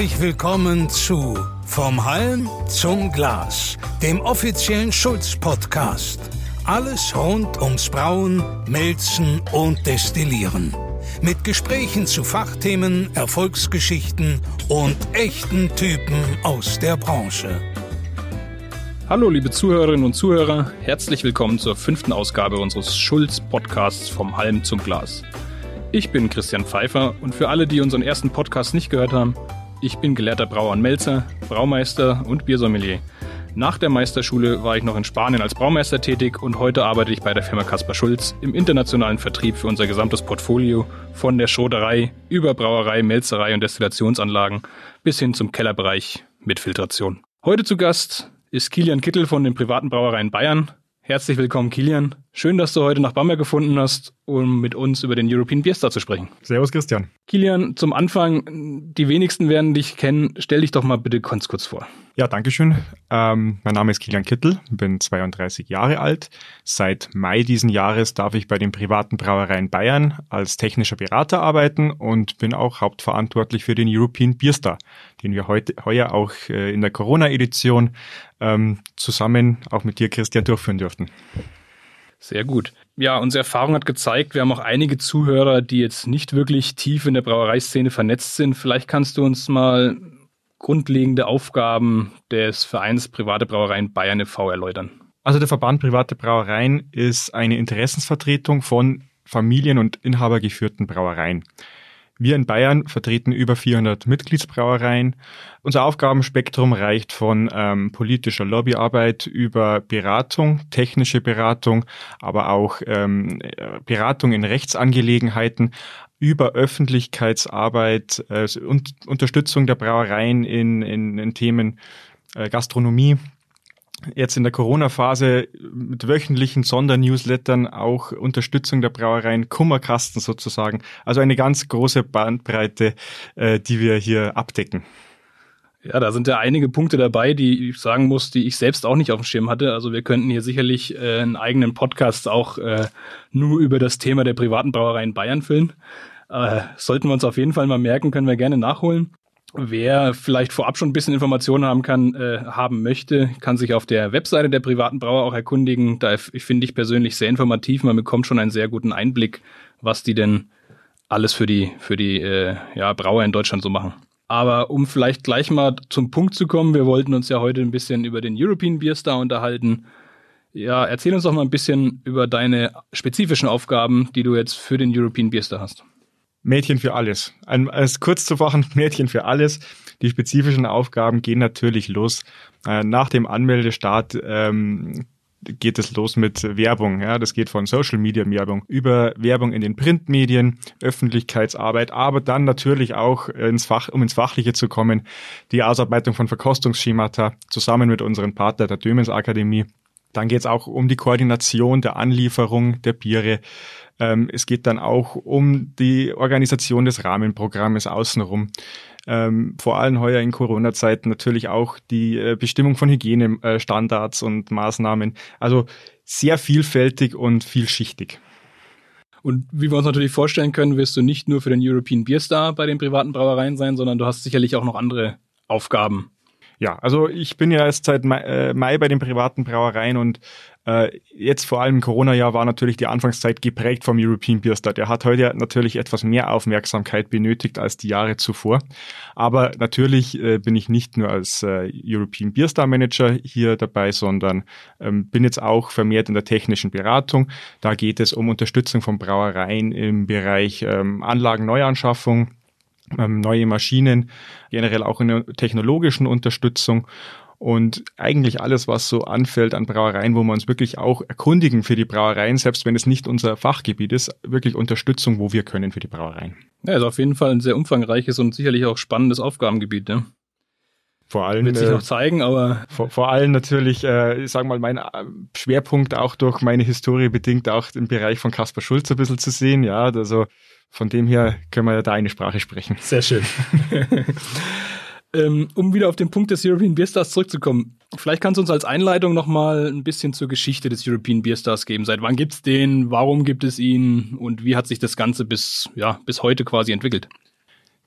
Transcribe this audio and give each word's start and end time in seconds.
Herzlich 0.00 0.22
willkommen 0.22 0.88
zu 0.88 1.38
Vom 1.66 2.02
Halm 2.02 2.48
zum 2.68 3.12
Glas, 3.12 3.76
dem 4.02 4.18
offiziellen 4.22 4.90
Schulz-Podcast. 4.90 6.18
Alles 6.64 7.14
rund 7.14 7.60
ums 7.60 7.90
Brauen, 7.90 8.42
Melzen 8.66 9.42
und 9.52 9.86
Destillieren. 9.86 10.74
Mit 11.20 11.44
Gesprächen 11.44 12.06
zu 12.06 12.24
Fachthemen, 12.24 13.14
Erfolgsgeschichten 13.14 14.40
und 14.70 14.96
echten 15.12 15.68
Typen 15.76 16.24
aus 16.44 16.78
der 16.78 16.96
Branche. 16.96 17.60
Hallo 19.06 19.28
liebe 19.28 19.50
Zuhörerinnen 19.50 20.06
und 20.06 20.14
Zuhörer, 20.14 20.72
herzlich 20.80 21.24
willkommen 21.24 21.58
zur 21.58 21.76
fünften 21.76 22.14
Ausgabe 22.14 22.56
unseres 22.56 22.96
Schulz-Podcasts 22.96 24.08
Vom 24.08 24.38
Halm 24.38 24.64
zum 24.64 24.82
Glas. 24.82 25.24
Ich 25.92 26.08
bin 26.08 26.30
Christian 26.30 26.64
Pfeiffer 26.64 27.14
und 27.20 27.34
für 27.34 27.50
alle, 27.50 27.66
die 27.66 27.82
unseren 27.82 28.00
ersten 28.00 28.30
Podcast 28.30 28.72
nicht 28.72 28.88
gehört 28.88 29.12
haben, 29.12 29.34
ich 29.80 29.96
bin 29.96 30.14
gelehrter 30.14 30.46
Brauer 30.46 30.72
und 30.72 30.82
Melzer, 30.82 31.26
Braumeister 31.48 32.24
und 32.26 32.44
Biersommelier. 32.44 33.00
Nach 33.54 33.78
der 33.78 33.88
Meisterschule 33.88 34.62
war 34.62 34.76
ich 34.76 34.84
noch 34.84 34.96
in 34.96 35.04
Spanien 35.04 35.42
als 35.42 35.54
Braumeister 35.54 36.00
tätig 36.00 36.40
und 36.40 36.58
heute 36.58 36.84
arbeite 36.84 37.12
ich 37.12 37.20
bei 37.20 37.34
der 37.34 37.42
Firma 37.42 37.64
Kaspar 37.64 37.94
Schulz 37.94 38.34
im 38.40 38.54
internationalen 38.54 39.18
Vertrieb 39.18 39.56
für 39.56 39.66
unser 39.66 39.86
gesamtes 39.86 40.22
Portfolio 40.22 40.86
von 41.14 41.36
der 41.36 41.48
Schoderei 41.48 42.12
über 42.28 42.54
Brauerei, 42.54 43.02
Melzerei 43.02 43.54
und 43.54 43.60
Destillationsanlagen 43.60 44.62
bis 45.02 45.18
hin 45.18 45.34
zum 45.34 45.50
Kellerbereich 45.50 46.24
mit 46.44 46.60
Filtration. 46.60 47.22
Heute 47.44 47.64
zu 47.64 47.76
Gast 47.76 48.30
ist 48.50 48.70
Kilian 48.70 49.00
Kittel 49.00 49.26
von 49.26 49.42
den 49.42 49.54
privaten 49.54 49.90
Brauereien 49.90 50.30
Bayern. 50.30 50.70
Herzlich 51.00 51.38
willkommen, 51.38 51.70
Kilian. 51.70 52.14
Schön, 52.32 52.58
dass 52.58 52.72
du 52.72 52.82
heute 52.82 53.00
nach 53.00 53.12
Bamberg 53.12 53.40
gefunden 53.40 53.76
hast, 53.76 54.14
um 54.24 54.60
mit 54.60 54.76
uns 54.76 55.02
über 55.02 55.16
den 55.16 55.32
European 55.32 55.62
Beer 55.62 55.74
Star 55.74 55.90
zu 55.90 55.98
sprechen. 55.98 56.28
Servus, 56.42 56.70
Christian. 56.70 57.10
Kilian, 57.26 57.74
zum 57.76 57.92
Anfang, 57.92 58.44
die 58.94 59.08
wenigsten 59.08 59.48
werden 59.48 59.74
dich 59.74 59.96
kennen. 59.96 60.34
Stell 60.38 60.60
dich 60.60 60.70
doch 60.70 60.84
mal 60.84 60.96
bitte 60.96 61.20
ganz 61.20 61.48
kurz 61.48 61.66
vor. 61.66 61.88
Ja, 62.14 62.28
danke 62.28 62.52
schön. 62.52 62.76
Ähm, 63.10 63.58
mein 63.64 63.74
Name 63.74 63.90
ist 63.90 63.98
Kilian 63.98 64.22
Kittel, 64.22 64.60
bin 64.70 65.00
32 65.00 65.68
Jahre 65.68 65.98
alt. 65.98 66.30
Seit 66.62 67.10
Mai 67.14 67.42
diesen 67.42 67.68
Jahres 67.68 68.14
darf 68.14 68.34
ich 68.34 68.46
bei 68.46 68.58
den 68.58 68.70
privaten 68.70 69.16
Brauereien 69.16 69.68
Bayern 69.68 70.18
als 70.28 70.56
technischer 70.56 70.96
Berater 70.96 71.42
arbeiten 71.42 71.90
und 71.90 72.38
bin 72.38 72.54
auch 72.54 72.80
hauptverantwortlich 72.80 73.64
für 73.64 73.74
den 73.74 73.88
European 73.88 74.36
Beer 74.36 74.52
Star, 74.52 74.78
den 75.24 75.32
wir 75.32 75.48
heute, 75.48 75.74
heuer 75.84 76.12
auch 76.12 76.32
äh, 76.48 76.72
in 76.72 76.80
der 76.80 76.92
Corona-Edition 76.92 77.90
ähm, 78.38 78.78
zusammen 78.94 79.58
auch 79.70 79.82
mit 79.82 79.98
dir, 79.98 80.08
Christian, 80.08 80.44
durchführen 80.44 80.78
durften. 80.78 81.06
Sehr 82.20 82.44
gut. 82.44 82.72
Ja, 82.96 83.16
unsere 83.16 83.40
Erfahrung 83.40 83.74
hat 83.74 83.86
gezeigt, 83.86 84.34
wir 84.34 84.42
haben 84.42 84.52
auch 84.52 84.58
einige 84.58 84.98
Zuhörer, 84.98 85.62
die 85.62 85.80
jetzt 85.80 86.06
nicht 86.06 86.34
wirklich 86.34 86.74
tief 86.74 87.06
in 87.06 87.14
der 87.14 87.22
Brauereiszene 87.22 87.90
vernetzt 87.90 88.36
sind. 88.36 88.54
Vielleicht 88.54 88.88
kannst 88.88 89.16
du 89.16 89.24
uns 89.24 89.48
mal 89.48 89.96
grundlegende 90.58 91.26
Aufgaben 91.26 92.12
des 92.30 92.64
Vereins 92.64 93.08
Private 93.08 93.46
Brauereien 93.46 93.94
Bayern 93.94 94.20
e.V. 94.20 94.50
erläutern. 94.50 94.90
Also 95.24 95.38
der 95.38 95.48
Verband 95.48 95.80
Private 95.80 96.14
Brauereien 96.14 96.88
ist 96.92 97.34
eine 97.34 97.56
Interessensvertretung 97.56 98.60
von 98.60 99.04
familien- 99.24 99.78
und 99.78 99.96
inhabergeführten 99.96 100.86
Brauereien. 100.86 101.44
Wir 102.20 102.36
in 102.36 102.44
Bayern 102.44 102.86
vertreten 102.86 103.32
über 103.32 103.56
400 103.56 104.06
Mitgliedsbrauereien. 104.06 105.16
Unser 105.62 105.84
Aufgabenspektrum 105.84 106.74
reicht 106.74 107.14
von 107.14 107.48
ähm, 107.50 107.92
politischer 107.92 108.44
Lobbyarbeit 108.44 109.26
über 109.26 109.80
Beratung, 109.80 110.60
technische 110.68 111.22
Beratung, 111.22 111.86
aber 112.20 112.50
auch 112.50 112.82
ähm, 112.86 113.38
Beratung 113.86 114.32
in 114.32 114.44
Rechtsangelegenheiten, 114.44 115.70
über 116.18 116.50
Öffentlichkeitsarbeit 116.50 118.22
äh, 118.28 118.46
und 118.58 118.92
Unterstützung 119.06 119.66
der 119.66 119.76
Brauereien 119.76 120.44
in, 120.44 120.82
in, 120.82 121.16
in 121.16 121.32
Themen 121.32 121.78
äh, 122.34 122.50
Gastronomie, 122.50 123.16
jetzt 124.14 124.36
in 124.36 124.42
der 124.42 124.52
Corona-Phase 124.52 125.48
mit 125.72 126.06
wöchentlichen 126.06 126.62
Sondernewslettern 126.62 127.66
auch 127.66 128.12
Unterstützung 128.12 128.80
der 128.80 128.90
Brauereien, 128.90 129.48
Kummerkasten 129.48 130.20
sozusagen. 130.20 130.82
Also 131.04 131.20
eine 131.20 131.36
ganz 131.36 131.68
große 131.68 132.02
Bandbreite, 132.02 132.94
äh, 133.34 133.60
die 133.60 133.80
wir 133.80 133.96
hier 133.96 134.36
abdecken. 134.36 134.82
Ja, 135.82 135.98
da 135.98 136.12
sind 136.12 136.28
ja 136.28 136.38
einige 136.38 136.68
Punkte 136.68 136.98
dabei, 136.98 137.32
die 137.32 137.70
ich 137.70 137.78
sagen 137.78 138.06
muss, 138.06 138.30
die 138.30 138.46
ich 138.46 138.56
selbst 138.56 138.84
auch 138.84 138.96
nicht 138.96 139.12
auf 139.12 139.20
dem 139.20 139.24
Schirm 139.24 139.48
hatte. 139.48 139.72
Also 139.72 139.92
wir 139.92 140.02
könnten 140.02 140.28
hier 140.28 140.42
sicherlich 140.42 140.94
äh, 140.94 141.20
einen 141.20 141.36
eigenen 141.36 141.72
Podcast 141.72 142.28
auch 142.28 142.58
äh, 142.58 142.86
nur 143.30 143.60
über 143.60 143.78
das 143.78 143.96
Thema 143.96 144.22
der 144.22 144.34
privaten 144.34 144.72
Brauereien 144.72 145.14
Bayern 145.14 145.40
füllen. 145.40 145.72
Äh, 146.28 146.60
sollten 146.76 147.08
wir 147.08 147.14
uns 147.14 147.24
auf 147.24 147.38
jeden 147.38 147.54
Fall 147.54 147.66
mal 147.66 147.78
merken, 147.78 148.10
können 148.10 148.26
wir 148.26 148.36
gerne 148.36 148.58
nachholen. 148.58 149.12
Wer 149.54 150.14
vielleicht 150.14 150.52
vorab 150.52 150.78
schon 150.78 150.90
ein 150.90 150.92
bisschen 150.92 151.14
Informationen 151.14 151.64
haben 151.64 151.82
kann, 151.82 152.14
äh, 152.14 152.44
haben 152.46 152.82
möchte, 152.82 153.30
kann 153.40 153.56
sich 153.56 153.74
auf 153.74 153.84
der 153.84 154.12
Webseite 154.12 154.48
der 154.48 154.60
privaten 154.60 155.00
Brauer 155.00 155.24
auch 155.24 155.34
erkundigen. 155.34 155.98
Da 155.98 156.16
finde 156.16 156.64
ich 156.64 156.74
persönlich 156.74 157.16
sehr 157.16 157.28
informativ. 157.28 157.82
Man 157.82 157.96
bekommt 157.96 158.26
schon 158.26 158.38
einen 158.38 158.52
sehr 158.52 158.68
guten 158.68 158.92
Einblick, 158.92 159.42
was 159.80 160.04
die 160.04 160.14
denn 160.14 160.50
alles 161.08 161.32
für 161.32 161.46
die 161.46 161.72
für 161.78 161.96
die 161.96 162.20
äh, 162.20 162.54
ja, 162.76 162.92
Brauer 162.92 163.24
in 163.24 163.32
Deutschland 163.32 163.62
so 163.62 163.70
machen. 163.70 163.94
Aber 164.28 164.70
um 164.70 164.86
vielleicht 164.86 165.24
gleich 165.24 165.50
mal 165.50 165.74
zum 165.88 166.12
Punkt 166.12 166.36
zu 166.36 166.46
kommen, 166.46 166.72
wir 166.72 166.86
wollten 166.86 167.14
uns 167.14 167.28
ja 167.28 167.40
heute 167.40 167.60
ein 167.60 167.72
bisschen 167.72 168.04
über 168.04 168.20
den 168.20 168.36
European 168.38 168.78
Beer 168.78 168.94
Star 168.94 169.18
unterhalten. 169.18 169.86
Ja, 170.52 170.84
erzähl 170.84 171.12
uns 171.14 171.24
doch 171.24 171.32
mal 171.32 171.42
ein 171.42 171.50
bisschen 171.50 172.02
über 172.04 172.28
deine 172.28 172.70
spezifischen 172.92 173.48
Aufgaben, 173.48 174.08
die 174.14 174.22
du 174.22 174.36
jetzt 174.36 174.54
für 174.54 174.78
den 174.78 174.96
European 174.96 175.30
Beer 175.30 175.42
Star 175.42 175.58
hast. 175.58 175.82
Mädchen 176.42 176.78
für 176.78 176.94
alles. 176.94 177.34
Ein, 177.46 177.68
als 177.68 178.00
kurz 178.00 178.24
zu 178.24 178.36
machen, 178.36 178.66
Mädchen 178.74 179.08
für 179.08 179.24
alles. 179.24 179.60
Die 180.02 180.10
spezifischen 180.10 180.66
Aufgaben 180.66 181.22
gehen 181.22 181.38
natürlich 181.38 181.88
los. 181.88 182.22
Äh, 182.66 182.84
nach 182.84 183.08
dem 183.08 183.26
Anmeldestart 183.26 184.18
ähm, 184.22 185.06
geht 185.42 185.78
es 185.78 185.94
los 185.96 186.16
mit 186.16 186.56
Werbung. 186.56 187.00
Ja, 187.00 187.18
das 187.18 187.32
geht 187.32 187.48
von 187.48 187.66
Social 187.66 187.98
Media 187.98 188.28
Werbung 188.28 188.64
über 188.68 189.14
Werbung 189.16 189.52
in 189.52 189.60
den 189.60 189.76
Printmedien, 189.76 190.58
Öffentlichkeitsarbeit, 190.82 191.92
aber 191.92 192.20
dann 192.20 192.44
natürlich 192.44 192.94
auch 192.94 193.28
ins 193.28 193.66
Fach, 193.66 193.88
um 193.88 194.02
ins 194.02 194.12
Fachliche 194.12 194.52
zu 194.52 194.68
kommen, 194.68 195.06
die 195.52 195.62
Ausarbeitung 195.62 196.14
von 196.14 196.28
Verkostungsschemata 196.28 197.34
zusammen 197.48 197.88
mit 197.88 198.02
unserem 198.02 198.34
Partner 198.34 198.66
der 198.66 198.76
Dömens 198.76 199.08
Akademie. 199.08 199.64
Dann 200.12 200.28
geht 200.28 200.40
es 200.40 200.46
auch 200.46 200.66
um 200.66 200.88
die 200.88 200.96
Koordination 200.96 201.82
der 201.82 201.96
Anlieferung 201.96 202.82
der 202.82 202.92
Biere, 202.92 203.40
ähm, 204.00 204.30
es 204.32 204.46
geht 204.46 204.66
dann 204.66 204.78
auch 204.78 205.14
um 205.14 205.74
die 205.78 206.14
Organisation 206.14 206.86
des 206.86 207.04
Rahmenprogrammes 207.04 207.86
außenrum. 207.86 208.48
Ähm, 209.06 209.56
vor 209.60 209.78
allem 209.78 210.00
heuer 210.00 210.20
in 210.20 210.32
Corona-Zeiten 210.32 211.08
natürlich 211.10 211.48
auch 211.48 211.78
die 211.90 212.16
äh, 212.16 212.36
Bestimmung 212.36 212.76
von 212.76 212.88
Hygienestandards 212.88 214.22
und 214.22 214.50
Maßnahmen. 214.50 215.14
Also 215.38 215.66
sehr 216.04 216.38
vielfältig 216.38 217.14
und 217.14 217.44
vielschichtig. 217.44 218.18
Und 219.22 219.46
wie 219.52 219.70
wir 219.70 219.76
uns 219.76 219.86
natürlich 219.86 220.12
vorstellen 220.12 220.52
können, 220.52 220.78
wirst 220.78 220.96
du 220.96 221.02
nicht 221.02 221.28
nur 221.28 221.42
für 221.42 221.50
den 221.50 221.60
European 221.62 222.04
Beer 222.04 222.20
Star 222.20 222.54
bei 222.54 222.64
den 222.64 222.78
privaten 222.78 223.12
Brauereien 223.12 223.58
sein, 223.58 223.76
sondern 223.76 223.98
du 223.98 224.06
hast 224.06 224.22
sicherlich 224.22 224.56
auch 224.56 224.64
noch 224.64 224.76
andere 224.76 225.18
Aufgaben. 225.46 226.10
Ja, 226.60 226.78
also 226.80 227.08
ich 227.08 227.38
bin 227.38 227.50
ja 227.50 227.64
erst 227.64 227.86
seit 227.86 228.04
Mai, 228.04 228.18
äh, 228.18 228.52
Mai 228.52 228.76
bei 228.76 228.86
den 228.86 228.98
privaten 228.98 229.44
Brauereien 229.44 229.96
und 229.96 230.20
äh, 230.66 231.00
jetzt 231.16 231.46
vor 231.46 231.62
allem 231.62 231.76
im 231.76 231.80
Corona-Jahr 231.80 232.34
war 232.34 232.44
natürlich 232.44 232.76
die 232.76 232.86
Anfangszeit 232.86 233.40
geprägt 233.40 233.82
vom 233.82 233.96
European 233.98 234.42
Beer 234.42 234.54
Star. 234.56 234.74
Der 234.74 234.86
hat 234.86 235.06
heute 235.06 235.32
natürlich 235.34 235.76
etwas 235.76 236.04
mehr 236.04 236.30
Aufmerksamkeit 236.30 237.08
benötigt 237.08 237.58
als 237.58 237.78
die 237.78 237.88
Jahre 237.88 238.18
zuvor. 238.18 238.58
Aber 239.16 239.52
natürlich 239.58 240.20
äh, 240.22 240.36
bin 240.36 240.54
ich 240.54 240.68
nicht 240.68 240.98
nur 240.98 241.08
als 241.08 241.42
äh, 241.42 241.72
European 241.82 242.34
Beer 242.34 242.48
Star 242.48 242.66
Manager 242.66 243.16
hier 243.24 243.56
dabei, 243.56 243.90
sondern 243.90 244.44
ähm, 244.80 245.08
bin 245.08 245.24
jetzt 245.24 245.40
auch 245.40 245.70
vermehrt 245.70 246.08
in 246.08 246.14
der 246.14 246.24
technischen 246.24 246.70
Beratung. 246.70 247.30
Da 247.62 247.74
geht 247.74 248.00
es 248.00 248.12
um 248.12 248.28
Unterstützung 248.28 248.82
von 248.82 248.98
Brauereien 248.98 249.72
im 249.72 250.06
Bereich 250.06 250.62
ähm, 250.62 251.02
Anlagenneuanschaffung, 251.02 252.20
ähm, 252.20 252.39
neue 252.96 253.46
Maschinen, 253.46 254.10
generell 254.50 254.82
auch 254.82 255.00
in 255.00 255.08
der 255.08 255.26
technologischen 255.26 256.06
Unterstützung 256.06 256.86
und 257.40 257.84
eigentlich 257.96 258.42
alles, 258.42 258.68
was 258.68 258.88
so 258.88 259.00
anfällt 259.00 259.54
an 259.54 259.64
Brauereien, 259.64 260.14
wo 260.14 260.22
wir 260.22 260.32
uns 260.32 260.46
wirklich 260.46 260.76
auch 260.76 261.00
erkundigen 261.08 261.62
für 261.62 261.74
die 261.74 261.86
Brauereien, 261.86 262.36
selbst 262.36 262.66
wenn 262.66 262.76
es 262.76 262.84
nicht 262.84 263.08
unser 263.08 263.34
Fachgebiet 263.38 263.92
ist, 263.92 264.14
wirklich 264.22 264.54
Unterstützung, 264.54 265.18
wo 265.18 265.32
wir 265.32 265.42
können 265.42 265.72
für 265.72 265.80
die 265.80 265.86
Brauereien. 265.86 266.36
Ja, 266.64 266.74
also 266.74 266.88
auf 266.88 266.98
jeden 266.98 267.14
Fall 267.14 267.30
ein 267.30 267.40
sehr 267.40 267.56
umfangreiches 267.56 268.18
und 268.18 268.34
sicherlich 268.34 268.66
auch 268.66 268.76
spannendes 268.76 269.20
Aufgabengebiet, 269.20 269.88
ne? 269.88 270.04
Vor 271.08 271.26
allem 271.26 271.46
wird 271.46 271.56
sich 271.56 271.66
äh, 271.66 271.72
noch 271.72 271.82
zeigen, 271.82 272.20
aber 272.22 272.66
vor, 272.68 272.90
vor 272.90 273.10
allem 273.10 273.32
natürlich, 273.32 273.84
äh, 273.84 274.22
ich 274.22 274.30
sag 274.30 274.46
mal, 274.46 274.58
mein 274.58 274.76
äh, 274.76 274.84
Schwerpunkt 275.34 275.96
auch 275.96 276.14
durch 276.16 276.42
meine 276.42 276.62
Historie 276.62 277.08
bedingt 277.08 277.48
auch 277.48 277.66
im 277.74 277.88
Bereich 277.88 278.18
von 278.18 278.30
Kaspar 278.30 278.62
Schulz 278.62 278.90
ein 278.90 278.98
bisschen 278.98 279.18
zu 279.18 279.30
sehen. 279.30 279.64
Ja, 279.64 279.84
also 279.84 280.26
von 280.70 280.88
dem 280.88 281.06
her 281.06 281.36
können 281.50 281.66
wir 281.66 281.74
ja 281.74 281.82
da 281.82 281.92
eine 281.92 282.08
Sprache 282.08 282.40
sprechen. 282.40 282.76
Sehr 282.80 283.02
schön. 283.02 283.24
Ähm, 285.12 285.48
um 285.54 285.74
wieder 285.74 285.88
auf 285.88 285.96
den 285.96 286.10
Punkt 286.10 286.30
des 286.30 286.46
European 286.46 286.76
Beer 286.76 286.86
Stars 286.86 287.10
zurückzukommen, 287.10 287.76
vielleicht 287.96 288.22
kannst 288.22 288.38
du 288.38 288.42
uns 288.42 288.50
als 288.50 288.64
Einleitung 288.64 289.12
nochmal 289.12 289.66
ein 289.66 289.82
bisschen 289.82 290.12
zur 290.12 290.28
Geschichte 290.28 290.68
des 290.68 290.86
European 290.86 291.22
Beer 291.22 291.34
Stars 291.34 291.66
geben. 291.66 291.84
Seit 291.84 292.00
wann 292.00 292.14
gibt's 292.14 292.42
den? 292.42 292.92
Warum 292.92 293.24
gibt 293.24 293.42
es 293.42 293.58
ihn? 293.58 294.16
Und 294.20 294.44
wie 294.44 294.54
hat 294.54 294.68
sich 294.68 294.78
das 294.78 294.96
Ganze 294.96 295.24
bis, 295.24 295.68
ja, 295.74 295.98
bis 296.06 296.22
heute 296.22 296.44
quasi 296.44 296.70
entwickelt? 296.70 297.08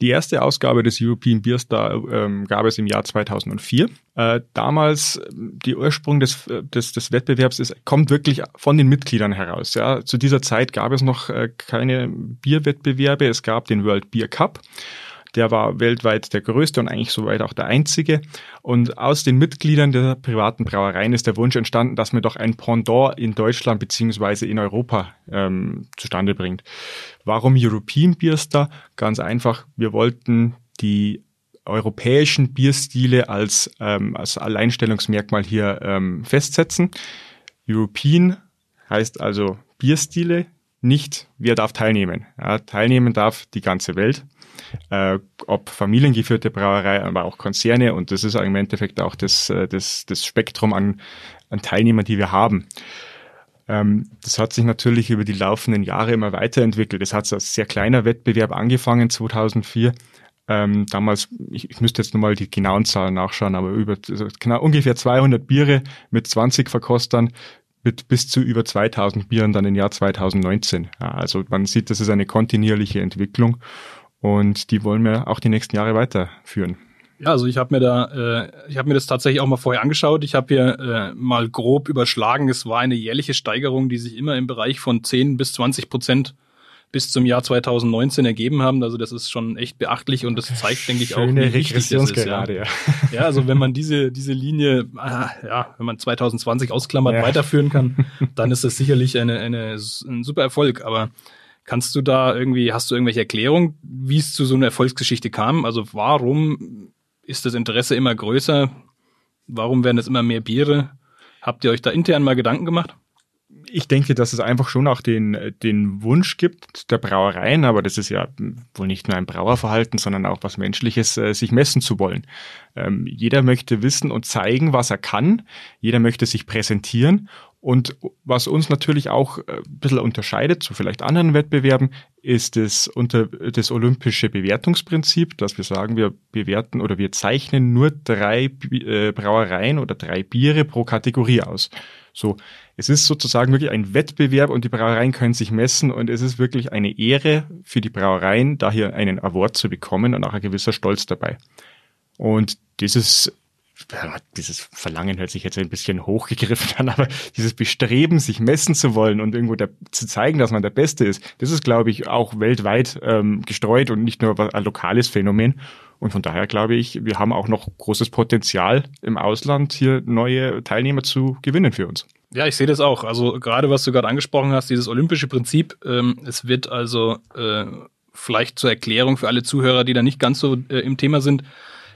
Die 0.02 0.10
erste 0.10 0.42
Ausgabe 0.42 0.84
des 0.84 1.00
European 1.02 1.42
Beer 1.42 1.60
Star 1.60 1.94
ähm, 2.12 2.46
gab 2.46 2.66
es 2.66 2.78
im 2.78 2.88
Jahr 2.88 3.04
2004. 3.04 3.90
Äh, 4.16 4.42
damals, 4.54 5.22
die 5.32 5.76
Ursprung 5.76 6.20
des, 6.20 6.46
des, 6.48 6.92
des 6.92 7.12
Wettbewerbs 7.12 7.60
ist, 7.60 7.76
kommt 7.86 8.10
wirklich 8.10 8.42
von 8.56 8.78
den 8.78 8.88
Mitgliedern 8.88 9.32
heraus. 9.32 9.76
Ja. 9.76 10.04
Zu 10.04 10.18
dieser 10.18 10.42
Zeit 10.42 10.74
gab 10.74 10.92
es 10.92 11.02
noch 11.02 11.30
äh, 11.30 11.50
keine 11.58 12.10
Bierwettbewerbe. 12.10 13.26
Es 13.28 13.44
gab 13.44 13.66
den 13.66 13.86
World 13.86 14.12
Beer 14.12 14.28
Cup. 14.28 14.60
Der 15.36 15.52
war 15.52 15.80
weltweit 15.80 16.34
der 16.34 16.42
größte 16.42 16.80
und 16.80 16.88
eigentlich 16.88 17.12
soweit 17.12 17.42
auch 17.42 17.54
der 17.54 17.66
einzige. 17.66 18.22
Und 18.62 18.98
aus 18.98 19.24
den 19.24 19.38
Mitgliedern 19.38 19.92
der 19.92 20.16
privaten 20.16 20.64
Brauereien 20.66 21.14
ist 21.14 21.28
der 21.28 21.38
Wunsch 21.38 21.56
entstanden, 21.56 21.96
dass 21.96 22.14
man 22.14 22.22
doch 22.22 22.36
ein 22.36 22.56
Pendant 22.56 23.18
in 23.18 23.34
Deutschland 23.34 23.80
beziehungsweise 23.80 24.46
in 24.46 24.60
Europa 24.60 25.14
ähm, 25.32 25.88
zustande 25.98 26.36
bringt. 26.36 26.64
Warum 27.26 27.56
European 27.58 28.16
Bierster? 28.16 28.70
Ganz 28.96 29.20
einfach, 29.20 29.66
wir 29.76 29.92
wollten 29.94 30.56
die 30.82 31.24
europäischen 31.66 32.54
Bierstile 32.54 33.30
als, 33.30 33.72
ähm, 33.80 34.16
als 34.16 34.38
Alleinstellungsmerkmal 34.38 35.44
hier 35.44 35.80
ähm, 35.82 36.26
festsetzen. 36.26 36.92
European 37.70 38.38
heißt 38.90 39.22
also 39.22 39.58
Bierstile, 39.78 40.46
nicht 40.82 41.28
wer 41.38 41.56
darf 41.56 41.72
teilnehmen. 41.72 42.26
Ja, 42.38 42.60
teilnehmen 42.60 43.14
darf 43.14 43.46
die 43.54 43.62
ganze 43.62 43.96
Welt 43.96 44.26
äh, 44.90 45.20
ob 45.48 45.70
familiengeführte 45.70 46.52
Brauerei, 46.52 47.04
aber 47.04 47.26
auch 47.26 47.38
Konzerne 47.38 47.94
und 47.94 48.12
das 48.12 48.24
ist 48.24 48.36
im 48.36 48.56
Endeffekt 48.56 49.02
auch 49.02 49.16
das, 49.16 49.50
äh, 49.50 49.68
das, 49.68 50.06
das 50.06 50.26
Spektrum 50.26 50.74
an, 50.74 51.02
an 51.50 51.62
Teilnehmern, 51.62 52.06
die 52.06 52.18
wir 52.18 52.32
haben. 52.32 52.68
Ähm, 53.68 54.10
das 54.22 54.40
hat 54.40 54.54
sich 54.54 54.64
natürlich 54.64 55.10
über 55.10 55.24
die 55.24 55.34
laufenden 55.34 55.84
Jahre 55.84 56.12
immer 56.12 56.34
weiterentwickelt. 56.34 57.02
Es 57.02 57.14
hat 57.14 57.32
als 57.32 57.54
sehr 57.54 57.66
kleiner 57.66 58.06
Wettbewerb 58.06 58.52
angefangen 58.52 59.10
2004. 59.10 59.94
Ähm, 60.50 60.86
damals, 60.88 61.30
ich, 61.52 61.70
ich 61.70 61.80
müsste 61.80 62.02
jetzt 62.02 62.14
nochmal 62.14 62.36
die 62.36 62.52
genauen 62.52 62.84
Zahlen 62.84 63.14
nachschauen, 63.14 63.56
aber 63.56 63.70
über 63.70 63.96
also 64.10 64.28
genau 64.40 64.62
ungefähr 64.62 64.96
200 64.96 65.48
Biere 65.48 65.84
mit 66.12 66.28
20 66.28 66.70
Verkostern 66.70 67.32
mit 67.84 68.08
bis 68.08 68.28
zu 68.28 68.42
über 68.42 68.66
2000 68.66 69.28
Bieren 69.30 69.54
dann 69.54 69.66
im 69.66 69.76
Jahr 69.76 69.92
2019. 69.92 70.90
Ja, 71.02 71.12
also 71.12 71.44
man 71.50 71.66
sieht, 71.66 71.90
das 71.90 72.00
ist 72.02 72.10
eine 72.10 72.26
kontinuierliche 72.26 73.02
Entwicklung 73.02 73.58
und 74.24 74.72
die 74.72 74.86
wollen 74.86 75.04
wir 75.04 75.28
auch 75.28 75.42
die 75.42 75.50
nächsten 75.50 75.76
Jahre 75.76 75.94
weiterführen. 75.96 76.78
Ja, 77.20 77.28
also 77.28 77.46
ich 77.46 77.58
habe 77.58 77.76
mir 77.76 77.82
da, 77.82 78.06
äh, 78.46 78.52
ich 78.70 78.78
habe 78.78 78.88
mir 78.88 78.94
das 78.94 79.06
tatsächlich 79.06 79.42
auch 79.42 79.48
mal 79.48 79.58
vorher 79.58 79.82
angeschaut. 79.82 80.24
Ich 80.24 80.34
habe 80.34 80.54
hier 80.54 80.80
äh, 80.80 81.14
mal 81.14 81.50
grob 81.50 81.90
überschlagen. 81.90 82.48
Es 82.48 82.66
war 82.66 82.80
eine 82.80 82.96
jährliche 82.96 83.34
Steigerung, 83.34 83.90
die 83.90 83.98
sich 83.98 84.18
immer 84.18 84.38
im 84.38 84.48
Bereich 84.48 84.80
von 84.80 85.04
10 85.04 85.36
bis 85.36 85.52
20 85.54 85.90
Prozent 85.90 86.36
bis 86.94 87.12
zum 87.12 87.26
Jahr 87.26 87.44
2019 87.44 88.26
ergeben 88.26 88.62
haben. 88.62 88.82
Also 88.82 88.98
das 88.98 89.12
ist 89.12 89.30
schon 89.30 89.58
echt 89.58 89.78
beachtlich 89.78 90.26
und 90.26 90.38
das 90.38 90.46
zeigt, 90.58 90.88
denke 90.88 91.04
ich, 91.04 91.16
auch, 91.16 91.28
wie 91.28 91.54
wichtig 91.54 91.90
das 91.90 92.12
ist. 92.12 92.26
Ja. 92.26 92.46
ja. 92.50 92.64
ja, 93.12 93.22
also 93.22 93.46
wenn 93.48 93.58
man 93.58 93.74
diese, 93.74 94.12
diese 94.12 94.32
Linie, 94.32 94.86
ah, 94.96 95.30
ja, 95.44 95.76
wenn 95.78 95.86
man 95.86 96.00
2020 96.00 96.72
ausklammert, 96.72 97.16
ja. 97.16 97.24
weiterführen 97.24 97.70
kann, 97.70 98.06
dann 98.36 98.52
ist 98.52 98.64
das 98.64 98.78
sicherlich 98.78 99.18
eine, 99.20 99.40
eine, 99.40 99.74
ein 99.74 100.24
super 100.24 100.44
Erfolg. 100.44 100.86
Aber 100.86 101.10
Kannst 101.66 101.96
du 101.96 102.02
da 102.02 102.36
irgendwie, 102.36 102.74
hast 102.74 102.92
du 102.92 102.96
irgendwelche 102.96 103.22
Erklärungen, 103.22 103.78
wie 103.82 104.18
es 104.18 104.34
zu 104.34 104.46
so 104.46 104.56
einer 104.56 104.66
Erfolgsgeschichte 104.66 105.30
kam? 105.30 105.66
Also 105.66 105.94
warum 105.94 106.92
ist 107.22 107.46
das 107.46 107.54
Interesse 107.54 107.96
immer 107.96 108.14
größer? 108.14 108.70
Warum 109.48 109.84
werden 109.84 109.98
es 109.98 110.08
immer 110.08 110.24
mehr 110.24 110.42
Biere? 110.42 110.92
Habt 111.42 111.64
ihr 111.64 111.72
euch 111.72 111.82
da 111.82 111.90
intern 111.90 112.24
mal 112.24 112.36
Gedanken 112.36 112.66
gemacht? 112.66 112.96
ich 113.70 113.88
denke, 113.88 114.16
dass 114.16 114.34
es 114.34 114.40
einfach 114.40 114.70
schon 114.70 114.88
auch 114.88 115.02
den, 115.02 115.56
den 115.64 116.04
Wunsch 116.04 116.38
gibt 116.38 116.92
der 116.92 116.98
Brauereien, 116.98 117.66
aber 117.66 117.82
das 117.82 117.98
ist 117.98 118.10
ja 118.10 118.28
wohl 118.76 118.88
nicht 118.88 119.08
nur 119.08 119.18
ein 119.18 119.26
Brauerverhalten, 119.26 119.98
sondern 119.98 120.26
auch 120.26 120.40
was 120.42 120.58
Menschliches, 120.58 121.18
äh, 121.18 121.34
sich 121.34 121.52
messen 121.52 121.82
zu 121.82 122.00
wollen. 122.00 122.28
Ähm, 122.76 123.08
jeder 123.08 123.42
möchte 123.42 123.82
wissen 123.82 124.12
und 124.12 124.26
zeigen, 124.26 124.74
was 124.74 124.92
er 124.92 124.98
kann. 124.98 125.44
Jeder 125.80 126.00
möchte 126.00 126.26
sich 126.26 126.46
präsentieren. 126.46 127.30
Und 127.64 127.96
was 128.26 128.48
uns 128.48 128.68
natürlich 128.68 129.10
auch 129.10 129.38
äh, 129.38 129.44
ein 129.48 129.80
bisschen 129.80 130.00
unterscheidet 130.00 130.62
zu 130.62 130.74
vielleicht 130.74 131.02
anderen 131.02 131.34
Wettbewerben, 131.34 131.92
ist 132.22 132.58
das, 132.58 132.90
unter, 132.90 133.28
das 133.28 133.72
olympische 133.72 134.28
Bewertungsprinzip, 134.28 135.38
dass 135.38 135.56
wir 135.56 135.64
sagen, 135.64 135.96
wir 135.96 136.14
bewerten 136.34 136.82
oder 136.82 136.98
wir 136.98 137.14
zeichnen 137.14 137.72
nur 137.72 137.90
drei 137.90 138.52
äh, 138.70 139.14
Brauereien 139.14 139.80
oder 139.80 139.96
drei 139.96 140.24
Biere 140.24 140.66
pro 140.66 140.84
Kategorie 140.84 141.40
aus. 141.40 141.70
So, 142.12 142.36
es 142.76 142.90
ist 142.90 143.06
sozusagen 143.06 143.54
wirklich 143.54 143.72
ein 143.72 143.94
Wettbewerb 143.94 144.50
und 144.50 144.66
die 144.66 144.70
Brauereien 144.70 145.14
können 145.14 145.34
sich 145.34 145.50
messen 145.50 145.90
und 145.90 146.10
es 146.10 146.20
ist 146.20 146.38
wirklich 146.38 146.74
eine 146.74 147.00
Ehre 147.00 147.48
für 147.64 147.80
die 147.80 147.90
Brauereien, 147.90 148.58
da 148.58 148.74
hier 148.74 148.94
einen 148.94 149.20
Award 149.20 149.56
zu 149.56 149.70
bekommen 149.70 150.16
und 150.16 150.26
auch 150.26 150.34
ein 150.34 150.42
gewisser 150.42 150.74
Stolz 150.74 151.06
dabei. 151.06 151.38
Und 152.18 152.58
dieses 152.82 153.32
dieses 154.38 154.70
Verlangen 154.72 155.18
hört 155.18 155.30
sich 155.30 155.44
jetzt 155.44 155.58
ein 155.58 155.70
bisschen 155.70 156.06
hochgegriffen 156.06 156.78
an, 156.78 156.90
aber 156.90 157.08
dieses 157.36 157.54
Bestreben, 157.54 158.20
sich 158.20 158.40
messen 158.40 158.76
zu 158.76 158.96
wollen 158.96 159.20
und 159.20 159.34
irgendwo 159.34 159.56
der, 159.56 159.70
zu 159.92 160.08
zeigen, 160.08 160.40
dass 160.40 160.52
man 160.52 160.62
der 160.62 160.70
Beste 160.70 161.06
ist, 161.06 161.22
das 161.40 161.52
ist, 161.52 161.64
glaube 161.64 161.90
ich, 161.90 162.08
auch 162.08 162.40
weltweit 162.40 163.00
ähm, 163.04 163.42
gestreut 163.42 163.90
und 163.90 164.04
nicht 164.04 164.22
nur 164.22 164.40
ein 164.54 164.64
lokales 164.64 165.08
Phänomen. 165.08 165.60
Und 166.00 166.12
von 166.12 166.22
daher 166.22 166.48
glaube 166.48 166.76
ich, 166.76 167.06
wir 167.06 167.18
haben 167.18 167.32
auch 167.32 167.48
noch 167.48 167.68
großes 167.78 168.10
Potenzial 168.10 168.84
im 169.02 169.18
Ausland, 169.18 169.74
hier 169.74 170.02
neue 170.06 170.64
Teilnehmer 170.64 171.02
zu 171.02 171.38
gewinnen 171.42 171.72
für 171.72 171.88
uns. 171.88 172.06
Ja, 172.34 172.48
ich 172.48 172.56
sehe 172.56 172.68
das 172.68 172.80
auch. 172.80 173.04
Also 173.04 173.40
gerade 173.40 173.70
was 173.70 173.84
du 173.84 173.92
gerade 173.92 174.08
angesprochen 174.08 174.52
hast, 174.52 174.70
dieses 174.70 174.88
olympische 174.88 175.28
Prinzip, 175.28 175.78
ähm, 175.86 176.20
es 176.26 176.48
wird 176.48 176.68
also 176.68 177.20
äh, 177.36 177.66
vielleicht 178.14 178.60
zur 178.60 178.72
Erklärung 178.72 179.18
für 179.18 179.28
alle 179.28 179.44
Zuhörer, 179.44 179.84
die 179.84 179.94
da 179.94 180.02
nicht 180.02 180.20
ganz 180.20 180.40
so 180.40 180.58
äh, 180.70 180.80
im 180.80 180.98
Thema 180.98 181.22
sind. 181.22 181.44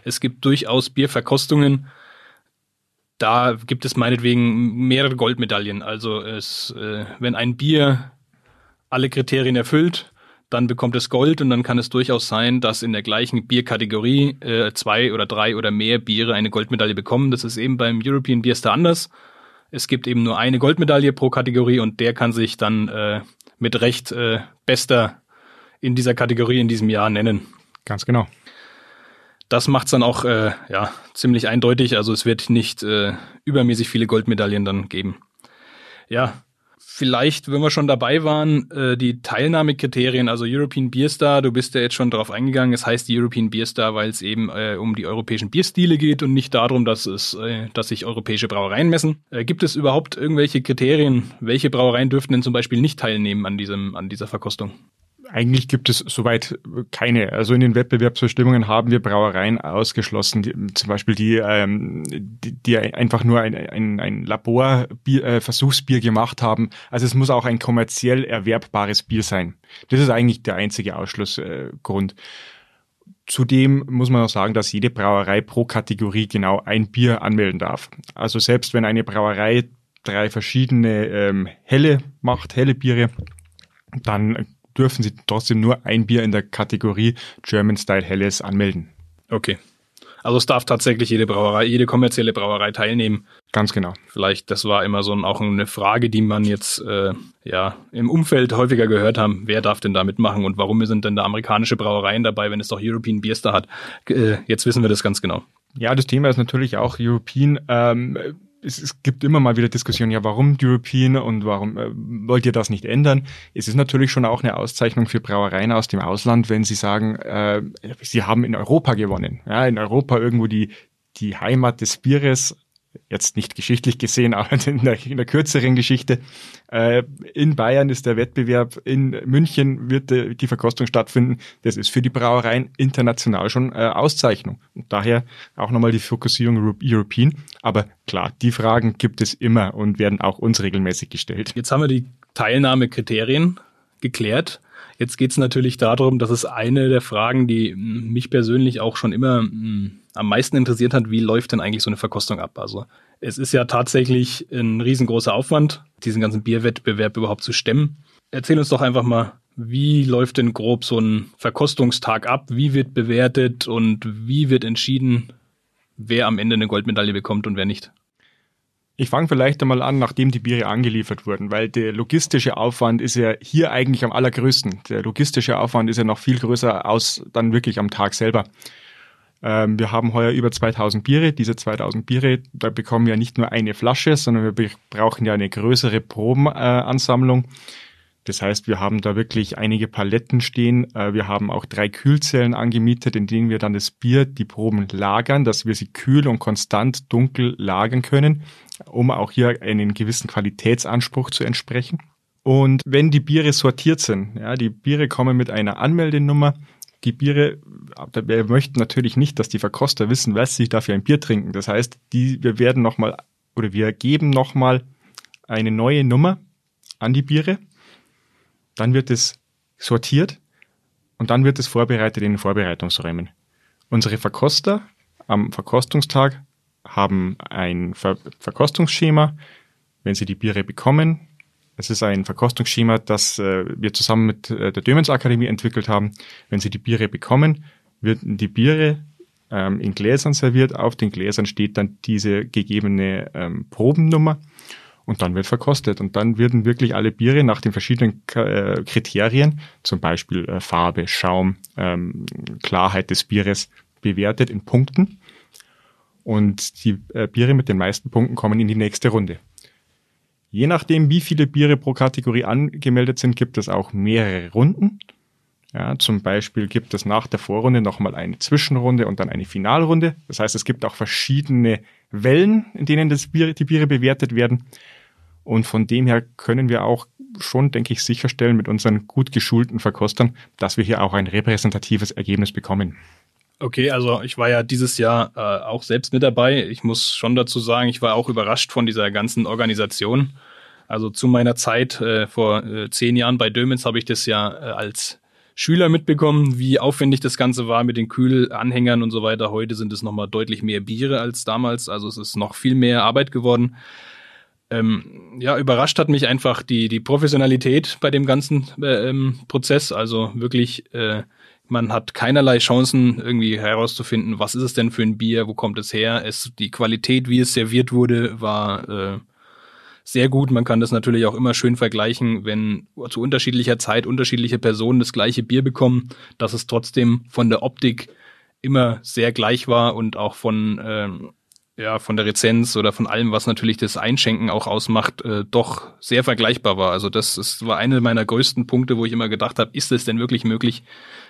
Es 0.08 0.20
gibt 0.20 0.44
durchaus 0.46 0.90
Bierverkostungen, 0.90 1.88
da 3.18 3.58
gibt 3.66 3.84
es 3.86 3.98
meinetwegen 3.98 4.88
mehrere 4.88 5.16
Goldmedaillen. 5.16 5.82
Also 5.82 6.22
es, 6.22 6.74
äh, 6.78 7.06
wenn 7.20 7.36
ein 7.36 7.58
Bier 7.58 8.12
alle 8.90 9.10
Kriterien 9.10 9.56
erfüllt, 9.56 10.14
dann 10.50 10.68
bekommt 10.68 10.96
es 10.96 11.10
Gold 11.10 11.42
und 11.42 11.50
dann 11.50 11.64
kann 11.64 11.78
es 11.78 11.90
durchaus 11.90 12.28
sein, 12.28 12.62
dass 12.62 12.84
in 12.84 12.94
der 12.94 13.02
gleichen 13.02 13.48
Bierkategorie 13.48 14.38
äh, 14.40 14.72
zwei 14.74 15.14
oder 15.14 15.26
drei 15.26 15.56
oder 15.56 15.72
mehr 15.72 16.00
Biere 16.00 16.34
eine 16.36 16.50
Goldmedaille 16.50 16.96
bekommen. 16.96 17.32
Das 17.32 17.44
ist 17.44 17.58
eben 17.58 17.76
beim 17.76 18.02
European 18.04 18.42
Beer 18.42 18.56
Star 18.56 18.74
anders. 18.74 19.10
Es 19.72 19.88
gibt 19.88 20.08
eben 20.08 20.24
nur 20.24 20.38
eine 20.38 20.60
Goldmedaille 20.60 21.12
pro 21.12 21.30
Kategorie 21.30 21.80
und 21.80 22.00
der 22.00 22.14
kann 22.14 22.32
sich 22.32 22.56
dann 22.56 22.88
äh, 22.88 23.22
mit 23.60 23.82
Recht 23.82 24.14
äh, 24.14 24.40
bester 24.66 25.22
in 25.82 25.96
dieser 25.96 26.14
Kategorie 26.14 26.62
in 26.62 26.70
diesem 26.70 26.90
Jahr 26.90 27.10
nennen. 27.10 27.42
Ganz 27.84 28.06
genau. 28.06 28.28
Das 29.50 29.68
macht's 29.68 29.92
dann 29.92 30.04
auch 30.04 30.26
äh, 30.26 30.52
ja 30.70 30.92
ziemlich 31.14 31.48
eindeutig. 31.48 31.96
Also 31.96 32.14
es 32.14 32.26
wird 32.26 32.50
nicht 32.50 32.84
äh, 32.84 33.14
übermäßig 33.46 33.90
viele 33.90 34.08
Goldmedaillen 34.08 34.66
dann 34.66 34.90
geben. 34.90 35.18
Ja, 36.10 36.34
vielleicht, 36.98 37.52
wenn 37.52 37.62
wir 37.62 37.70
schon 37.70 37.88
dabei 37.88 38.24
waren, 38.24 38.72
äh, 38.72 38.98
die 38.98 39.22
Teilnahmekriterien, 39.22 40.30
also 40.30 40.46
European 40.48 40.90
Beer 40.90 41.10
Star, 41.10 41.44
du 41.44 41.52
bist 41.52 41.76
ja 41.76 41.82
jetzt 41.82 41.94
schon 41.94 42.10
drauf 42.10 42.32
eingegangen, 42.32 42.74
es 42.74 42.88
heißt 42.88 43.08
European 43.12 43.52
Beer 43.52 43.68
Star, 43.68 43.94
weil 43.94 44.10
es 44.10 44.24
eben 44.24 44.50
äh, 44.50 44.78
um 44.80 44.96
die 44.96 45.06
europäischen 45.06 45.52
Bierstile 45.52 46.00
geht 46.00 46.24
und 46.24 46.34
nicht 46.34 46.56
darum, 46.56 46.86
dass 46.86 47.06
es, 47.06 47.36
äh, 47.36 47.68
dass 47.74 47.90
sich 47.90 48.06
europäische 48.06 48.48
Brauereien 48.48 48.90
messen. 48.90 49.24
Äh, 49.30 49.46
gibt 49.46 49.62
es 49.62 49.76
überhaupt 49.76 50.18
irgendwelche 50.18 50.64
Kriterien? 50.64 51.32
Welche 51.40 51.70
Brauereien 51.70 52.10
dürften 52.10 52.34
denn 52.34 52.42
zum 52.44 52.54
Beispiel 52.54 52.82
nicht 52.82 52.98
teilnehmen 52.98 53.46
an 53.46 53.60
diesem, 53.60 53.96
an 53.96 54.10
dieser 54.10 54.26
Verkostung? 54.26 54.72
Eigentlich 55.30 55.68
gibt 55.68 55.90
es 55.90 56.00
soweit 56.00 56.58
keine. 56.92 57.34
Also 57.34 57.54
in 57.54 57.60
den 57.60 57.76
Wettbewerbsbestimmungen 57.76 58.68
haben 58.68 58.92
wir 58.92 59.02
Brauereien 59.02 59.60
ausgeschlossen, 59.60 60.42
die, 60.42 60.54
zum 60.74 60.90
Beispiel 60.90 61.16
die, 61.16 61.38
ähm, 61.38 62.04
die, 62.08 62.54
die 62.54 62.78
einfach 62.78 63.24
nur 63.24 63.42
ein, 63.42 63.56
ein, 63.56 64.00
ein 64.00 64.26
Laborversuchsbier 64.26 65.98
äh, 65.98 66.02
gemacht 66.02 66.42
haben. 66.42 66.70
Also 66.90 67.06
es 67.06 67.14
muss 67.14 67.30
auch 67.30 67.46
ein 67.46 67.60
kommerziell 67.60 68.24
erwerbbares 68.24 69.04
Bier 69.04 69.24
sein. 69.24 69.56
Das 69.90 70.00
ist 70.00 70.10
eigentlich 70.10 70.44
der 70.44 70.56
einzige 70.56 70.96
Ausschlussgrund. 70.96 72.14
Äh, 72.14 72.16
Zudem 73.26 73.84
muss 73.90 74.10
man 74.10 74.24
auch 74.24 74.30
sagen, 74.30 74.54
dass 74.54 74.72
jede 74.72 74.90
Brauerei 74.90 75.42
pro 75.42 75.66
Kategorie 75.66 76.28
genau 76.28 76.62
ein 76.64 76.92
Bier 76.92 77.22
anmelden 77.22 77.60
darf. 77.60 77.90
Also 78.16 78.40
selbst 78.40 78.74
wenn 78.74 78.86
eine 78.86 79.04
Brauerei 79.04 79.66
drei 80.04 80.30
verschiedene 80.30 81.06
ähm, 81.08 81.50
helle 81.64 82.00
macht, 82.22 82.56
helle 82.56 82.74
Biere, 82.74 83.10
dann 84.04 84.46
dürfen 84.78 85.04
sie 85.04 85.14
trotzdem 85.28 85.60
nur 85.60 85.86
ein 85.86 86.06
Bier 86.06 86.24
in 86.24 86.32
der 86.32 86.44
Kategorie 86.44 87.16
German 87.42 87.78
Style 87.78 88.04
Helles 88.04 88.42
anmelden. 88.42 88.90
Okay. 89.30 89.58
Also 90.24 90.38
es 90.38 90.46
darf 90.46 90.66
tatsächlich 90.66 91.10
jede 91.10 91.26
Brauerei, 91.26 91.64
jede 91.64 91.86
kommerzielle 91.86 92.34
Brauerei 92.34 92.72
teilnehmen. 92.72 93.26
Ganz 93.54 93.72
genau. 93.72 93.94
Vielleicht, 94.08 94.52
das 94.52 94.66
war 94.66 94.84
immer 94.84 95.02
so 95.02 95.14
ein, 95.14 95.24
auch 95.24 95.40
eine 95.40 95.68
Frage, 95.68 96.10
die 96.10 96.22
man 96.22 96.44
jetzt 96.44 96.82
äh, 96.82 97.14
ja 97.46 97.78
im 97.94 98.10
Umfeld 98.10 98.52
häufiger 98.52 98.88
gehört 98.88 99.18
haben. 99.18 99.44
Wer 99.46 99.62
darf 99.62 99.80
denn 99.80 99.94
da 99.94 100.04
mitmachen 100.04 100.44
und 100.44 100.58
warum 100.58 100.86
sind 100.86 101.06
denn 101.06 101.16
da 101.16 101.24
amerikanische 101.24 101.78
Brauereien 101.78 102.24
dabei, 102.24 102.52
wenn 102.52 102.60
es 102.60 102.68
doch 102.68 102.80
European 102.82 103.22
Beer 103.22 103.36
Star 103.36 103.54
hat? 103.54 103.68
Äh, 104.10 104.40
jetzt 104.48 104.66
wissen 104.66 104.82
wir 104.82 104.90
das 104.90 105.02
ganz 105.02 105.22
genau. 105.22 105.44
Ja, 105.78 105.96
das 105.96 106.08
Thema 106.08 106.28
ist 106.28 106.38
natürlich 106.38 106.76
auch 106.76 106.98
European. 107.00 107.60
Ähm, 107.70 108.18
es, 108.62 108.82
es, 108.82 109.02
gibt 109.04 109.24
immer 109.24 109.40
mal 109.40 109.58
wieder 109.58 109.70
Diskussionen, 109.70 110.12
ja, 110.12 110.24
warum 110.24 110.58
European 110.62 111.18
und 111.18 111.46
warum 111.46 111.78
äh, 111.78 111.90
wollt 111.94 112.46
ihr 112.46 112.52
das 112.52 112.70
nicht 112.70 112.86
ändern? 112.86 113.28
Es 113.54 113.68
ist 113.68 113.76
natürlich 113.76 114.12
schon 114.12 114.26
auch 114.26 114.44
eine 114.44 114.58
Auszeichnung 114.58 115.08
für 115.08 115.20
Brauereien 115.20 115.72
aus 115.72 115.88
dem 115.88 116.00
Ausland, 116.00 116.50
wenn 116.50 116.64
sie 116.64 116.76
sagen, 116.76 117.16
äh, 117.18 117.62
sie 118.02 118.24
haben 118.24 118.44
in 118.44 118.56
Europa 118.56 118.94
gewonnen. 118.94 119.42
Ja, 119.46 119.66
in 119.68 119.78
Europa 119.78 120.18
irgendwo 120.18 120.48
die, 120.48 120.72
die 121.18 121.38
Heimat 121.38 121.82
des 121.82 121.98
Bieres 121.98 122.56
jetzt 123.10 123.36
nicht 123.36 123.56
geschichtlich 123.56 123.98
gesehen, 123.98 124.34
aber 124.34 124.54
in 124.66 124.84
der, 124.84 125.06
in 125.06 125.18
der 125.18 125.26
kürzeren 125.26 125.76
Geschichte. 125.76 126.20
Äh, 126.72 127.04
in 127.34 127.56
Bayern 127.56 127.90
ist 127.90 128.06
der 128.06 128.18
Wettbewerb, 128.18 128.80
in 128.84 129.12
München 129.26 129.90
wird 129.90 130.10
die, 130.12 130.36
die 130.36 130.48
Verkostung 130.48 130.88
stattfinden. 130.88 131.40
Das 131.62 131.78
ist 131.78 131.90
für 131.90 132.02
die 132.02 132.10
Brauereien 132.10 132.70
international 132.78 133.50
schon 133.50 133.72
äh, 133.72 133.92
Auszeichnung. 133.94 134.60
Und 134.76 134.86
daher 134.90 135.24
auch 135.56 135.72
nochmal 135.72 135.92
die 135.92 136.00
Fokussierung 136.00 136.76
European. 136.84 137.34
Aber 137.62 137.86
klar, 138.06 138.34
die 138.42 138.52
Fragen 138.52 138.98
gibt 138.98 139.22
es 139.22 139.34
immer 139.34 139.74
und 139.74 140.00
werden 140.00 140.22
auch 140.22 140.40
uns 140.40 140.62
regelmäßig 140.62 141.10
gestellt. 141.10 141.54
Jetzt 141.56 141.72
haben 141.72 141.82
wir 141.82 141.88
die 141.88 142.06
Teilnahmekriterien 142.34 143.60
geklärt. 144.02 144.62
Jetzt 145.00 145.18
geht 145.18 145.32
es 145.32 145.38
natürlich 145.38 145.78
darum, 145.78 146.18
dass 146.18 146.32
es 146.32 146.46
eine 146.46 146.90
der 146.90 147.02
Fragen, 147.02 147.48
die 147.48 147.76
mich 147.76 148.30
persönlich 148.30 148.80
auch 148.80 148.98
schon 148.98 149.14
immer 149.14 149.44
am 150.18 150.28
meisten 150.28 150.58
interessiert 150.58 150.94
hat, 150.94 151.10
wie 151.10 151.20
läuft 151.20 151.52
denn 151.52 151.62
eigentlich 151.62 151.84
so 151.84 151.90
eine 151.90 151.98
Verkostung 151.98 152.40
ab? 152.40 152.58
Also 152.60 152.86
es 153.20 153.38
ist 153.38 153.52
ja 153.52 153.66
tatsächlich 153.66 154.48
ein 154.52 154.82
riesengroßer 154.82 155.34
Aufwand, 155.34 155.84
diesen 156.04 156.22
ganzen 156.22 156.44
Bierwettbewerb 156.44 157.18
überhaupt 157.18 157.44
zu 157.44 157.54
stemmen. 157.54 157.98
Erzähl 158.32 158.60
uns 158.60 158.70
doch 158.70 158.82
einfach 158.82 159.04
mal, 159.04 159.34
wie 159.56 160.04
läuft 160.04 160.38
denn 160.38 160.54
grob 160.54 160.84
so 160.84 161.00
ein 161.00 161.32
Verkostungstag 161.38 162.28
ab? 162.28 162.46
Wie 162.50 162.74
wird 162.74 162.94
bewertet 162.94 163.68
und 163.68 164.06
wie 164.06 164.50
wird 164.50 164.64
entschieden, 164.64 165.34
wer 165.98 166.28
am 166.28 166.38
Ende 166.38 166.54
eine 166.54 166.68
Goldmedaille 166.68 167.14
bekommt 167.14 167.48
und 167.48 167.56
wer 167.56 167.66
nicht? 167.66 167.92
Ich 169.00 169.10
fange 169.10 169.28
vielleicht 169.28 169.62
einmal 169.62 169.84
an, 169.84 170.00
nachdem 170.00 170.32
die 170.32 170.40
Biere 170.40 170.66
angeliefert 170.66 171.28
wurden, 171.28 171.52
weil 171.52 171.70
der 171.70 171.94
logistische 171.94 172.58
Aufwand 172.58 173.00
ist 173.00 173.16
ja 173.16 173.36
hier 173.42 173.72
eigentlich 173.72 174.04
am 174.04 174.12
allergrößten. 174.12 174.82
Der 174.90 175.04
logistische 175.04 175.60
Aufwand 175.60 175.90
ist 175.90 175.98
ja 175.98 176.04
noch 176.04 176.18
viel 176.18 176.40
größer 176.40 176.84
aus 176.86 177.24
dann 177.32 177.54
wirklich 177.54 177.78
am 177.78 177.92
Tag 177.92 178.16
selber. 178.16 178.46
Ähm, 179.42 179.78
wir 179.80 179.92
haben 179.92 180.14
heuer 180.14 180.32
über 180.32 180.52
2000 180.52 181.04
Biere. 181.04 181.34
Diese 181.34 181.56
2000 181.56 182.06
Biere, 182.06 182.40
da 182.54 182.70
bekommen 182.70 183.06
wir 183.06 183.18
nicht 183.18 183.38
nur 183.38 183.52
eine 183.52 183.74
Flasche, 183.74 184.16
sondern 184.18 184.58
wir 184.58 184.70
brauchen 184.90 185.26
ja 185.26 185.34
eine 185.34 185.50
größere 185.50 186.02
Probenansammlung. 186.02 187.46
Äh, 187.46 187.48
das 188.28 188.42
heißt, 188.42 188.68
wir 188.68 188.82
haben 188.82 189.00
da 189.00 189.16
wirklich 189.16 189.58
einige 189.58 189.88
Paletten 189.88 190.42
stehen. 190.42 190.94
Äh, 190.94 191.14
wir 191.14 191.28
haben 191.28 191.50
auch 191.50 191.66
drei 191.66 191.88
Kühlzellen 191.88 192.54
angemietet, 192.54 193.16
in 193.16 193.26
denen 193.26 193.50
wir 193.50 193.58
dann 193.58 193.74
das 193.74 193.92
Bier, 193.92 194.26
die 194.26 194.44
Proben 194.44 194.88
lagern, 194.92 195.46
dass 195.46 195.66
wir 195.66 195.76
sie 195.76 195.88
kühl 195.88 196.28
und 196.28 196.40
konstant 196.40 197.12
dunkel 197.12 197.56
lagern 197.58 198.02
können, 198.02 198.44
um 198.86 199.12
auch 199.12 199.32
hier 199.32 199.62
einen 199.62 199.94
gewissen 199.94 200.28
Qualitätsanspruch 200.28 201.30
zu 201.32 201.46
entsprechen. 201.46 202.00
Und 202.44 202.82
wenn 202.86 203.12
die 203.12 203.20
Biere 203.20 203.54
sortiert 203.54 204.00
sind, 204.00 204.38
ja, 204.38 204.56
die 204.56 204.70
Biere 204.70 205.08
kommen 205.08 205.38
mit 205.38 205.50
einer 205.50 205.80
Anmeldenummer, 205.80 206.54
die 207.04 207.12
Biere, 207.12 207.60
wir 208.14 208.44
möchten 208.46 208.80
natürlich 208.80 209.18
nicht, 209.18 209.40
dass 209.40 209.50
die 209.50 209.60
Verkoster 209.60 210.10
wissen, 210.10 210.36
was 210.36 210.56
sie 210.56 210.68
dafür 210.68 210.96
ein 210.96 211.04
Bier 211.04 211.20
trinken. 211.20 211.52
Das 211.52 211.68
heißt, 211.68 211.98
die, 212.14 212.42
wir 212.44 212.60
werden 212.60 212.82
nochmal 212.82 213.18
oder 213.56 213.74
wir 213.74 213.92
geben 213.94 214.30
nochmal 214.30 214.84
eine 215.48 215.72
neue 215.72 216.04
Nummer 216.04 216.40
an 217.00 217.14
die 217.14 217.22
Biere. 217.22 217.60
Dann 218.76 218.94
wird 218.94 219.10
es 219.10 219.40
sortiert 219.78 220.40
und 221.18 221.30
dann 221.30 221.44
wird 221.44 221.60
es 221.60 221.68
vorbereitet 221.68 222.24
in 222.24 222.34
den 222.34 222.38
Vorbereitungsräumen. 222.38 223.30
Unsere 223.90 224.18
Verkoster 224.18 224.82
am 225.28 225.52
Verkostungstag 225.52 226.42
haben 226.86 227.38
ein 227.40 227.94
Ver 227.94 228.18
Verkostungsschema. 228.40 229.38
Wenn 230.04 230.16
sie 230.16 230.26
die 230.26 230.36
Biere 230.36 230.64
bekommen, 230.64 231.28
es 231.78 231.92
ist 231.92 232.04
ein 232.04 232.26
Verkostungsschema, 232.26 232.98
das 232.98 233.38
äh, 233.38 233.66
wir 233.78 233.94
zusammen 233.94 234.26
mit 234.26 234.50
äh, 234.50 234.72
der 234.72 234.84
Dömens 234.84 235.10
Akademie 235.10 235.46
entwickelt 235.46 235.88
haben. 235.88 236.12
Wenn 236.50 236.60
Sie 236.60 236.72
die 236.72 236.80
Biere 236.80 237.08
bekommen, 237.08 237.66
werden 238.02 238.38
die 238.38 238.48
Biere 238.48 239.04
ähm, 239.52 239.80
in 239.80 239.94
Gläsern 239.94 240.34
serviert. 240.34 240.76
Auf 240.76 240.96
den 240.96 241.12
Gläsern 241.12 241.46
steht 241.46 241.78
dann 241.78 242.00
diese 242.06 242.46
gegebene 242.46 243.30
ähm, 243.36 243.68
Probennummer 243.70 244.40
und 245.06 245.22
dann 245.22 245.36
wird 245.36 245.46
verkostet. 245.46 246.02
Und 246.02 246.16
dann 246.16 246.40
werden 246.40 246.66
wirklich 246.66 246.96
alle 246.96 247.12
Biere 247.12 247.44
nach 247.44 247.62
den 247.62 247.72
verschiedenen 247.72 248.24
äh, 248.34 248.84
Kriterien, 248.84 249.62
zum 249.84 250.00
Beispiel 250.00 250.46
äh, 250.46 250.60
Farbe, 250.60 251.08
Schaum, 251.08 251.58
ähm, 251.78 252.26
Klarheit 252.64 253.12
des 253.12 253.24
Bieres, 253.24 253.70
bewertet 254.02 254.50
in 254.50 254.66
Punkten. 254.66 255.20
Und 256.24 256.84
die 256.84 256.98
äh, 257.14 257.28
Biere 257.28 257.54
mit 257.54 257.70
den 257.70 257.78
meisten 257.78 258.10
Punkten 258.10 258.36
kommen 258.36 258.60
in 258.60 258.68
die 258.68 258.76
nächste 258.76 259.10
Runde. 259.10 259.40
Je 260.50 260.68
nachdem, 260.68 261.10
wie 261.10 261.22
viele 261.22 261.48
Biere 261.48 261.78
pro 261.78 261.94
Kategorie 261.94 262.46
angemeldet 262.46 263.20
sind, 263.20 263.36
gibt 263.36 263.58
es 263.58 263.70
auch 263.70 263.94
mehrere 263.94 264.52
Runden. 264.52 265.00
Ja, 265.74 265.98
zum 266.00 266.22
Beispiel 266.22 266.68
gibt 266.68 266.94
es 266.94 267.06
nach 267.06 267.28
der 267.28 267.40
Vorrunde 267.40 267.82
nochmal 267.82 268.16
eine 268.16 268.40
Zwischenrunde 268.40 269.06
und 269.06 269.20
dann 269.20 269.30
eine 269.30 269.46
Finalrunde. 269.46 270.16
Das 270.28 270.40
heißt, 270.40 270.56
es 270.56 270.64
gibt 270.64 270.86
auch 270.86 270.96
verschiedene 270.96 271.82
Wellen, 272.10 272.68
in 272.74 272.86
denen 272.86 273.10
das 273.10 273.28
Bier, 273.28 273.54
die 273.54 273.66
Biere 273.66 273.86
bewertet 273.86 274.34
werden. 274.34 274.64
Und 275.44 275.66
von 275.66 275.86
dem 275.86 276.08
her 276.08 276.24
können 276.38 276.70
wir 276.70 276.84
auch 276.84 277.08
schon, 277.40 277.72
denke 277.72 277.94
ich, 277.94 278.04
sicherstellen 278.04 278.58
mit 278.58 278.68
unseren 278.68 279.08
gut 279.08 279.32
geschulten 279.32 279.80
Verkostern, 279.80 280.36
dass 280.58 280.78
wir 280.78 280.84
hier 280.84 281.02
auch 281.02 281.14
ein 281.14 281.28
repräsentatives 281.28 282.12
Ergebnis 282.12 282.52
bekommen. 282.52 282.96
Okay, 283.60 283.90
also 283.90 284.22
ich 284.22 284.38
war 284.38 284.50
ja 284.50 284.62
dieses 284.62 285.00
Jahr 285.00 285.32
äh, 285.36 285.66
auch 285.66 285.82
selbst 285.82 286.14
mit 286.14 286.22
dabei. 286.22 286.68
Ich 286.68 286.84
muss 286.84 287.16
schon 287.16 287.36
dazu 287.36 287.60
sagen, 287.60 287.90
ich 287.90 288.04
war 288.04 288.14
auch 288.14 288.30
überrascht 288.30 288.72
von 288.72 288.86
dieser 288.86 289.10
ganzen 289.10 289.48
Organisation. 289.48 290.34
Also 290.88 291.10
zu 291.10 291.28
meiner 291.28 291.56
Zeit 291.56 292.00
äh, 292.00 292.28
vor 292.28 292.64
äh, 292.64 292.90
zehn 292.92 293.16
Jahren 293.16 293.40
bei 293.40 293.50
Dömens 293.50 293.86
habe 293.86 293.98
ich 293.98 294.06
das 294.06 294.28
ja 294.28 294.54
äh, 294.54 294.72
als 294.74 295.20
Schüler 295.56 295.90
mitbekommen, 295.90 296.60
wie 296.60 296.80
aufwendig 296.80 297.20
das 297.20 297.36
Ganze 297.36 297.68
war 297.68 297.84
mit 297.84 297.98
den 297.98 298.10
Kühlanhängern 298.10 299.02
und 299.02 299.10
so 299.10 299.24
weiter. 299.24 299.50
Heute 299.50 299.74
sind 299.74 299.92
es 299.92 300.04
nochmal 300.04 300.28
deutlich 300.28 300.62
mehr 300.62 300.82
Biere 300.82 301.20
als 301.20 301.44
damals. 301.44 301.90
Also 301.90 302.08
es 302.08 302.18
ist 302.18 302.38
noch 302.38 302.54
viel 302.54 302.76
mehr 302.76 303.04
Arbeit 303.04 303.32
geworden. 303.32 303.76
Ähm, 304.70 305.40
ja, 305.40 305.58
überrascht 305.58 305.98
hat 305.98 306.10
mich 306.10 306.28
einfach 306.28 306.62
die, 306.62 306.90
die 306.90 307.00
Professionalität 307.00 307.98
bei 308.02 308.12
dem 308.12 308.28
ganzen 308.28 308.68
äh, 308.84 309.10
ähm, 309.10 309.40
Prozess. 309.48 309.92
Also 309.92 310.32
wirklich 310.36 310.94
äh, 310.94 311.24
man 311.70 311.92
hat 311.92 312.14
keinerlei 312.14 312.60
Chancen, 312.60 313.20
irgendwie 313.20 313.60
herauszufinden, 313.60 314.40
was 314.40 314.56
ist 314.56 314.64
es 314.64 314.74
denn 314.74 314.92
für 314.92 315.04
ein 315.04 315.18
Bier, 315.18 315.48
wo 315.48 315.54
kommt 315.54 315.78
es 315.78 315.94
her. 315.94 316.24
Es, 316.26 316.52
die 316.58 316.72
Qualität, 316.72 317.28
wie 317.28 317.40
es 317.40 317.54
serviert 317.54 317.92
wurde, 317.92 318.40
war 318.42 318.90
äh, 318.90 319.20
sehr 320.04 320.30
gut. 320.30 320.52
Man 320.52 320.64
kann 320.64 320.80
das 320.80 320.92
natürlich 320.92 321.26
auch 321.26 321.36
immer 321.36 321.54
schön 321.54 321.76
vergleichen, 321.76 322.46
wenn 322.46 322.88
zu 323.10 323.22
unterschiedlicher 323.22 323.78
Zeit 323.78 324.08
unterschiedliche 324.08 324.58
Personen 324.58 325.00
das 325.00 325.12
gleiche 325.12 325.44
Bier 325.44 325.64
bekommen, 325.64 326.10
dass 326.38 326.54
es 326.54 326.66
trotzdem 326.68 327.26
von 327.30 327.50
der 327.50 327.62
Optik 327.62 328.08
immer 328.62 329.00
sehr 329.04 329.32
gleich 329.32 329.68
war 329.68 329.96
und 329.96 330.16
auch 330.16 330.36
von 330.36 330.80
ähm, 330.84 331.32
ja, 331.78 332.00
von 332.00 332.18
der 332.18 332.26
Rezenz 332.26 332.76
oder 332.76 332.92
von 332.92 333.06
allem, 333.06 333.32
was 333.32 333.46
natürlich 333.46 333.78
das 333.78 333.98
Einschenken 333.98 334.50
auch 334.50 334.66
ausmacht, 334.66 335.24
äh, 335.24 335.46
doch 335.50 335.92
sehr 336.00 336.24
vergleichbar 336.24 336.76
war. 336.76 336.92
Also 336.92 337.10
das 337.10 337.38
ist, 337.38 337.66
war 337.66 337.78
eine 337.78 338.02
meiner 338.02 338.26
größten 338.26 338.66
Punkte, 338.66 338.98
wo 338.98 339.06
ich 339.06 339.12
immer 339.12 339.30
gedacht 339.30 339.60
habe, 339.60 339.70
ist 339.74 339.92
es 339.92 340.04
denn 340.04 340.18
wirklich 340.18 340.44
möglich, 340.44 340.84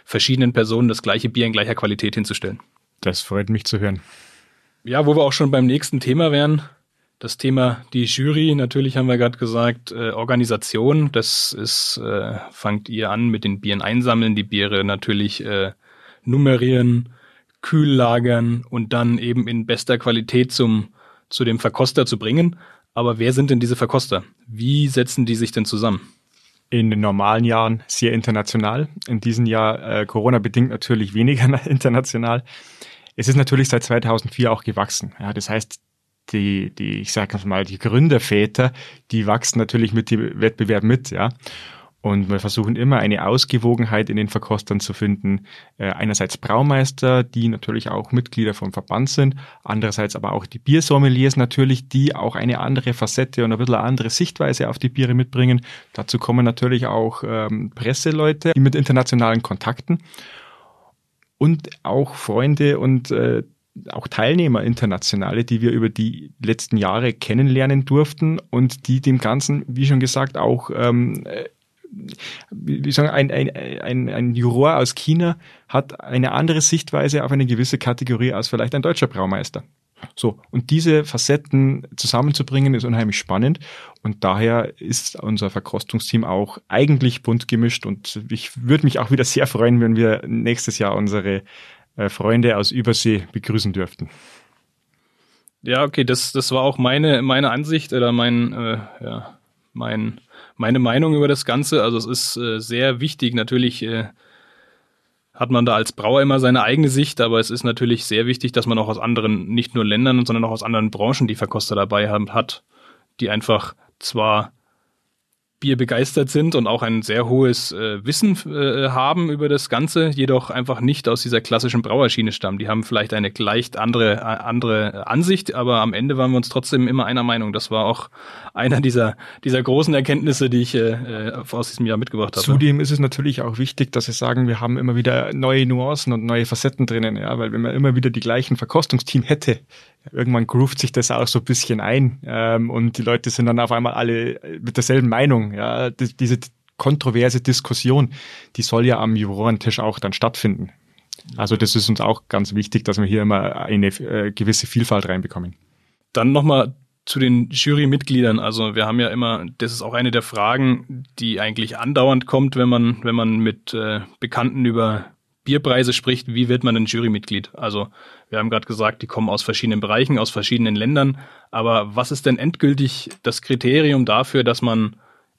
verschiedenen 0.05 0.53
Personen 0.53 0.87
das 0.87 1.01
gleiche 1.01 1.27
Bier 1.27 1.45
in 1.45 1.51
gleicher 1.51 1.75
Qualität 1.75 2.15
hinzustellen? 2.15 2.61
Das 3.01 3.21
freut 3.21 3.49
mich 3.49 3.65
zu 3.65 3.79
hören. 3.79 3.99
Ja, 4.85 5.05
wo 5.05 5.17
wir 5.17 5.23
auch 5.23 5.33
schon 5.33 5.51
beim 5.51 5.65
nächsten 5.65 5.99
Thema 5.99 6.31
wären, 6.31 6.61
das 7.19 7.37
Thema 7.37 7.83
die 7.91 8.05
Jury, 8.05 8.55
natürlich 8.55 8.95
haben 8.95 9.07
wir 9.07 9.17
gerade 9.17 9.37
gesagt, 9.37 9.91
äh, 9.91 10.11
Organisation, 10.11 11.11
das 11.11 11.51
ist, 11.51 11.97
äh, 11.97 12.37
fangt 12.51 12.87
ihr 12.87 13.09
an 13.09 13.27
mit 13.27 13.43
den 13.43 13.59
Bieren 13.59 13.81
einsammeln, 13.81 14.35
die 14.35 14.43
Biere 14.43 14.85
natürlich 14.85 15.43
äh, 15.43 15.73
nummerieren, 16.23 17.09
kühl 17.61 17.89
lagern 17.89 18.63
und 18.69 18.93
dann 18.93 19.17
eben 19.17 19.47
in 19.47 19.65
bester 19.65 19.97
Qualität 19.97 20.51
zum, 20.51 20.89
zu 21.29 21.43
dem 21.43 21.59
Verkoster 21.59 22.05
zu 22.05 22.17
bringen. 22.17 22.57
Aber 22.93 23.19
wer 23.19 23.33
sind 23.33 23.49
denn 23.49 23.59
diese 23.59 23.75
Verkoster? 23.75 24.23
Wie 24.47 24.87
setzen 24.87 25.25
die 25.25 25.35
sich 25.35 25.51
denn 25.51 25.65
zusammen? 25.65 26.01
In 26.69 26.89
den 26.89 26.99
normalen 26.99 27.43
Jahren 27.43 27.83
sehr 27.87 28.11
international. 28.11 28.89
In 29.07 29.21
diesem 29.21 29.45
Jahr 29.45 30.01
äh, 30.01 30.05
Corona-bedingt 30.05 30.69
natürlich 30.69 31.13
weniger 31.13 31.65
international. 31.67 32.43
Es 33.15 33.27
ist 33.27 33.35
natürlich 33.35 33.69
seit 33.69 33.83
2004 33.83 34.51
auch 34.51 34.63
gewachsen. 34.63 35.13
Ja, 35.19 35.33
das 35.33 35.49
heißt, 35.49 35.79
die, 36.31 36.73
die, 36.73 36.99
ich 36.99 37.13
sage 37.13 37.37
mal, 37.45 37.63
die 37.63 37.77
Gründerväter, 37.77 38.73
die 39.11 39.27
wachsen 39.27 39.59
natürlich 39.59 39.93
mit 39.93 40.11
dem 40.11 40.39
Wettbewerb 40.39 40.83
mit, 40.83 41.11
ja. 41.11 41.29
Und 42.07 42.29
wir 42.29 42.39
versuchen 42.39 42.75
immer 42.75 42.97
eine 42.97 43.25
Ausgewogenheit 43.25 44.09
in 44.09 44.17
den 44.17 44.27
Verkostern 44.27 44.79
zu 44.79 44.93
finden. 44.93 45.45
Äh, 45.77 45.89
einerseits 45.89 46.37
Braumeister, 46.37 47.23
die 47.23 47.49
natürlich 47.49 47.89
auch 47.89 48.11
Mitglieder 48.11 48.53
vom 48.53 48.73
Verband 48.73 49.09
sind. 49.09 49.35
Andererseits 49.63 50.15
aber 50.15 50.31
auch 50.31 50.45
die 50.45 50.59
Biersommeliers 50.59 51.35
natürlich, 51.35 51.89
die 51.89 52.15
auch 52.15 52.35
eine 52.35 52.59
andere 52.59 52.93
Facette 52.93 53.43
und 53.43 53.51
ein 53.51 53.57
bisschen 53.57 53.75
eine 53.75 53.83
andere 53.83 54.09
Sichtweise 54.09 54.69
auf 54.69 54.79
die 54.79 54.89
Biere 54.89 55.13
mitbringen. 55.13 55.61
Dazu 55.93 56.17
kommen 56.17 56.45
natürlich 56.45 56.85
auch 56.85 57.23
ähm, 57.25 57.71
Presseleute 57.75 58.53
die 58.55 58.59
mit 58.59 58.75
internationalen 58.75 59.41
Kontakten 59.41 59.99
und 61.37 61.69
auch 61.83 62.15
Freunde 62.15 62.79
und 62.79 63.11
äh, 63.11 63.43
auch 63.89 64.07
Teilnehmer 64.07 64.63
internationale, 64.63 65.43
die 65.43 65.61
wir 65.61 65.71
über 65.71 65.89
die 65.89 66.33
letzten 66.43 66.77
Jahre 66.77 67.13
kennenlernen 67.13 67.85
durften 67.85 68.39
und 68.49 68.87
die 68.87 69.01
dem 69.01 69.19
Ganzen, 69.19 69.63
wie 69.67 69.85
schon 69.85 69.99
gesagt, 69.99 70.37
auch 70.37 70.71
ähm, 70.73 71.25
äh, 71.25 71.45
wie 72.51 72.91
sagen, 72.91 73.09
ein, 73.09 73.31
ein, 73.31 73.49
ein, 73.81 74.09
ein 74.09 74.35
Juror 74.35 74.77
aus 74.77 74.95
China 74.95 75.37
hat 75.67 76.01
eine 76.01 76.31
andere 76.31 76.61
Sichtweise 76.61 77.23
auf 77.23 77.31
eine 77.31 77.45
gewisse 77.45 77.77
Kategorie 77.77 78.33
als 78.33 78.47
vielleicht 78.47 78.75
ein 78.75 78.81
deutscher 78.81 79.07
Braumeister. 79.07 79.63
So, 80.15 80.39
und 80.51 80.69
diese 80.69 81.05
Facetten 81.05 81.87
zusammenzubringen 81.95 82.75
ist 82.75 82.83
unheimlich 82.83 83.17
spannend 83.17 83.59
und 84.03 84.23
daher 84.23 84.79
ist 84.79 85.15
unser 85.15 85.49
Verkostungsteam 85.49 86.23
auch 86.23 86.59
eigentlich 86.67 87.23
bunt 87.23 87.47
gemischt 87.47 87.85
und 87.85 88.21
ich 88.29 88.51
würde 88.61 88.85
mich 88.85 88.99
auch 88.99 89.09
wieder 89.09 89.23
sehr 89.23 89.47
freuen, 89.47 89.81
wenn 89.81 89.95
wir 89.95 90.21
nächstes 90.27 90.77
Jahr 90.77 90.95
unsere 90.95 91.41
äh, 91.95 92.09
Freunde 92.09 92.57
aus 92.57 92.71
Übersee 92.71 93.27
begrüßen 93.31 93.73
dürften. 93.73 94.09
Ja, 95.63 95.83
okay, 95.83 96.03
das, 96.03 96.31
das 96.31 96.51
war 96.51 96.61
auch 96.61 96.77
meine, 96.77 97.21
meine 97.23 97.49
Ansicht 97.49 97.91
oder 97.91 98.11
mein, 98.11 98.53
äh, 98.53 98.77
ja, 99.01 99.39
mein, 99.73 100.21
meine 100.57 100.79
Meinung 100.79 101.15
über 101.15 101.27
das 101.27 101.45
Ganze. 101.45 101.83
Also 101.83 101.97
es 101.97 102.05
ist 102.05 102.37
äh, 102.37 102.59
sehr 102.59 102.99
wichtig, 102.99 103.33
natürlich 103.33 103.83
äh, 103.83 104.09
hat 105.33 105.51
man 105.51 105.65
da 105.65 105.75
als 105.75 105.91
Brauer 105.91 106.21
immer 106.21 106.39
seine 106.39 106.63
eigene 106.63 106.89
Sicht, 106.89 107.21
aber 107.21 107.39
es 107.39 107.51
ist 107.51 107.63
natürlich 107.63 108.05
sehr 108.05 108.25
wichtig, 108.25 108.51
dass 108.53 108.65
man 108.65 108.79
auch 108.79 108.87
aus 108.87 108.97
anderen, 108.97 109.47
nicht 109.47 109.75
nur 109.75 109.85
Ländern, 109.85 110.25
sondern 110.25 110.43
auch 110.43 110.51
aus 110.51 110.63
anderen 110.63 110.89
Branchen 110.89 111.27
die 111.27 111.35
Verkoster 111.35 111.75
dabei 111.75 112.09
haben, 112.09 112.33
hat, 112.33 112.63
die 113.19 113.29
einfach 113.29 113.75
zwar 113.99 114.51
Bier 115.59 115.75
begeistert 115.75 116.29
sind 116.29 116.53
und 116.53 116.67
auch 116.67 116.83
ein 116.83 117.01
sehr 117.01 117.27
hohes 117.27 117.71
äh, 117.71 118.05
Wissen 118.05 118.37
äh, 118.45 118.89
haben 118.89 119.31
über 119.31 119.49
das 119.49 119.69
Ganze, 119.69 120.09
jedoch 120.09 120.51
einfach 120.51 120.81
nicht 120.81 121.09
aus 121.09 121.23
dieser 121.23 121.41
klassischen 121.41 121.81
Brauerschiene 121.81 122.31
stammen. 122.31 122.59
Die 122.59 122.67
haben 122.67 122.83
vielleicht 122.83 123.11
eine 123.13 123.31
leicht 123.35 123.75
andere, 123.75 124.23
andere 124.23 125.07
Ansicht, 125.07 125.55
aber 125.55 125.81
am 125.81 125.93
Ende 125.93 126.15
waren 126.15 126.29
wir 126.29 126.37
uns 126.37 126.49
trotzdem 126.49 126.87
immer 126.87 127.05
einer 127.05 127.23
Meinung. 127.23 127.53
Das 127.53 127.71
war 127.71 127.85
auch 127.85 128.09
einer 128.53 128.81
dieser, 128.81 129.17
dieser 129.43 129.63
großen 129.63 129.95
Erkenntnisse, 129.95 130.49
die 130.49 130.61
ich 130.61 130.75
äh, 130.75 130.91
äh 130.91 131.43
aus 131.51 131.69
diesem 131.69 131.87
Jahr 131.87 131.97
mitgebracht 131.97 132.35
habe. 132.35 132.45
Zudem 132.45 132.79
ist 132.79 132.91
es 132.91 132.99
natürlich 132.99 133.41
auch 133.41 133.57
wichtig, 133.57 133.91
dass 133.91 134.05
Sie 134.05 134.11
sagen, 134.11 134.47
wir 134.47 134.61
haben 134.61 134.77
immer 134.77 134.95
wieder 134.95 135.33
neue 135.33 135.65
Nuancen 135.65 136.13
und 136.13 136.23
neue 136.23 136.45
Facetten 136.45 136.85
drinnen, 136.85 137.15
ja, 137.15 137.39
weil 137.39 137.51
wenn 137.51 137.61
man 137.61 137.73
immer 137.73 137.95
wieder 137.95 138.11
die 138.11 138.19
gleichen 138.19 138.57
Verkostungsteam 138.57 139.23
hätte, 139.23 139.59
irgendwann 140.11 140.47
groovt 140.47 140.79
sich 140.79 140.91
das 140.91 141.11
auch 141.11 141.27
so 141.27 141.39
ein 141.39 141.45
bisschen 141.45 141.79
ein 141.79 142.19
ähm, 142.25 142.69
und 142.69 142.97
die 142.97 143.01
Leute 143.01 143.29
sind 143.29 143.45
dann 143.45 143.59
auf 143.59 143.71
einmal 143.71 143.93
alle 143.93 144.39
mit 144.61 144.77
derselben 144.77 145.09
Meinung. 145.09 145.53
Ja, 145.53 145.89
die, 145.89 146.15
diese 146.15 146.39
kontroverse 146.77 147.41
Diskussion, 147.41 148.13
die 148.55 148.61
soll 148.61 148.85
ja 148.85 148.99
am 148.99 149.15
Jurorentisch 149.15 149.79
auch 149.79 149.99
dann 149.99 150.13
stattfinden. 150.13 150.71
Also 151.35 151.57
das 151.57 151.75
ist 151.75 151.89
uns 151.89 151.99
auch 151.99 152.23
ganz 152.29 152.55
wichtig, 152.55 152.85
dass 152.85 152.97
wir 152.97 153.05
hier 153.05 153.23
immer 153.23 153.55
eine 153.55 153.87
äh, 153.87 154.31
gewisse 154.31 154.67
Vielfalt 154.67 155.09
reinbekommen. 155.09 155.55
Dann 156.13 156.31
nochmal 156.31 156.75
zu 157.05 157.19
den 157.19 157.49
Jurymitgliedern. 157.49 158.39
Also 158.39 158.75
wir 158.75 158.85
haben 158.85 158.99
ja 158.99 159.07
immer, 159.09 159.45
das 159.57 159.71
ist 159.71 159.81
auch 159.81 159.93
eine 159.93 160.11
der 160.11 160.21
Fragen, 160.21 161.03
die 161.19 161.39
eigentlich 161.39 161.77
andauernd 161.77 162.25
kommt, 162.27 162.55
wenn 162.55 162.69
man, 162.69 163.03
wenn 163.03 163.15
man 163.15 163.37
mit 163.37 163.73
äh, 163.73 164.01
Bekannten 164.19 164.65
über 164.65 165.05
Bierpreise 165.47 165.93
spricht, 165.93 166.27
wie 166.27 166.49
wird 166.49 166.65
man 166.65 166.75
ein 166.75 166.87
Jurymitglied? 166.87 167.51
Also 167.53 167.87
wir 168.29 168.37
haben 168.37 168.49
gerade 168.49 168.67
gesagt, 168.67 169.01
die 169.01 169.07
kommen 169.07 169.29
aus 169.29 169.43
verschiedenen 169.43 169.79
Bereichen, 169.79 170.19
aus 170.19 170.29
verschiedenen 170.29 170.75
Ländern. 170.75 171.19
Aber 171.51 171.95
was 171.95 172.11
ist 172.11 172.25
denn 172.25 172.37
endgültig 172.37 173.09
das 173.23 173.41
Kriterium 173.41 174.03
dafür, 174.03 174.43
dass 174.43 174.61
man 174.61 174.97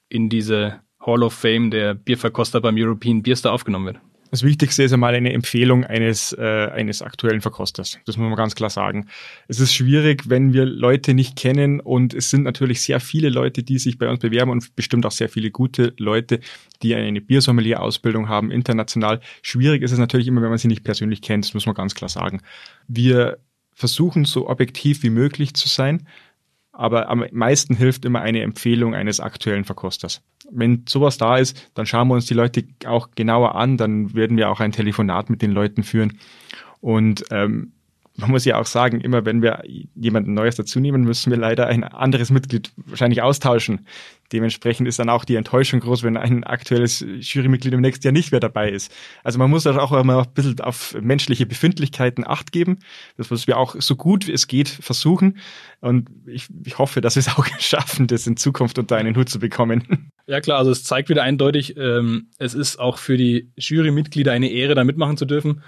in 0.09 0.27
diese 0.27 0.79
Hall 0.99 1.21
of 1.21 1.33
Fame 1.33 1.69
der 1.69 1.93
Bierverkoster 1.93 2.59
beim 2.59 2.75
European 2.75 3.21
Beer 3.21 3.37
aufgenommen 3.43 3.85
wird? 3.85 3.99
Das 4.31 4.43
Wichtigste 4.43 4.83
ist 4.83 4.93
einmal 4.93 5.15
eine 5.15 5.33
Empfehlung 5.33 5.83
eines, 5.85 6.33
äh, 6.33 6.69
eines 6.71 7.01
aktuellen 7.01 7.41
Verkosters. 7.41 7.97
Das 8.05 8.17
muss 8.17 8.27
man 8.27 8.35
ganz 8.35 8.53
klar 8.53 8.69
sagen. 8.69 9.07
Es 9.47 9.59
ist 9.59 9.73
schwierig, 9.73 10.29
wenn 10.29 10.53
wir 10.53 10.65
Leute 10.65 11.13
nicht 11.13 11.35
kennen 11.35 11.79
und 11.79 12.13
es 12.13 12.29
sind 12.29 12.43
natürlich 12.43 12.81
sehr 12.81 12.99
viele 12.99 13.29
Leute, 13.29 13.63
die 13.63 13.79
sich 13.79 13.97
bei 13.97 14.07
uns 14.07 14.19
bewerben 14.19 14.51
und 14.51 14.75
bestimmt 14.75 15.05
auch 15.05 15.11
sehr 15.11 15.29
viele 15.29 15.49
gute 15.49 15.93
Leute, 15.97 16.41
die 16.83 16.93
eine 16.93 17.21
Biersommelier-Ausbildung 17.21 18.29
haben, 18.29 18.51
international. 18.51 19.19
Schwierig 19.41 19.81
ist 19.81 19.91
es 19.91 19.99
natürlich 19.99 20.27
immer, 20.27 20.41
wenn 20.41 20.49
man 20.49 20.59
sie 20.59 20.67
nicht 20.67 20.83
persönlich 20.83 21.21
kennt. 21.21 21.45
Das 21.45 21.53
muss 21.55 21.65
man 21.65 21.75
ganz 21.75 21.95
klar 21.95 22.09
sagen. 22.09 22.41
Wir 22.87 23.39
versuchen 23.73 24.25
so 24.25 24.47
objektiv 24.49 25.03
wie 25.03 25.09
möglich 25.09 25.53
zu 25.53 25.67
sein 25.67 26.05
aber 26.79 27.09
am 27.09 27.25
meisten 27.33 27.75
hilft 27.75 28.05
immer 28.05 28.21
eine 28.21 28.41
Empfehlung 28.41 28.95
eines 28.95 29.19
aktuellen 29.19 29.65
Verkosters. 29.65 30.21
Wenn 30.49 30.85
sowas 30.87 31.17
da 31.17 31.37
ist, 31.37 31.69
dann 31.73 31.85
schauen 31.85 32.07
wir 32.07 32.13
uns 32.13 32.25
die 32.25 32.33
Leute 32.33 32.63
auch 32.85 33.09
genauer 33.15 33.55
an, 33.55 33.75
dann 33.75 34.13
werden 34.13 34.37
wir 34.37 34.49
auch 34.49 34.61
ein 34.61 34.71
Telefonat 34.71 35.29
mit 35.29 35.41
den 35.41 35.51
Leuten 35.51 35.83
führen. 35.83 36.19
Und 36.79 37.25
ähm, 37.31 37.73
man 38.15 38.31
muss 38.31 38.45
ja 38.45 38.57
auch 38.57 38.65
sagen, 38.65 39.01
immer 39.01 39.25
wenn 39.25 39.41
wir 39.41 39.61
jemanden 39.93 40.33
Neues 40.33 40.55
dazu 40.55 40.79
nehmen, 40.79 41.03
müssen 41.03 41.31
wir 41.31 41.37
leider 41.37 41.67
ein 41.67 41.83
anderes 41.83 42.31
Mitglied 42.31 42.71
wahrscheinlich 42.77 43.21
austauschen. 43.21 43.85
Dementsprechend 44.31 44.87
ist 44.87 44.99
dann 44.99 45.09
auch 45.09 45.25
die 45.25 45.35
Enttäuschung 45.35 45.79
groß, 45.79 46.03
wenn 46.03 46.17
ein 46.17 46.43
aktuelles 46.43 47.05
Jurymitglied 47.19 47.73
im 47.73 47.81
nächsten 47.81 48.05
Jahr 48.05 48.11
nicht 48.11 48.31
mehr 48.31 48.39
dabei 48.39 48.69
ist. 48.69 48.91
Also 49.23 49.39
man 49.39 49.49
muss 49.49 49.65
auch 49.65 49.91
immer 49.91 50.19
ein 50.19 50.33
bisschen 50.33 50.59
auf 50.61 50.95
menschliche 51.01 51.45
Befindlichkeiten 51.45 52.25
Acht 52.25 52.51
geben. 52.51 52.79
Das 53.17 53.31
was 53.31 53.47
wir 53.47 53.57
auch 53.57 53.75
so 53.79 53.95
gut 53.95 54.27
wie 54.27 54.33
es 54.33 54.47
geht 54.47 54.69
versuchen. 54.69 55.39
Und 55.81 56.09
ich, 56.25 56.47
ich 56.65 56.77
hoffe, 56.77 57.01
dass 57.01 57.15
wir 57.15 57.21
es 57.21 57.29
auch 57.29 57.45
schaffen, 57.59 58.07
das 58.07 58.27
in 58.27 58.37
Zukunft 58.37 58.77
unter 58.77 58.97
einen 58.97 59.15
Hut 59.15 59.29
zu 59.29 59.39
bekommen. 59.39 60.11
Ja 60.27 60.41
klar, 60.41 60.59
also 60.59 60.71
es 60.71 60.83
zeigt 60.83 61.09
wieder 61.09 61.23
eindeutig, 61.23 61.75
ähm, 61.77 62.27
es 62.37 62.53
ist 62.53 62.79
auch 62.79 62.99
für 62.99 63.17
die 63.17 63.51
Jurymitglieder 63.57 64.31
eine 64.31 64.51
Ehre, 64.51 64.75
da 64.75 64.83
mitmachen 64.83 65.17
zu 65.17 65.25
dürfen 65.25 65.63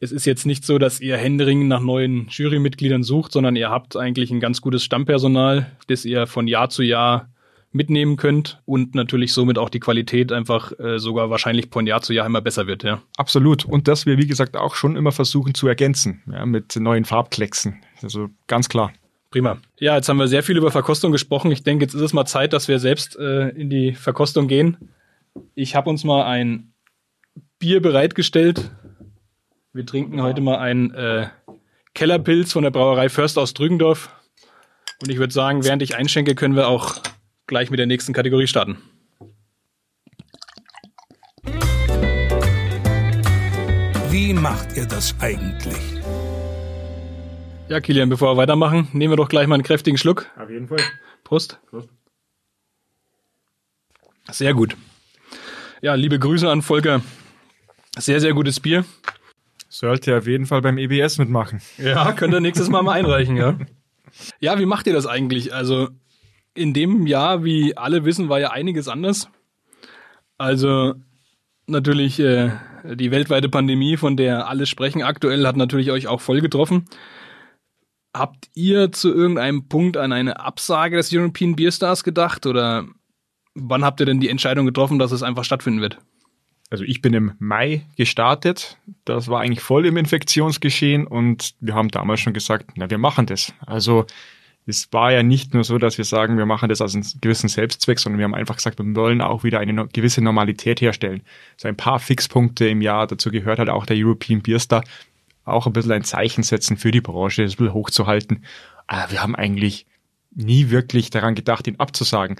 es 0.00 0.12
ist 0.12 0.26
jetzt 0.26 0.44
nicht 0.44 0.64
so, 0.64 0.78
dass 0.78 1.00
ihr 1.00 1.16
händeringend 1.16 1.68
nach 1.68 1.80
neuen 1.80 2.28
Jurymitgliedern 2.28 3.02
sucht, 3.02 3.32
sondern 3.32 3.56
ihr 3.56 3.70
habt 3.70 3.96
eigentlich 3.96 4.30
ein 4.30 4.40
ganz 4.40 4.60
gutes 4.60 4.84
Stammpersonal, 4.84 5.70
das 5.86 6.04
ihr 6.04 6.26
von 6.26 6.46
Jahr 6.46 6.68
zu 6.68 6.82
Jahr 6.82 7.28
mitnehmen 7.74 8.16
könnt 8.16 8.62
und 8.64 8.94
natürlich 8.94 9.32
somit 9.32 9.58
auch 9.58 9.68
die 9.68 9.80
Qualität 9.80 10.32
einfach 10.32 10.72
äh, 10.78 10.98
sogar 10.98 11.28
wahrscheinlich 11.28 11.68
von 11.70 11.86
Jahr 11.86 12.02
zu 12.02 12.12
Jahr 12.12 12.26
immer 12.26 12.40
besser 12.40 12.66
wird, 12.66 12.84
ja. 12.84 13.02
Absolut. 13.16 13.64
Und 13.64 13.88
das 13.88 14.06
wir, 14.06 14.16
wie 14.16 14.26
gesagt, 14.26 14.56
auch 14.56 14.74
schon 14.74 14.96
immer 14.96 15.12
versuchen 15.12 15.54
zu 15.54 15.66
ergänzen, 15.66 16.22
ja, 16.30 16.46
mit 16.46 16.76
neuen 16.76 17.04
Farbklecksen. 17.04 17.82
Also 18.02 18.30
ganz 18.46 18.68
klar. 18.68 18.92
Prima. 19.30 19.58
Ja, 19.80 19.96
jetzt 19.96 20.08
haben 20.08 20.18
wir 20.18 20.28
sehr 20.28 20.44
viel 20.44 20.56
über 20.56 20.70
Verkostung 20.70 21.10
gesprochen. 21.10 21.50
Ich 21.50 21.64
denke, 21.64 21.84
jetzt 21.84 21.94
ist 21.94 22.00
es 22.00 22.12
mal 22.12 22.24
Zeit, 22.24 22.52
dass 22.52 22.68
wir 22.68 22.78
selbst 22.78 23.16
äh, 23.16 23.48
in 23.48 23.68
die 23.68 23.92
Verkostung 23.92 24.46
gehen. 24.46 24.76
Ich 25.56 25.74
habe 25.74 25.90
uns 25.90 26.04
mal 26.04 26.24
ein 26.24 26.72
Bier 27.58 27.82
bereitgestellt, 27.82 28.70
wir 29.72 29.84
trinken 29.84 30.22
heute 30.22 30.40
mal 30.40 30.58
einen 30.58 30.92
äh, 30.94 31.26
Kellerpilz 31.94 32.52
von 32.52 32.62
der 32.62 32.70
Brauerei 32.70 33.08
Förster 33.08 33.40
aus 33.40 33.54
Drügendorf. 33.54 34.08
Und 35.02 35.10
ich 35.10 35.18
würde 35.18 35.34
sagen, 35.34 35.64
während 35.64 35.82
ich 35.82 35.96
einschenke, 35.96 36.36
können 36.36 36.54
wir 36.54 36.68
auch 36.68 36.94
gleich 37.46 37.70
mit 37.70 37.78
der 37.78 37.86
nächsten 37.86 38.12
Kategorie 38.12 38.46
starten. 38.46 38.78
Wie 44.10 44.32
macht 44.32 44.76
ihr 44.76 44.86
das 44.86 45.14
eigentlich? 45.20 45.76
Ja, 47.68 47.80
Kilian, 47.80 48.08
bevor 48.08 48.32
wir 48.32 48.36
weitermachen, 48.36 48.88
nehmen 48.92 49.12
wir 49.12 49.16
doch 49.16 49.28
gleich 49.28 49.46
mal 49.46 49.56
einen 49.56 49.64
kräftigen 49.64 49.98
Schluck. 49.98 50.30
Auf 50.36 50.50
jeden 50.50 50.68
Fall. 50.68 50.78
Prost. 51.24 51.58
Prost. 51.70 51.88
Sehr 54.30 54.54
gut. 54.54 54.76
Ja, 55.82 55.94
liebe 55.94 56.18
Grüße 56.18 56.48
an 56.50 56.62
Volker. 56.62 57.02
Sehr, 57.98 58.20
sehr 58.20 58.32
gutes 58.32 58.60
Bier. 58.60 58.84
Sollte 59.68 60.16
auf 60.16 60.26
jeden 60.26 60.46
Fall 60.46 60.62
beim 60.62 60.78
EBS 60.78 61.18
mitmachen. 61.18 61.60
Ja, 61.78 62.12
könnt 62.12 62.32
ihr 62.32 62.40
nächstes 62.40 62.68
Mal 62.68 62.82
mal 62.82 62.92
einreichen, 62.92 63.36
ja. 63.36 63.58
Ja, 64.38 64.58
wie 64.58 64.66
macht 64.66 64.86
ihr 64.86 64.92
das 64.92 65.06
eigentlich? 65.06 65.52
Also 65.52 65.88
in 66.54 66.72
dem 66.72 67.06
Jahr, 67.06 67.44
wie 67.44 67.76
alle 67.76 68.04
wissen, 68.04 68.28
war 68.28 68.40
ja 68.40 68.50
einiges 68.50 68.88
anders. 68.88 69.28
Also 70.38 70.94
natürlich 71.66 72.20
äh, 72.20 72.52
die 72.84 73.10
weltweite 73.10 73.48
Pandemie, 73.48 73.96
von 73.96 74.16
der 74.16 74.48
alle 74.48 74.66
sprechen 74.66 75.02
aktuell, 75.02 75.46
hat 75.46 75.56
natürlich 75.56 75.90
euch 75.90 76.06
auch 76.06 76.20
voll 76.20 76.40
getroffen. 76.40 76.84
Habt 78.14 78.48
ihr 78.54 78.92
zu 78.92 79.12
irgendeinem 79.12 79.68
Punkt 79.68 79.96
an 79.96 80.12
eine 80.12 80.40
Absage 80.40 80.96
des 80.96 81.12
European 81.12 81.56
Beer 81.56 81.72
Stars 81.72 82.04
gedacht 82.04 82.46
oder 82.46 82.86
wann 83.54 83.84
habt 83.84 84.00
ihr 84.00 84.06
denn 84.06 84.20
die 84.20 84.28
Entscheidung 84.28 84.66
getroffen, 84.66 84.98
dass 84.98 85.12
es 85.12 85.22
einfach 85.22 85.44
stattfinden 85.44 85.80
wird? 85.80 85.98
also 86.74 86.84
ich 86.84 87.00
bin 87.00 87.14
im 87.14 87.32
Mai 87.38 87.86
gestartet. 87.96 88.78
Das 89.04 89.28
war 89.28 89.40
eigentlich 89.40 89.60
voll 89.60 89.86
im 89.86 89.96
Infektionsgeschehen 89.96 91.06
und 91.06 91.54
wir 91.60 91.74
haben 91.74 91.88
damals 91.88 92.20
schon 92.20 92.32
gesagt, 92.32 92.72
na, 92.74 92.90
wir 92.90 92.98
machen 92.98 93.26
das. 93.26 93.54
Also 93.64 94.06
es 94.66 94.90
war 94.92 95.12
ja 95.12 95.22
nicht 95.22 95.52
nur 95.52 95.62
so, 95.62 95.76
dass 95.78 95.98
wir 95.98 96.04
sagen, 96.04 96.38
wir 96.38 96.46
machen 96.46 96.70
das 96.70 96.80
aus 96.80 96.94
einem 96.94 97.04
gewissen 97.20 97.48
Selbstzweck, 97.48 97.98
sondern 97.98 98.18
wir 98.18 98.24
haben 98.24 98.34
einfach 98.34 98.56
gesagt, 98.56 98.78
wir 98.78 98.96
wollen 98.96 99.20
auch 99.20 99.44
wieder 99.44 99.60
eine 99.60 99.86
gewisse 99.88 100.22
Normalität 100.22 100.80
herstellen. 100.80 101.22
So 101.56 101.68
ein 101.68 101.76
paar 101.76 101.98
Fixpunkte 101.98 102.66
im 102.66 102.80
Jahr, 102.80 103.06
dazu 103.06 103.30
gehört 103.30 103.58
halt 103.58 103.68
auch 103.68 103.84
der 103.84 103.96
European 103.98 104.40
Beer 104.40 104.58
Star, 104.58 104.82
auch 105.44 105.66
ein 105.66 105.74
bisschen 105.74 105.92
ein 105.92 106.04
Zeichen 106.04 106.42
setzen 106.42 106.78
für 106.78 106.90
die 106.90 107.02
Branche, 107.02 107.42
das 107.42 107.54
ein 107.54 107.56
bisschen 107.58 107.74
hochzuhalten. 107.74 108.44
Aber 108.86 109.12
wir 109.12 109.22
haben 109.22 109.34
eigentlich 109.34 109.86
nie 110.34 110.70
wirklich 110.70 111.10
daran 111.10 111.34
gedacht, 111.34 111.66
ihn 111.66 111.78
abzusagen. 111.78 112.36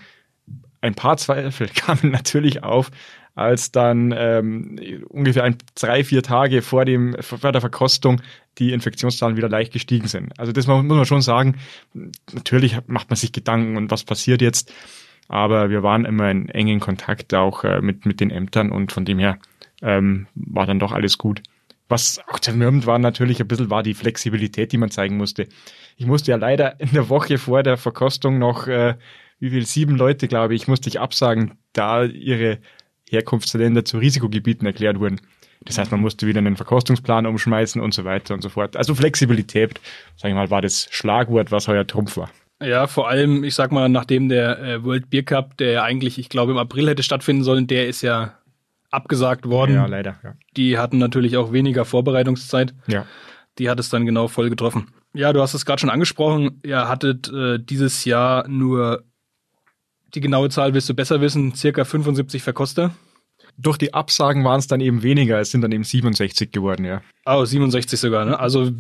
Ein 0.81 0.95
paar 0.95 1.19
Zweifel 1.19 1.69
kamen 1.75 2.11
natürlich 2.11 2.63
auf, 2.63 2.91
als 3.35 3.73
dann 3.73 4.15
ähm, 4.17 4.79
ungefähr 5.09 5.45
ein, 5.45 5.57
drei, 5.75 6.05
vier 6.05 6.23
Tage 6.23 6.63
vor, 6.63 6.85
dem, 6.85 7.17
vor 7.21 7.53
der 7.53 7.61
Verkostung 7.61 8.21
die 8.59 8.73
Infektionszahlen 8.73 9.37
wieder 9.37 9.49
leicht 9.49 9.73
gestiegen 9.73 10.07
sind. 10.07 10.39
Also 10.39 10.53
das 10.53 10.67
muss 10.67 10.85
man 10.85 11.05
schon 11.05 11.23
sagen. 11.23 11.57
Natürlich 12.33 12.79
macht 12.87 13.11
man 13.11 13.17
sich 13.17 13.33
Gedanken 13.33 13.77
und 13.77 13.91
was 13.91 14.05
passiert 14.05 14.41
jetzt. 14.41 14.73
Aber 15.29 15.71
wir 15.71 15.83
waren 15.83 16.05
immer 16.05 16.31
in 16.31 16.49
engen 16.49 16.81
Kontakt 16.81 17.35
auch 17.35 17.65
äh, 17.65 17.81
mit, 17.81 18.07
mit 18.07 18.21
den 18.21 18.31
Ämtern 18.31 18.71
und 18.71 18.93
von 18.93 19.05
dem 19.05 19.19
her 19.19 19.39
ähm, 19.83 20.27
war 20.35 20.67
dann 20.67 20.79
doch 20.79 20.93
alles 20.93 21.19
gut. 21.19 21.43
Was 21.89 22.21
auch 22.29 22.39
zermürbend 22.39 22.87
war 22.87 22.99
natürlich 22.99 23.41
ein 23.41 23.49
bisschen, 23.49 23.71
war 23.71 23.83
die 23.83 23.95
Flexibilität, 23.95 24.73
die 24.73 24.79
man 24.79 24.91
zeigen 24.91 25.17
musste. 25.17 25.49
Ich 25.97 26.07
musste 26.07 26.31
ja 26.31 26.37
leider 26.37 26.81
in 26.81 26.93
der 26.93 27.09
Woche 27.09 27.39
vor 27.39 27.63
der 27.63 27.77
Verkostung 27.77 28.39
noch, 28.39 28.69
äh, 28.69 28.95
wie 29.41 29.51
viel, 29.51 29.67
sieben 29.67 29.97
Leute, 29.97 30.29
glaube 30.29 30.55
ich, 30.55 30.69
musste 30.69 30.89
ich 30.89 31.01
absagen, 31.01 31.59
da 31.73 32.05
ihre 32.05 32.59
Herkunftsländer 33.11 33.85
zu 33.85 33.99
Risikogebieten 33.99 34.67
erklärt 34.67 34.99
wurden. 35.01 35.21
Das 35.65 35.79
heißt, 35.79 35.91
man 35.91 36.01
musste 36.01 36.27
wieder 36.27 36.39
einen 36.39 36.57
Verkostungsplan 36.57 37.27
umschmeißen 37.27 37.81
und 37.81 37.95
so 37.95 38.05
weiter 38.05 38.35
und 38.35 38.43
so 38.43 38.51
fort. 38.51 38.77
Also 38.77 38.95
Flexibilität, 38.95 39.81
sage 40.17 40.33
ich 40.33 40.35
mal, 40.35 40.51
war 40.51 40.61
das 40.61 40.89
Schlagwort, 40.91 41.53
was 41.53 41.69
heuer 41.69 41.87
Trumpf 41.87 42.17
war. 42.17 42.31
Ja, 42.63 42.87
vor 42.87 43.09
allem, 43.09 43.45
ich 43.45 43.55
sag 43.55 43.73
mal, 43.73 43.89
nachdem 43.89 44.29
der 44.29 44.59
äh, 44.61 44.85
World 44.85 45.11
Beer 45.11 45.23
Cup, 45.23 45.57
der 45.57 45.73
ja 45.73 45.83
eigentlich, 45.83 46.19
ich 46.19 46.29
glaube, 46.29 46.53
im 46.53 46.59
April 46.59 46.89
hätte 46.89 47.03
stattfinden 47.03 47.43
sollen, 47.43 47.67
der 47.67 47.89
ist 47.89 48.03
ja 48.03 48.35
abgesagt 48.91 49.49
worden. 49.49 49.75
Ja, 49.75 49.87
leider. 49.87 50.17
Ja. 50.23 50.35
Die 50.57 50.79
hatten 50.79 50.99
natürlich 50.99 51.37
auch 51.37 51.53
weniger 51.53 51.85
Vorbereitungszeit. 51.85 52.75
Ja. 52.87 53.07
Die 53.59 53.69
hat 53.69 53.81
es 53.81 53.89
dann 53.89 54.07
genau 54.07 54.29
voll 54.29 54.51
getroffen. 54.51 54.89
Ja, 55.15 55.33
du 55.33 55.41
hast 55.41 55.55
es 55.55 55.67
gerade 55.67 55.81
schon 55.81 55.91
angesprochen. 55.91 56.61
Ihr 56.65 56.89
hattet 56.89 57.33
äh, 57.33 57.59
dieses 57.59 58.05
Jahr 58.05 58.49
nur 58.49 59.05
die 60.15 60.21
genaue 60.21 60.51
Zahl 60.51 60.75
wirst 60.75 60.89
du 60.89 60.95
besser 60.95 61.21
wissen, 61.21 61.55
circa 61.55 61.85
75 61.85 62.43
Verkoster. 62.43 62.95
Durch 63.57 63.79
die 63.79 63.95
Absagen 63.95 64.45
waren 64.45 64.59
es 64.59 64.67
dann 64.67 64.81
eben 64.81 65.05
weniger, 65.05 65.39
es 65.39 65.53
sind 65.53 65.61
dann 65.63 65.71
eben 65.71 65.85
67 65.85 66.51
geworden, 66.51 66.85
ja. 66.85 67.03
Oh, 67.25 67.45
67 67.45 68.01
sogar, 68.01 68.25
ne? 68.25 68.39
Also 68.39 68.73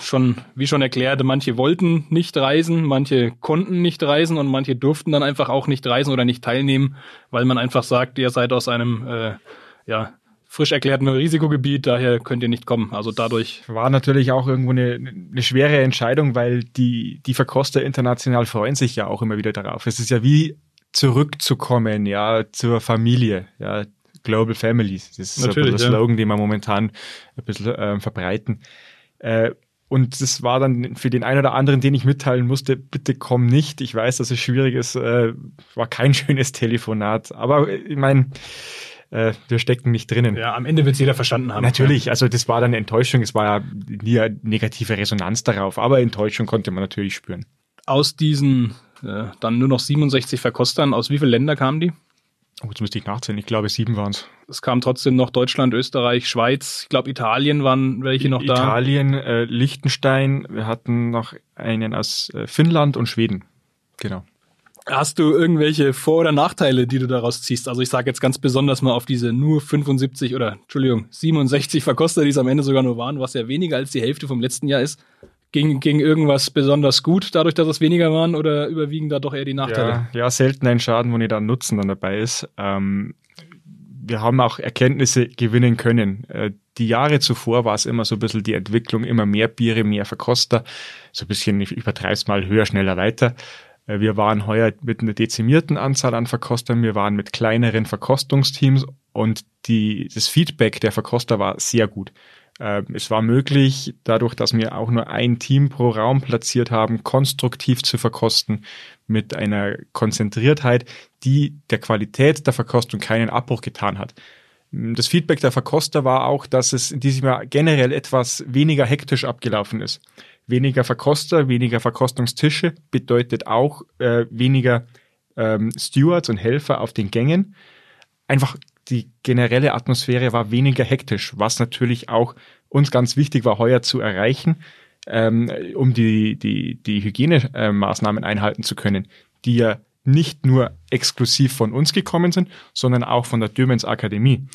schon, 0.00 0.36
wie 0.56 0.66
schon 0.66 0.82
erklärt, 0.82 1.22
manche 1.22 1.56
wollten 1.56 2.06
nicht 2.10 2.36
reisen, 2.36 2.84
manche 2.84 3.32
konnten 3.40 3.82
nicht 3.82 4.02
reisen 4.02 4.36
und 4.36 4.48
manche 4.48 4.74
durften 4.74 5.12
dann 5.12 5.22
einfach 5.22 5.48
auch 5.48 5.68
nicht 5.68 5.86
reisen 5.86 6.12
oder 6.12 6.24
nicht 6.24 6.42
teilnehmen, 6.42 6.96
weil 7.30 7.44
man 7.44 7.56
einfach 7.56 7.84
sagt, 7.84 8.18
ihr 8.18 8.30
seid 8.30 8.52
aus 8.52 8.66
einem 8.66 9.06
äh, 9.06 9.34
ja, 9.86 10.14
frisch 10.52 10.72
erklärten 10.72 11.06
Risikogebiet, 11.06 11.86
daher 11.86 12.18
könnt 12.18 12.42
ihr 12.42 12.48
nicht 12.48 12.66
kommen. 12.66 12.92
Also 12.92 13.12
dadurch. 13.12 13.62
War 13.68 13.88
natürlich 13.88 14.32
auch 14.32 14.48
irgendwo 14.48 14.72
eine, 14.72 14.94
eine 14.94 15.42
schwere 15.42 15.80
Entscheidung, 15.80 16.34
weil 16.34 16.64
die, 16.64 17.20
die 17.24 17.34
Verkoster 17.34 17.84
international 17.84 18.46
freuen 18.46 18.74
sich 18.74 18.96
ja 18.96 19.06
auch 19.06 19.22
immer 19.22 19.36
wieder 19.36 19.52
darauf. 19.52 19.86
Es 19.86 20.00
ist 20.00 20.10
ja 20.10 20.24
wie 20.24 20.58
zurückzukommen, 20.90 22.04
ja, 22.04 22.42
zur 22.50 22.80
Familie, 22.80 23.46
ja, 23.60 23.84
Global 24.24 24.56
Families. 24.56 25.10
Das 25.16 25.36
ist 25.36 25.46
Natürlich, 25.46 25.78
so 25.78 25.86
ein 25.86 25.92
ja. 25.92 25.98
Slogan, 25.98 26.16
den 26.16 26.26
wir 26.26 26.36
momentan 26.36 26.90
ein 27.36 27.44
bisschen 27.44 27.68
äh, 27.68 28.00
verbreiten. 28.00 28.60
Äh, 29.20 29.52
und 29.86 30.20
das 30.20 30.42
war 30.42 30.58
dann 30.58 30.96
für 30.96 31.10
den 31.10 31.22
einen 31.22 31.38
oder 31.38 31.54
anderen, 31.54 31.80
den 31.80 31.94
ich 31.94 32.04
mitteilen 32.04 32.48
musste, 32.48 32.76
bitte 32.76 33.14
komm 33.14 33.46
nicht. 33.46 33.80
Ich 33.80 33.94
weiß, 33.94 34.16
dass 34.16 34.32
es 34.32 34.40
schwierig 34.40 34.74
ist. 34.74 34.96
Äh, 34.96 35.32
war 35.76 35.86
kein 35.86 36.12
schönes 36.14 36.50
Telefonat. 36.50 37.30
Aber 37.32 37.68
äh, 37.68 37.76
ich 37.76 37.96
meine, 37.96 38.30
äh, 39.10 39.32
wir 39.48 39.58
stecken 39.58 39.90
nicht 39.90 40.10
drinnen. 40.10 40.36
Ja, 40.36 40.54
am 40.54 40.66
Ende 40.66 40.84
wird 40.84 40.94
es 40.94 41.00
jeder 41.00 41.14
verstanden 41.14 41.52
haben. 41.52 41.62
Natürlich, 41.62 42.10
also 42.10 42.28
das 42.28 42.48
war 42.48 42.60
dann 42.60 42.74
Enttäuschung. 42.74 43.22
Es 43.22 43.34
war 43.34 43.44
ja 43.44 43.64
nie 44.02 44.20
eine 44.20 44.38
negative 44.42 44.96
Resonanz 44.96 45.42
darauf. 45.42 45.78
Aber 45.78 46.00
Enttäuschung 46.00 46.46
konnte 46.46 46.70
man 46.70 46.82
natürlich 46.82 47.14
spüren. 47.14 47.44
Aus 47.86 48.14
diesen 48.14 48.74
äh, 49.02 49.24
dann 49.40 49.58
nur 49.58 49.68
noch 49.68 49.80
67 49.80 50.40
Verkostern, 50.40 50.94
aus 50.94 51.10
wie 51.10 51.18
vielen 51.18 51.30
Ländern 51.30 51.56
kamen 51.56 51.80
die? 51.80 51.92
Oh, 52.62 52.66
jetzt 52.68 52.80
müsste 52.80 52.98
ich 52.98 53.06
nachzählen. 53.06 53.38
Ich 53.38 53.46
glaube, 53.46 53.68
sieben 53.70 53.96
waren 53.96 54.10
es. 54.10 54.28
Es 54.46 54.60
kam 54.60 54.82
trotzdem 54.82 55.16
noch 55.16 55.30
Deutschland, 55.30 55.72
Österreich, 55.72 56.28
Schweiz. 56.28 56.80
Ich 56.82 56.88
glaube, 56.90 57.08
Italien 57.08 57.64
waren 57.64 58.04
welche 58.04 58.28
noch 58.28 58.44
da. 58.44 58.52
Italien, 58.52 59.14
äh, 59.14 59.44
Liechtenstein. 59.44 60.46
Wir 60.50 60.66
hatten 60.66 61.10
noch 61.10 61.32
einen 61.54 61.94
aus 61.94 62.30
äh, 62.34 62.46
Finnland 62.46 62.98
und 62.98 63.06
Schweden. 63.06 63.44
Genau. 63.96 64.24
Hast 64.86 65.18
du 65.18 65.32
irgendwelche 65.32 65.92
Vor- 65.92 66.20
oder 66.20 66.32
Nachteile, 66.32 66.86
die 66.86 66.98
du 66.98 67.06
daraus 67.06 67.42
ziehst? 67.42 67.68
Also 67.68 67.82
ich 67.82 67.88
sage 67.88 68.08
jetzt 68.08 68.20
ganz 68.20 68.38
besonders 68.38 68.82
mal 68.82 68.92
auf 68.92 69.06
diese 69.06 69.32
nur 69.32 69.60
75 69.60 70.34
oder 70.34 70.52
Entschuldigung 70.52 71.06
67 71.10 71.84
Verkoster, 71.84 72.22
die 72.22 72.30
es 72.30 72.38
am 72.38 72.48
Ende 72.48 72.62
sogar 72.62 72.82
nur 72.82 72.96
waren, 72.96 73.20
was 73.20 73.34
ja 73.34 73.46
weniger 73.46 73.76
als 73.76 73.90
die 73.90 74.00
Hälfte 74.00 74.26
vom 74.26 74.40
letzten 74.40 74.68
Jahr 74.68 74.80
ist. 74.80 75.02
Ging, 75.52 75.80
ging 75.80 75.98
irgendwas 75.98 76.50
besonders 76.50 77.02
gut, 77.02 77.34
dadurch, 77.34 77.54
dass 77.54 77.66
es 77.66 77.80
weniger 77.80 78.12
waren, 78.12 78.36
oder 78.36 78.68
überwiegen 78.68 79.08
da 79.08 79.18
doch 79.18 79.34
eher 79.34 79.44
die 79.44 79.54
Nachteile? 79.54 80.08
Ja, 80.12 80.20
ja 80.20 80.30
selten 80.30 80.66
ein 80.68 80.78
Schaden, 80.78 81.12
wo 81.12 81.18
nicht 81.18 81.32
da 81.32 81.40
Nutzen 81.40 81.76
dann 81.76 81.88
dabei 81.88 82.20
ist. 82.20 82.48
Ähm, 82.56 83.14
wir 84.10 84.20
haben 84.20 84.40
auch 84.40 84.58
Erkenntnisse 84.58 85.28
gewinnen 85.28 85.76
können. 85.76 86.24
Äh, 86.28 86.52
die 86.78 86.88
Jahre 86.88 87.20
zuvor 87.20 87.64
war 87.64 87.74
es 87.74 87.86
immer 87.86 88.04
so 88.04 88.16
ein 88.16 88.18
bisschen 88.20 88.42
die 88.42 88.54
Entwicklung, 88.54 89.04
immer 89.04 89.26
mehr 89.26 89.48
Biere, 89.48 89.84
mehr 89.84 90.04
Verkoster, 90.04 90.64
so 91.12 91.24
ein 91.24 91.28
bisschen, 91.28 91.60
ich 91.60 91.72
übertreibe 91.72 92.20
mal, 92.28 92.46
höher, 92.46 92.66
schneller, 92.66 92.96
weiter. 92.96 93.34
Äh, 93.90 94.00
wir 94.00 94.16
waren 94.16 94.46
heuer 94.46 94.72
mit 94.82 95.00
einer 95.00 95.14
dezimierten 95.14 95.76
Anzahl 95.76 96.14
an 96.14 96.26
Verkostern, 96.26 96.82
wir 96.82 96.94
waren 96.94 97.16
mit 97.16 97.32
kleineren 97.32 97.86
Verkostungsteams 97.86 98.86
und 99.12 99.42
die, 99.66 100.08
das 100.14 100.28
Feedback 100.28 100.80
der 100.80 100.92
Verkoster 100.92 101.38
war 101.38 101.58
sehr 101.58 101.88
gut. 101.88 102.12
Ähm, 102.60 102.86
es 102.94 103.10
war 103.10 103.22
möglich, 103.22 103.94
dadurch, 104.04 104.34
dass 104.34 104.54
wir 104.54 104.76
auch 104.76 104.90
nur 104.90 105.08
ein 105.08 105.38
Team 105.38 105.68
pro 105.70 105.90
Raum 105.90 106.20
platziert 106.20 106.70
haben, 106.70 107.02
konstruktiv 107.02 107.82
zu 107.82 107.98
verkosten 107.98 108.64
mit 109.06 109.34
einer 109.34 109.76
Konzentriertheit, 109.92 110.84
die 111.24 111.56
der 111.70 111.78
Qualität 111.78 112.46
der 112.46 112.52
Verkostung 112.52 113.00
keinen 113.00 113.30
Abbruch 113.30 113.60
getan 113.60 113.98
hat. 113.98 114.14
Das 114.72 115.08
Feedback 115.08 115.40
der 115.40 115.50
Verkoster 115.50 116.04
war 116.04 116.26
auch, 116.26 116.46
dass 116.46 116.72
es 116.72 116.92
in 116.92 117.00
diesem 117.00 117.26
Jahr 117.26 117.44
generell 117.44 117.92
etwas 117.92 118.44
weniger 118.46 118.86
hektisch 118.86 119.24
abgelaufen 119.24 119.80
ist. 119.80 120.00
Weniger 120.46 120.84
Verkoster, 120.84 121.48
weniger 121.48 121.80
Verkostungstische 121.80 122.74
bedeutet 122.90 123.46
auch 123.46 123.82
äh, 123.98 124.26
weniger 124.30 124.86
ähm, 125.36 125.70
Stewards 125.76 126.28
und 126.28 126.38
Helfer 126.38 126.80
auf 126.80 126.92
den 126.92 127.10
Gängen. 127.10 127.54
Einfach 128.26 128.56
die 128.88 129.10
generelle 129.22 129.74
Atmosphäre 129.74 130.32
war 130.32 130.50
weniger 130.50 130.84
hektisch, 130.84 131.32
was 131.36 131.58
natürlich 131.58 132.08
auch 132.08 132.34
uns 132.68 132.90
ganz 132.90 133.16
wichtig 133.16 133.44
war, 133.44 133.58
heuer 133.58 133.82
zu 133.82 134.00
erreichen, 134.00 134.56
ähm, 135.06 135.50
um 135.74 135.94
die, 135.94 136.36
die, 136.36 136.76
die 136.82 137.02
Hygienemaßnahmen 137.02 138.24
einhalten 138.24 138.62
zu 138.62 138.74
können, 138.74 139.08
die 139.44 139.56
ja 139.56 139.80
nicht 140.04 140.46
nur 140.46 140.76
exklusiv 140.90 141.52
von 141.52 141.72
uns 141.72 141.92
gekommen 141.92 142.32
sind, 142.32 142.48
sondern 142.72 143.04
auch 143.04 143.26
von 143.26 143.40
der 143.40 143.48
Dömens 143.48 143.84
Akademie. 143.84 144.46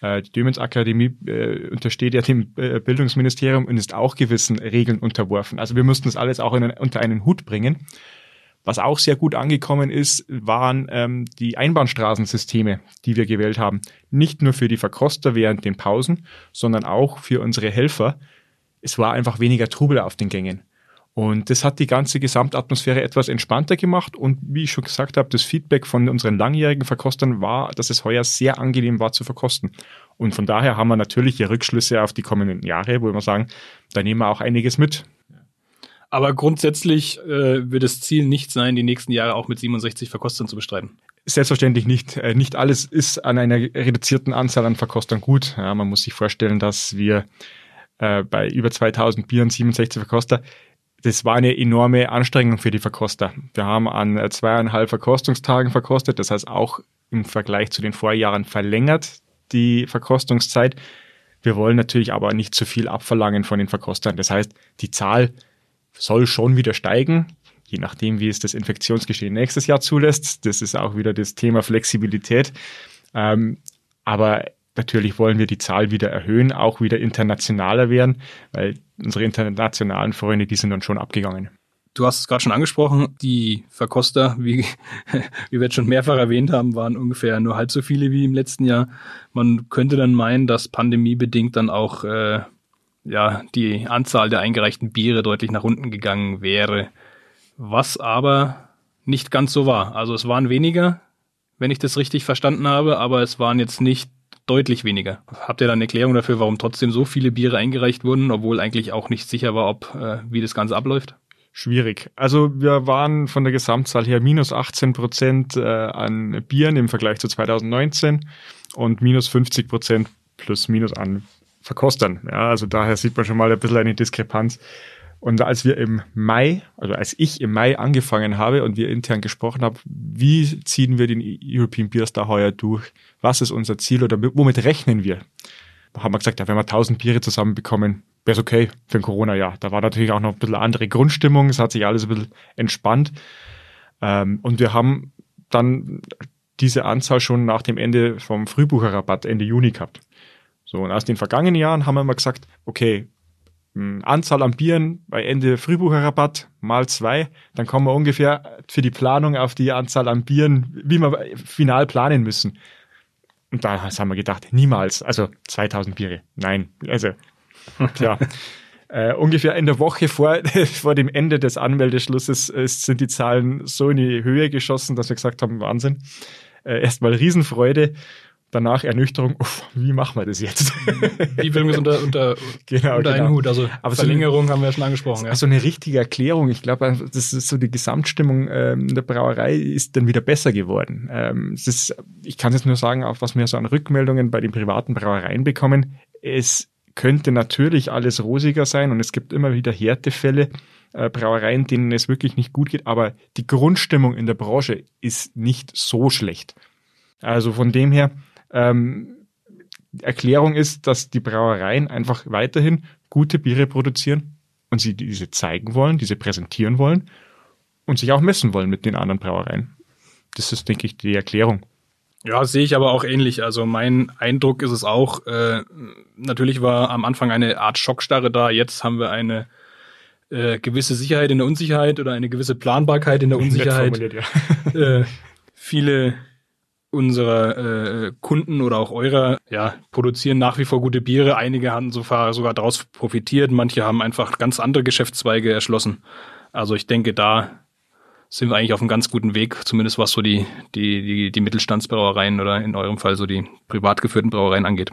Äh, 0.00 0.22
die 0.22 0.32
Dömens 0.32 0.58
Akademie 0.58 1.16
äh, 1.26 1.68
untersteht 1.68 2.14
ja 2.14 2.22
dem 2.22 2.52
äh, 2.56 2.80
Bildungsministerium 2.80 3.64
und 3.66 3.76
ist 3.76 3.94
auch 3.94 4.14
gewissen 4.16 4.58
Regeln 4.58 4.98
unterworfen. 4.98 5.58
Also 5.58 5.76
wir 5.76 5.84
mussten 5.84 6.08
das 6.08 6.16
alles 6.16 6.40
auch 6.40 6.54
in, 6.54 6.70
unter 6.70 7.00
einen 7.00 7.24
Hut 7.24 7.44
bringen. 7.44 7.86
Was 8.64 8.80
auch 8.80 8.98
sehr 8.98 9.14
gut 9.14 9.36
angekommen 9.36 9.90
ist, 9.90 10.24
waren 10.28 10.88
ähm, 10.90 11.24
die 11.38 11.56
Einbahnstraßensysteme, 11.56 12.80
die 13.04 13.14
wir 13.14 13.24
gewählt 13.24 13.58
haben. 13.58 13.80
Nicht 14.10 14.42
nur 14.42 14.52
für 14.52 14.66
die 14.66 14.76
Verkoster 14.76 15.36
während 15.36 15.64
den 15.64 15.76
Pausen, 15.76 16.26
sondern 16.52 16.84
auch 16.84 17.18
für 17.18 17.40
unsere 17.40 17.70
Helfer. 17.70 18.18
Es 18.82 18.98
war 18.98 19.12
einfach 19.12 19.38
weniger 19.38 19.68
Trubel 19.68 20.00
auf 20.00 20.16
den 20.16 20.28
Gängen. 20.28 20.62
Und 21.18 21.48
das 21.48 21.64
hat 21.64 21.78
die 21.78 21.86
ganze 21.86 22.20
Gesamtatmosphäre 22.20 23.02
etwas 23.02 23.30
entspannter 23.30 23.78
gemacht. 23.78 24.18
Und 24.18 24.38
wie 24.42 24.64
ich 24.64 24.72
schon 24.72 24.84
gesagt 24.84 25.16
habe, 25.16 25.30
das 25.30 25.40
Feedback 25.40 25.86
von 25.86 26.10
unseren 26.10 26.36
langjährigen 26.36 26.84
Verkostern 26.84 27.40
war, 27.40 27.70
dass 27.70 27.88
es 27.88 28.04
heuer 28.04 28.22
sehr 28.22 28.58
angenehm 28.58 29.00
war 29.00 29.12
zu 29.12 29.24
verkosten. 29.24 29.72
Und 30.18 30.34
von 30.34 30.44
daher 30.44 30.76
haben 30.76 30.88
wir 30.88 30.96
natürlich 30.96 31.38
hier 31.38 31.48
Rückschlüsse 31.48 32.02
auf 32.02 32.12
die 32.12 32.20
kommenden 32.20 32.60
Jahre, 32.60 33.00
wo 33.00 33.10
wir 33.14 33.20
sagen, 33.22 33.46
da 33.94 34.02
nehmen 34.02 34.20
wir 34.20 34.28
auch 34.28 34.42
einiges 34.42 34.76
mit. 34.76 35.04
Aber 36.10 36.34
grundsätzlich 36.34 37.18
äh, 37.20 37.70
wird 37.70 37.82
das 37.82 38.02
Ziel 38.02 38.26
nicht 38.26 38.52
sein, 38.52 38.76
die 38.76 38.82
nächsten 38.82 39.10
Jahre 39.10 39.36
auch 39.36 39.48
mit 39.48 39.58
67 39.58 40.10
Verkostern 40.10 40.48
zu 40.48 40.56
bestreiten. 40.56 40.98
Selbstverständlich 41.24 41.86
nicht. 41.86 42.18
Äh, 42.18 42.34
nicht 42.34 42.56
alles 42.56 42.84
ist 42.84 43.24
an 43.24 43.38
einer 43.38 43.56
reduzierten 43.56 44.34
Anzahl 44.34 44.66
an 44.66 44.76
Verkostern 44.76 45.22
gut. 45.22 45.54
Ja, 45.56 45.74
man 45.74 45.88
muss 45.88 46.02
sich 46.02 46.12
vorstellen, 46.12 46.58
dass 46.58 46.94
wir 46.94 47.24
äh, 47.98 48.22
bei 48.22 48.48
über 48.48 48.70
2000 48.70 49.26
Bieren 49.26 49.48
67 49.48 49.98
Verkoster, 49.98 50.42
das 51.06 51.24
war 51.24 51.36
eine 51.36 51.56
enorme 51.56 52.08
Anstrengung 52.10 52.58
für 52.58 52.72
die 52.72 52.80
Verkoster. 52.80 53.32
Wir 53.54 53.64
haben 53.64 53.88
an 53.88 54.18
äh, 54.18 54.28
zweieinhalb 54.28 54.88
Verkostungstagen 54.88 55.70
verkostet, 55.70 56.18
das 56.18 56.32
heißt 56.32 56.48
auch 56.48 56.80
im 57.12 57.24
Vergleich 57.24 57.70
zu 57.70 57.80
den 57.80 57.92
Vorjahren 57.92 58.44
verlängert 58.44 59.20
die 59.52 59.86
Verkostungszeit. 59.86 60.74
Wir 61.42 61.54
wollen 61.54 61.76
natürlich 61.76 62.12
aber 62.12 62.34
nicht 62.34 62.56
zu 62.56 62.66
viel 62.66 62.88
abverlangen 62.88 63.44
von 63.44 63.60
den 63.60 63.68
Verkostern. 63.68 64.16
Das 64.16 64.30
heißt, 64.30 64.52
die 64.80 64.90
Zahl 64.90 65.32
soll 65.92 66.26
schon 66.26 66.56
wieder 66.56 66.74
steigen, 66.74 67.28
je 67.66 67.78
nachdem, 67.78 68.18
wie 68.18 68.28
es 68.28 68.40
das 68.40 68.54
Infektionsgeschehen 68.54 69.32
nächstes 69.32 69.68
Jahr 69.68 69.80
zulässt. 69.80 70.44
Das 70.44 70.60
ist 70.60 70.76
auch 70.76 70.96
wieder 70.96 71.14
das 71.14 71.36
Thema 71.36 71.62
Flexibilität. 71.62 72.52
Ähm, 73.14 73.58
aber 74.04 74.46
natürlich 74.76 75.18
wollen 75.18 75.38
wir 75.38 75.46
die 75.46 75.58
Zahl 75.58 75.90
wieder 75.90 76.10
erhöhen, 76.10 76.52
auch 76.52 76.80
wieder 76.80 76.98
internationaler 76.98 77.90
werden, 77.90 78.22
weil 78.52 78.74
unsere 79.02 79.24
internationalen 79.24 80.12
Freunde, 80.12 80.46
die 80.46 80.56
sind 80.56 80.70
dann 80.70 80.82
schon 80.82 80.98
abgegangen. 80.98 81.50
Du 81.94 82.04
hast 82.04 82.20
es 82.20 82.28
gerade 82.28 82.42
schon 82.42 82.52
angesprochen, 82.52 83.16
die 83.22 83.64
Verkoster, 83.70 84.36
wie, 84.38 84.66
wie 85.50 85.58
wir 85.58 85.62
jetzt 85.62 85.74
schon 85.74 85.86
mehrfach 85.86 86.18
erwähnt 86.18 86.52
haben, 86.52 86.74
waren 86.74 86.96
ungefähr 86.96 87.40
nur 87.40 87.56
halb 87.56 87.70
so 87.70 87.80
viele 87.80 88.10
wie 88.10 88.24
im 88.24 88.34
letzten 88.34 88.66
Jahr. 88.66 88.88
Man 89.32 89.70
könnte 89.70 89.96
dann 89.96 90.12
meinen, 90.12 90.46
dass 90.46 90.68
pandemiebedingt 90.68 91.56
dann 91.56 91.70
auch 91.70 92.04
äh, 92.04 92.40
ja, 93.04 93.42
die 93.54 93.86
Anzahl 93.86 94.28
der 94.28 94.40
eingereichten 94.40 94.92
Biere 94.92 95.22
deutlich 95.22 95.50
nach 95.50 95.64
unten 95.64 95.90
gegangen 95.90 96.42
wäre. 96.42 96.88
Was 97.56 97.96
aber 97.96 98.68
nicht 99.06 99.30
ganz 99.30 99.52
so 99.52 99.64
war. 99.64 99.96
Also 99.96 100.12
es 100.12 100.28
waren 100.28 100.50
weniger, 100.50 101.00
wenn 101.58 101.70
ich 101.70 101.78
das 101.78 101.96
richtig 101.96 102.24
verstanden 102.24 102.66
habe, 102.66 102.98
aber 102.98 103.22
es 103.22 103.38
waren 103.38 103.58
jetzt 103.58 103.80
nicht 103.80 104.10
deutlich 104.46 104.84
weniger. 104.84 105.22
Habt 105.28 105.60
ihr 105.60 105.66
da 105.66 105.72
eine 105.72 105.84
Erklärung 105.84 106.14
dafür, 106.14 106.38
warum 106.38 106.58
trotzdem 106.58 106.90
so 106.90 107.04
viele 107.04 107.32
Biere 107.32 107.56
eingereicht 107.56 108.04
wurden, 108.04 108.30
obwohl 108.30 108.60
eigentlich 108.60 108.92
auch 108.92 109.10
nicht 109.10 109.28
sicher 109.28 109.54
war, 109.54 109.68
ob 109.68 109.94
äh, 109.94 110.18
wie 110.30 110.40
das 110.40 110.54
Ganze 110.54 110.76
abläuft? 110.76 111.16
Schwierig. 111.52 112.10
Also 112.16 112.50
wir 112.60 112.86
waren 112.86 113.28
von 113.28 113.44
der 113.44 113.52
Gesamtzahl 113.52 114.04
her 114.04 114.20
minus 114.20 114.52
18 114.52 114.92
Prozent 114.92 115.56
äh, 115.56 115.62
an 115.64 116.44
Bieren 116.46 116.76
im 116.76 116.88
Vergleich 116.88 117.18
zu 117.18 117.28
2019 117.28 118.28
und 118.74 119.00
minus 119.00 119.28
50 119.28 119.66
Prozent 119.66 120.08
plus 120.36 120.68
minus 120.68 120.92
an 120.92 121.22
Verkostern. 121.62 122.20
Ja, 122.30 122.50
also 122.50 122.66
daher 122.66 122.96
sieht 122.96 123.16
man 123.16 123.24
schon 123.24 123.36
mal 123.36 123.50
ein 123.50 123.58
bisschen 123.58 123.78
eine 123.78 123.94
Diskrepanz. 123.94 124.60
Und 125.20 125.40
als 125.40 125.64
wir 125.64 125.76
im 125.76 126.02
Mai, 126.14 126.62
also 126.76 126.94
als 126.94 127.14
ich 127.18 127.40
im 127.40 127.52
Mai 127.52 127.78
angefangen 127.78 128.38
habe 128.38 128.62
und 128.62 128.76
wir 128.76 128.88
intern 128.88 129.20
gesprochen 129.20 129.62
haben, 129.62 129.76
wie 129.84 130.60
ziehen 130.60 130.98
wir 130.98 131.06
den 131.06 131.22
European 131.42 131.88
Beer 131.88 132.06
Star 132.06 132.28
heuer 132.28 132.52
durch? 132.52 132.92
Was 133.20 133.40
ist 133.40 133.50
unser 133.50 133.78
Ziel 133.78 134.04
oder 134.04 134.18
womit 134.20 134.64
rechnen 134.64 135.04
wir? 135.04 135.20
Da 135.92 136.02
haben 136.02 136.12
wir 136.12 136.18
gesagt, 136.18 136.38
ja, 136.38 136.46
wenn 136.46 136.56
wir 136.56 136.60
1000 136.60 136.98
Biere 136.98 137.20
zusammenbekommen, 137.20 138.02
wäre 138.26 138.34
es 138.34 138.38
okay 138.38 138.68
für 138.86 138.98
ein 138.98 139.02
Corona-Jahr. 139.02 139.56
Da 139.60 139.70
war 139.70 139.80
natürlich 139.80 140.12
auch 140.12 140.20
noch 140.20 140.34
ein 140.34 140.38
bisschen 140.38 140.54
andere 140.54 140.88
Grundstimmung, 140.88 141.48
es 141.48 141.58
hat 141.58 141.72
sich 141.72 141.86
alles 141.86 142.02
ein 142.04 142.08
bisschen 142.10 142.32
entspannt. 142.56 143.12
Ähm, 144.02 144.40
und 144.42 144.60
wir 144.60 144.74
haben 144.74 145.12
dann 145.48 146.02
diese 146.60 146.84
Anzahl 146.84 147.20
schon 147.20 147.44
nach 147.44 147.62
dem 147.62 147.78
Ende 147.78 148.20
vom 148.20 148.46
Frühbucherrabatt 148.46 149.24
Ende 149.24 149.44
Juni 149.44 149.70
gehabt. 149.70 150.00
So, 150.64 150.82
und 150.82 150.90
aus 150.90 151.04
den 151.04 151.16
vergangenen 151.16 151.54
Jahren 151.54 151.86
haben 151.86 151.94
wir 151.94 152.00
immer 152.00 152.14
gesagt, 152.14 152.46
okay, 152.64 153.08
Anzahl 153.76 154.42
an 154.42 154.52
Bieren 154.52 155.04
bei 155.06 155.22
Ende 155.24 155.58
Frühbucherrabatt 155.58 156.48
mal 156.60 156.86
zwei, 156.86 157.28
dann 157.54 157.66
kommen 157.66 157.86
wir 157.86 157.94
ungefähr 157.94 158.62
für 158.68 158.80
die 158.80 158.90
Planung 158.90 159.36
auf 159.36 159.54
die 159.54 159.70
Anzahl 159.70 160.08
an 160.08 160.24
Bieren, 160.24 160.80
wie 160.84 160.98
wir 160.98 161.36
final 161.36 161.86
planen 161.86 162.22
müssen. 162.22 162.58
Und 163.52 163.64
da 163.64 163.82
haben 163.82 164.08
wir 164.08 164.16
gedacht, 164.16 164.48
niemals, 164.50 165.02
also 165.02 165.28
2000 165.48 165.94
Biere, 165.94 166.22
nein, 166.36 166.70
also, 166.88 167.10
tja. 167.94 168.18
äh, 168.88 169.12
ungefähr 169.12 169.54
in 169.56 169.66
der 169.66 169.78
Woche 169.78 170.08
vor, 170.08 170.38
vor 170.66 170.94
dem 170.94 171.08
Ende 171.08 171.38
des 171.38 171.58
Anmeldeschlusses 171.58 172.48
äh, 172.50 172.66
sind 172.66 173.00
die 173.00 173.08
Zahlen 173.08 173.66
so 173.66 173.90
in 173.90 173.98
die 173.98 174.24
Höhe 174.24 174.48
geschossen, 174.48 174.96
dass 174.96 175.10
wir 175.10 175.16
gesagt 175.16 175.42
haben, 175.42 175.60
Wahnsinn. 175.60 175.98
Äh, 176.64 176.82
erstmal 176.82 177.14
Riesenfreude 177.14 177.92
danach 178.50 178.84
Ernüchterung, 178.84 179.36
uff, 179.38 179.64
wie 179.74 179.92
machen 179.92 180.20
wir 180.20 180.26
das 180.26 180.40
jetzt? 180.40 180.72
Wie 181.36 181.50
bringen 181.50 181.66
wir 181.66 181.72
es 181.72 181.78
unter, 181.78 182.02
unter, 182.02 182.34
genau, 182.66 182.98
unter 182.98 183.12
genau. 183.12 183.26
einen 183.26 183.34
Hut? 183.34 183.46
Also 183.46 183.68
Aber 183.82 183.94
Verlängerung 183.94 184.46
so 184.46 184.52
eine, 184.52 184.52
haben 184.52 184.60
wir 184.60 184.66
ja 184.66 184.72
schon 184.72 184.84
angesprochen. 184.84 185.24
Ja. 185.24 185.30
Also 185.30 185.46
eine 185.46 185.62
richtige 185.62 185.98
Erklärung, 185.98 186.48
ich 186.48 186.62
glaube, 186.62 186.96
das 187.12 187.32
ist 187.32 187.48
so 187.48 187.56
die 187.56 187.70
Gesamtstimmung 187.70 188.48
ähm, 188.50 188.94
der 188.94 189.02
Brauerei 189.02 189.54
ist 189.54 189.96
dann 189.96 190.06
wieder 190.06 190.20
besser 190.20 190.52
geworden. 190.52 191.08
Ähm, 191.12 191.52
es 191.54 191.66
ist, 191.66 191.96
ich 192.24 192.38
kann 192.38 192.52
jetzt 192.52 192.66
nur 192.66 192.76
sagen, 192.76 193.04
auch 193.04 193.20
was 193.20 193.36
wir 193.36 193.46
so 193.46 193.56
an 193.56 193.66
Rückmeldungen 193.66 194.30
bei 194.30 194.40
den 194.40 194.52
privaten 194.52 194.94
Brauereien 194.94 195.44
bekommen, 195.44 195.96
es 196.22 196.68
könnte 196.94 197.30
natürlich 197.30 197.92
alles 197.92 198.24
rosiger 198.24 198.64
sein 198.64 198.90
und 198.90 199.00
es 199.00 199.12
gibt 199.12 199.32
immer 199.32 199.52
wieder 199.52 199.70
Härtefälle, 199.70 200.48
äh, 200.92 201.10
Brauereien, 201.10 201.66
denen 201.66 201.92
es 201.92 202.08
wirklich 202.08 202.36
nicht 202.36 202.52
gut 202.52 202.70
geht, 202.70 202.86
aber 202.86 203.12
die 203.36 203.46
Grundstimmung 203.46 204.14
in 204.16 204.26
der 204.26 204.34
Branche 204.34 204.84
ist 205.00 205.36
nicht 205.36 205.76
so 205.76 206.10
schlecht. 206.10 206.54
Also 207.20 207.52
von 207.52 207.72
dem 207.72 207.92
her, 207.92 208.10
ähm, 208.52 209.16
Erklärung 210.02 210.54
ist, 210.54 210.86
dass 210.86 211.10
die 211.10 211.20
Brauereien 211.20 211.88
einfach 211.88 212.24
weiterhin 212.26 212.84
gute 213.08 213.38
Biere 213.38 213.66
produzieren 213.66 214.36
und 214.70 214.80
sie 214.80 214.94
diese 214.94 215.30
zeigen 215.30 215.74
wollen, 215.74 215.98
diese 215.98 216.16
präsentieren 216.16 216.78
wollen 216.78 217.10
und 217.86 217.98
sich 217.98 218.12
auch 218.12 218.20
messen 218.20 218.52
wollen 218.52 218.68
mit 218.68 218.84
den 218.84 218.94
anderen 218.94 219.18
Brauereien. 219.18 219.76
Das 220.34 220.52
ist, 220.52 220.68
denke 220.68 220.86
ich, 220.86 220.96
die 220.96 221.14
Erklärung. 221.14 221.64
Ja, 222.24 222.44
sehe 222.44 222.64
ich 222.64 222.74
aber 222.74 222.92
auch 222.92 223.04
ähnlich. 223.04 223.42
Also 223.42 223.66
mein 223.66 224.10
Eindruck 224.18 224.62
ist 224.62 224.72
es 224.72 224.84
auch, 224.84 225.26
äh, 225.26 225.62
natürlich 226.16 226.60
war 226.60 226.90
am 226.90 227.04
Anfang 227.04 227.30
eine 227.30 227.60
Art 227.60 227.78
Schockstarre 227.78 228.30
da, 228.30 228.50
jetzt 228.50 228.82
haben 228.82 228.98
wir 228.98 229.10
eine 229.10 229.46
äh, 230.30 230.58
gewisse 230.58 230.96
Sicherheit 230.96 231.30
in 231.30 231.38
der 231.38 231.46
Unsicherheit 231.46 232.00
oder 232.00 232.12
eine 232.12 232.28
gewisse 232.28 232.56
Planbarkeit 232.56 233.22
in 233.22 233.30
der 233.30 233.38
Unsicherheit. 233.42 234.12
Ja. 234.74 234.80
äh, 234.80 235.04
viele 235.54 236.14
unserer 236.96 238.06
äh, 238.06 238.12
Kunden 238.20 238.60
oder 238.60 238.78
auch 238.78 238.90
eurer 238.90 239.38
ja, 239.50 239.74
produzieren 239.92 240.38
nach 240.38 240.58
wie 240.58 240.64
vor 240.64 240.80
gute 240.80 241.00
Biere. 241.00 241.36
Einige 241.36 241.70
haben 241.70 241.92
sogar, 241.92 242.32
sogar 242.32 242.54
daraus 242.54 242.84
profitiert, 242.84 243.50
manche 243.52 243.84
haben 243.84 244.02
einfach 244.02 244.38
ganz 244.38 244.58
andere 244.58 244.82
Geschäftszweige 244.82 245.52
erschlossen. 245.52 246.02
Also 246.52 246.74
ich 246.74 246.86
denke, 246.86 247.14
da 247.14 247.50
sind 248.28 248.48
wir 248.48 248.56
eigentlich 248.56 248.72
auf 248.72 248.80
einem 248.80 248.88
ganz 248.88 249.10
guten 249.10 249.34
Weg, 249.34 249.66
zumindest 249.66 249.98
was 249.98 250.10
so 250.10 250.22
die, 250.22 250.46
die, 250.74 251.02
die, 251.02 251.32
die 251.32 251.40
Mittelstandsbrauereien 251.40 252.40
oder 252.40 252.60
in 252.60 252.74
eurem 252.74 252.98
Fall 252.98 253.16
so 253.16 253.26
die 253.26 253.44
privat 253.68 254.02
geführten 254.02 254.30
Brauereien 254.30 254.66
angeht. 254.66 254.90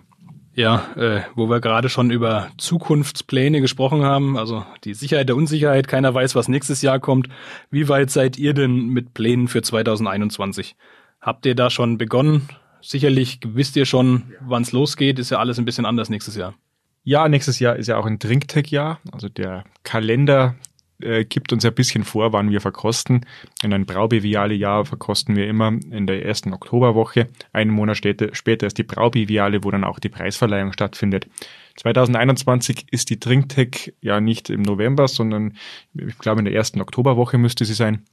Ja, 0.55 0.85
äh, 0.95 1.21
wo 1.33 1.49
wir 1.49 1.61
gerade 1.61 1.89
schon 1.89 2.11
über 2.11 2.49
Zukunftspläne 2.59 3.59
gesprochen 3.59 4.03
haben, 4.03 4.37
also 4.37 4.63
die 4.83 4.93
Sicherheit 4.93 5.27
der 5.27 5.35
Unsicherheit, 5.35 5.87
keiner 5.87 6.13
weiß, 6.13 6.35
was 6.35 6.47
nächstes 6.47 6.83
Jahr 6.83 6.99
kommt. 6.99 7.27
Wie 7.71 7.89
weit 7.89 8.11
seid 8.11 8.37
ihr 8.37 8.53
denn 8.53 8.89
mit 8.89 9.15
Plänen 9.15 9.47
für 9.47 9.63
2021? 9.63 10.75
Habt 11.23 11.45
ihr 11.45 11.55
da 11.55 11.69
schon 11.69 11.97
begonnen? 11.97 12.49
Sicherlich 12.81 13.39
wisst 13.45 13.77
ihr 13.77 13.85
schon, 13.85 14.23
wann 14.41 14.63
es 14.63 14.73
losgeht. 14.73 15.19
Ist 15.19 15.31
ja 15.31 15.39
alles 15.39 15.57
ein 15.57 15.63
bisschen 15.63 15.85
anders 15.85 16.09
nächstes 16.09 16.35
Jahr. 16.35 16.53
Ja, 17.05 17.29
nächstes 17.29 17.59
Jahr 17.59 17.77
ist 17.77 17.87
ja 17.87 17.97
auch 17.97 18.05
ein 18.05 18.19
Drinktech-Jahr. 18.19 18.99
Also 19.09 19.29
der 19.29 19.63
Kalender 19.83 20.55
äh, 21.01 21.23
gibt 21.23 21.53
uns 21.53 21.63
ein 21.63 21.73
bisschen 21.73 22.03
vor, 22.03 22.33
wann 22.33 22.51
wir 22.51 22.59
verkosten. 22.59 23.25
In 23.63 23.73
ein 23.73 23.85
Braubeviale-Jahr 23.85 24.83
verkosten 24.85 25.37
wir 25.37 25.47
immer 25.47 25.69
in 25.69 26.07
der 26.07 26.25
ersten 26.25 26.53
Oktoberwoche. 26.53 27.29
Einen 27.53 27.71
Monat 27.71 27.97
später, 27.97 28.67
ist 28.67 28.77
die 28.77 28.83
Braubeviale, 28.83 29.63
wo 29.63 29.71
dann 29.71 29.85
auch 29.85 29.99
die 29.99 30.09
Preisverleihung 30.09 30.73
stattfindet. 30.73 31.27
2021 31.77 32.87
ist 32.91 33.09
die 33.09 33.19
Drinktech 33.19 33.93
ja 34.01 34.19
nicht 34.19 34.49
im 34.49 34.61
November, 34.61 35.07
sondern 35.07 35.57
ich 35.93 36.17
glaube 36.19 36.39
in 36.39 36.45
der 36.45 36.53
ersten 36.53 36.81
Oktoberwoche 36.81 37.37
müsste 37.37 37.63
sie 37.63 37.73
sein. 37.73 38.03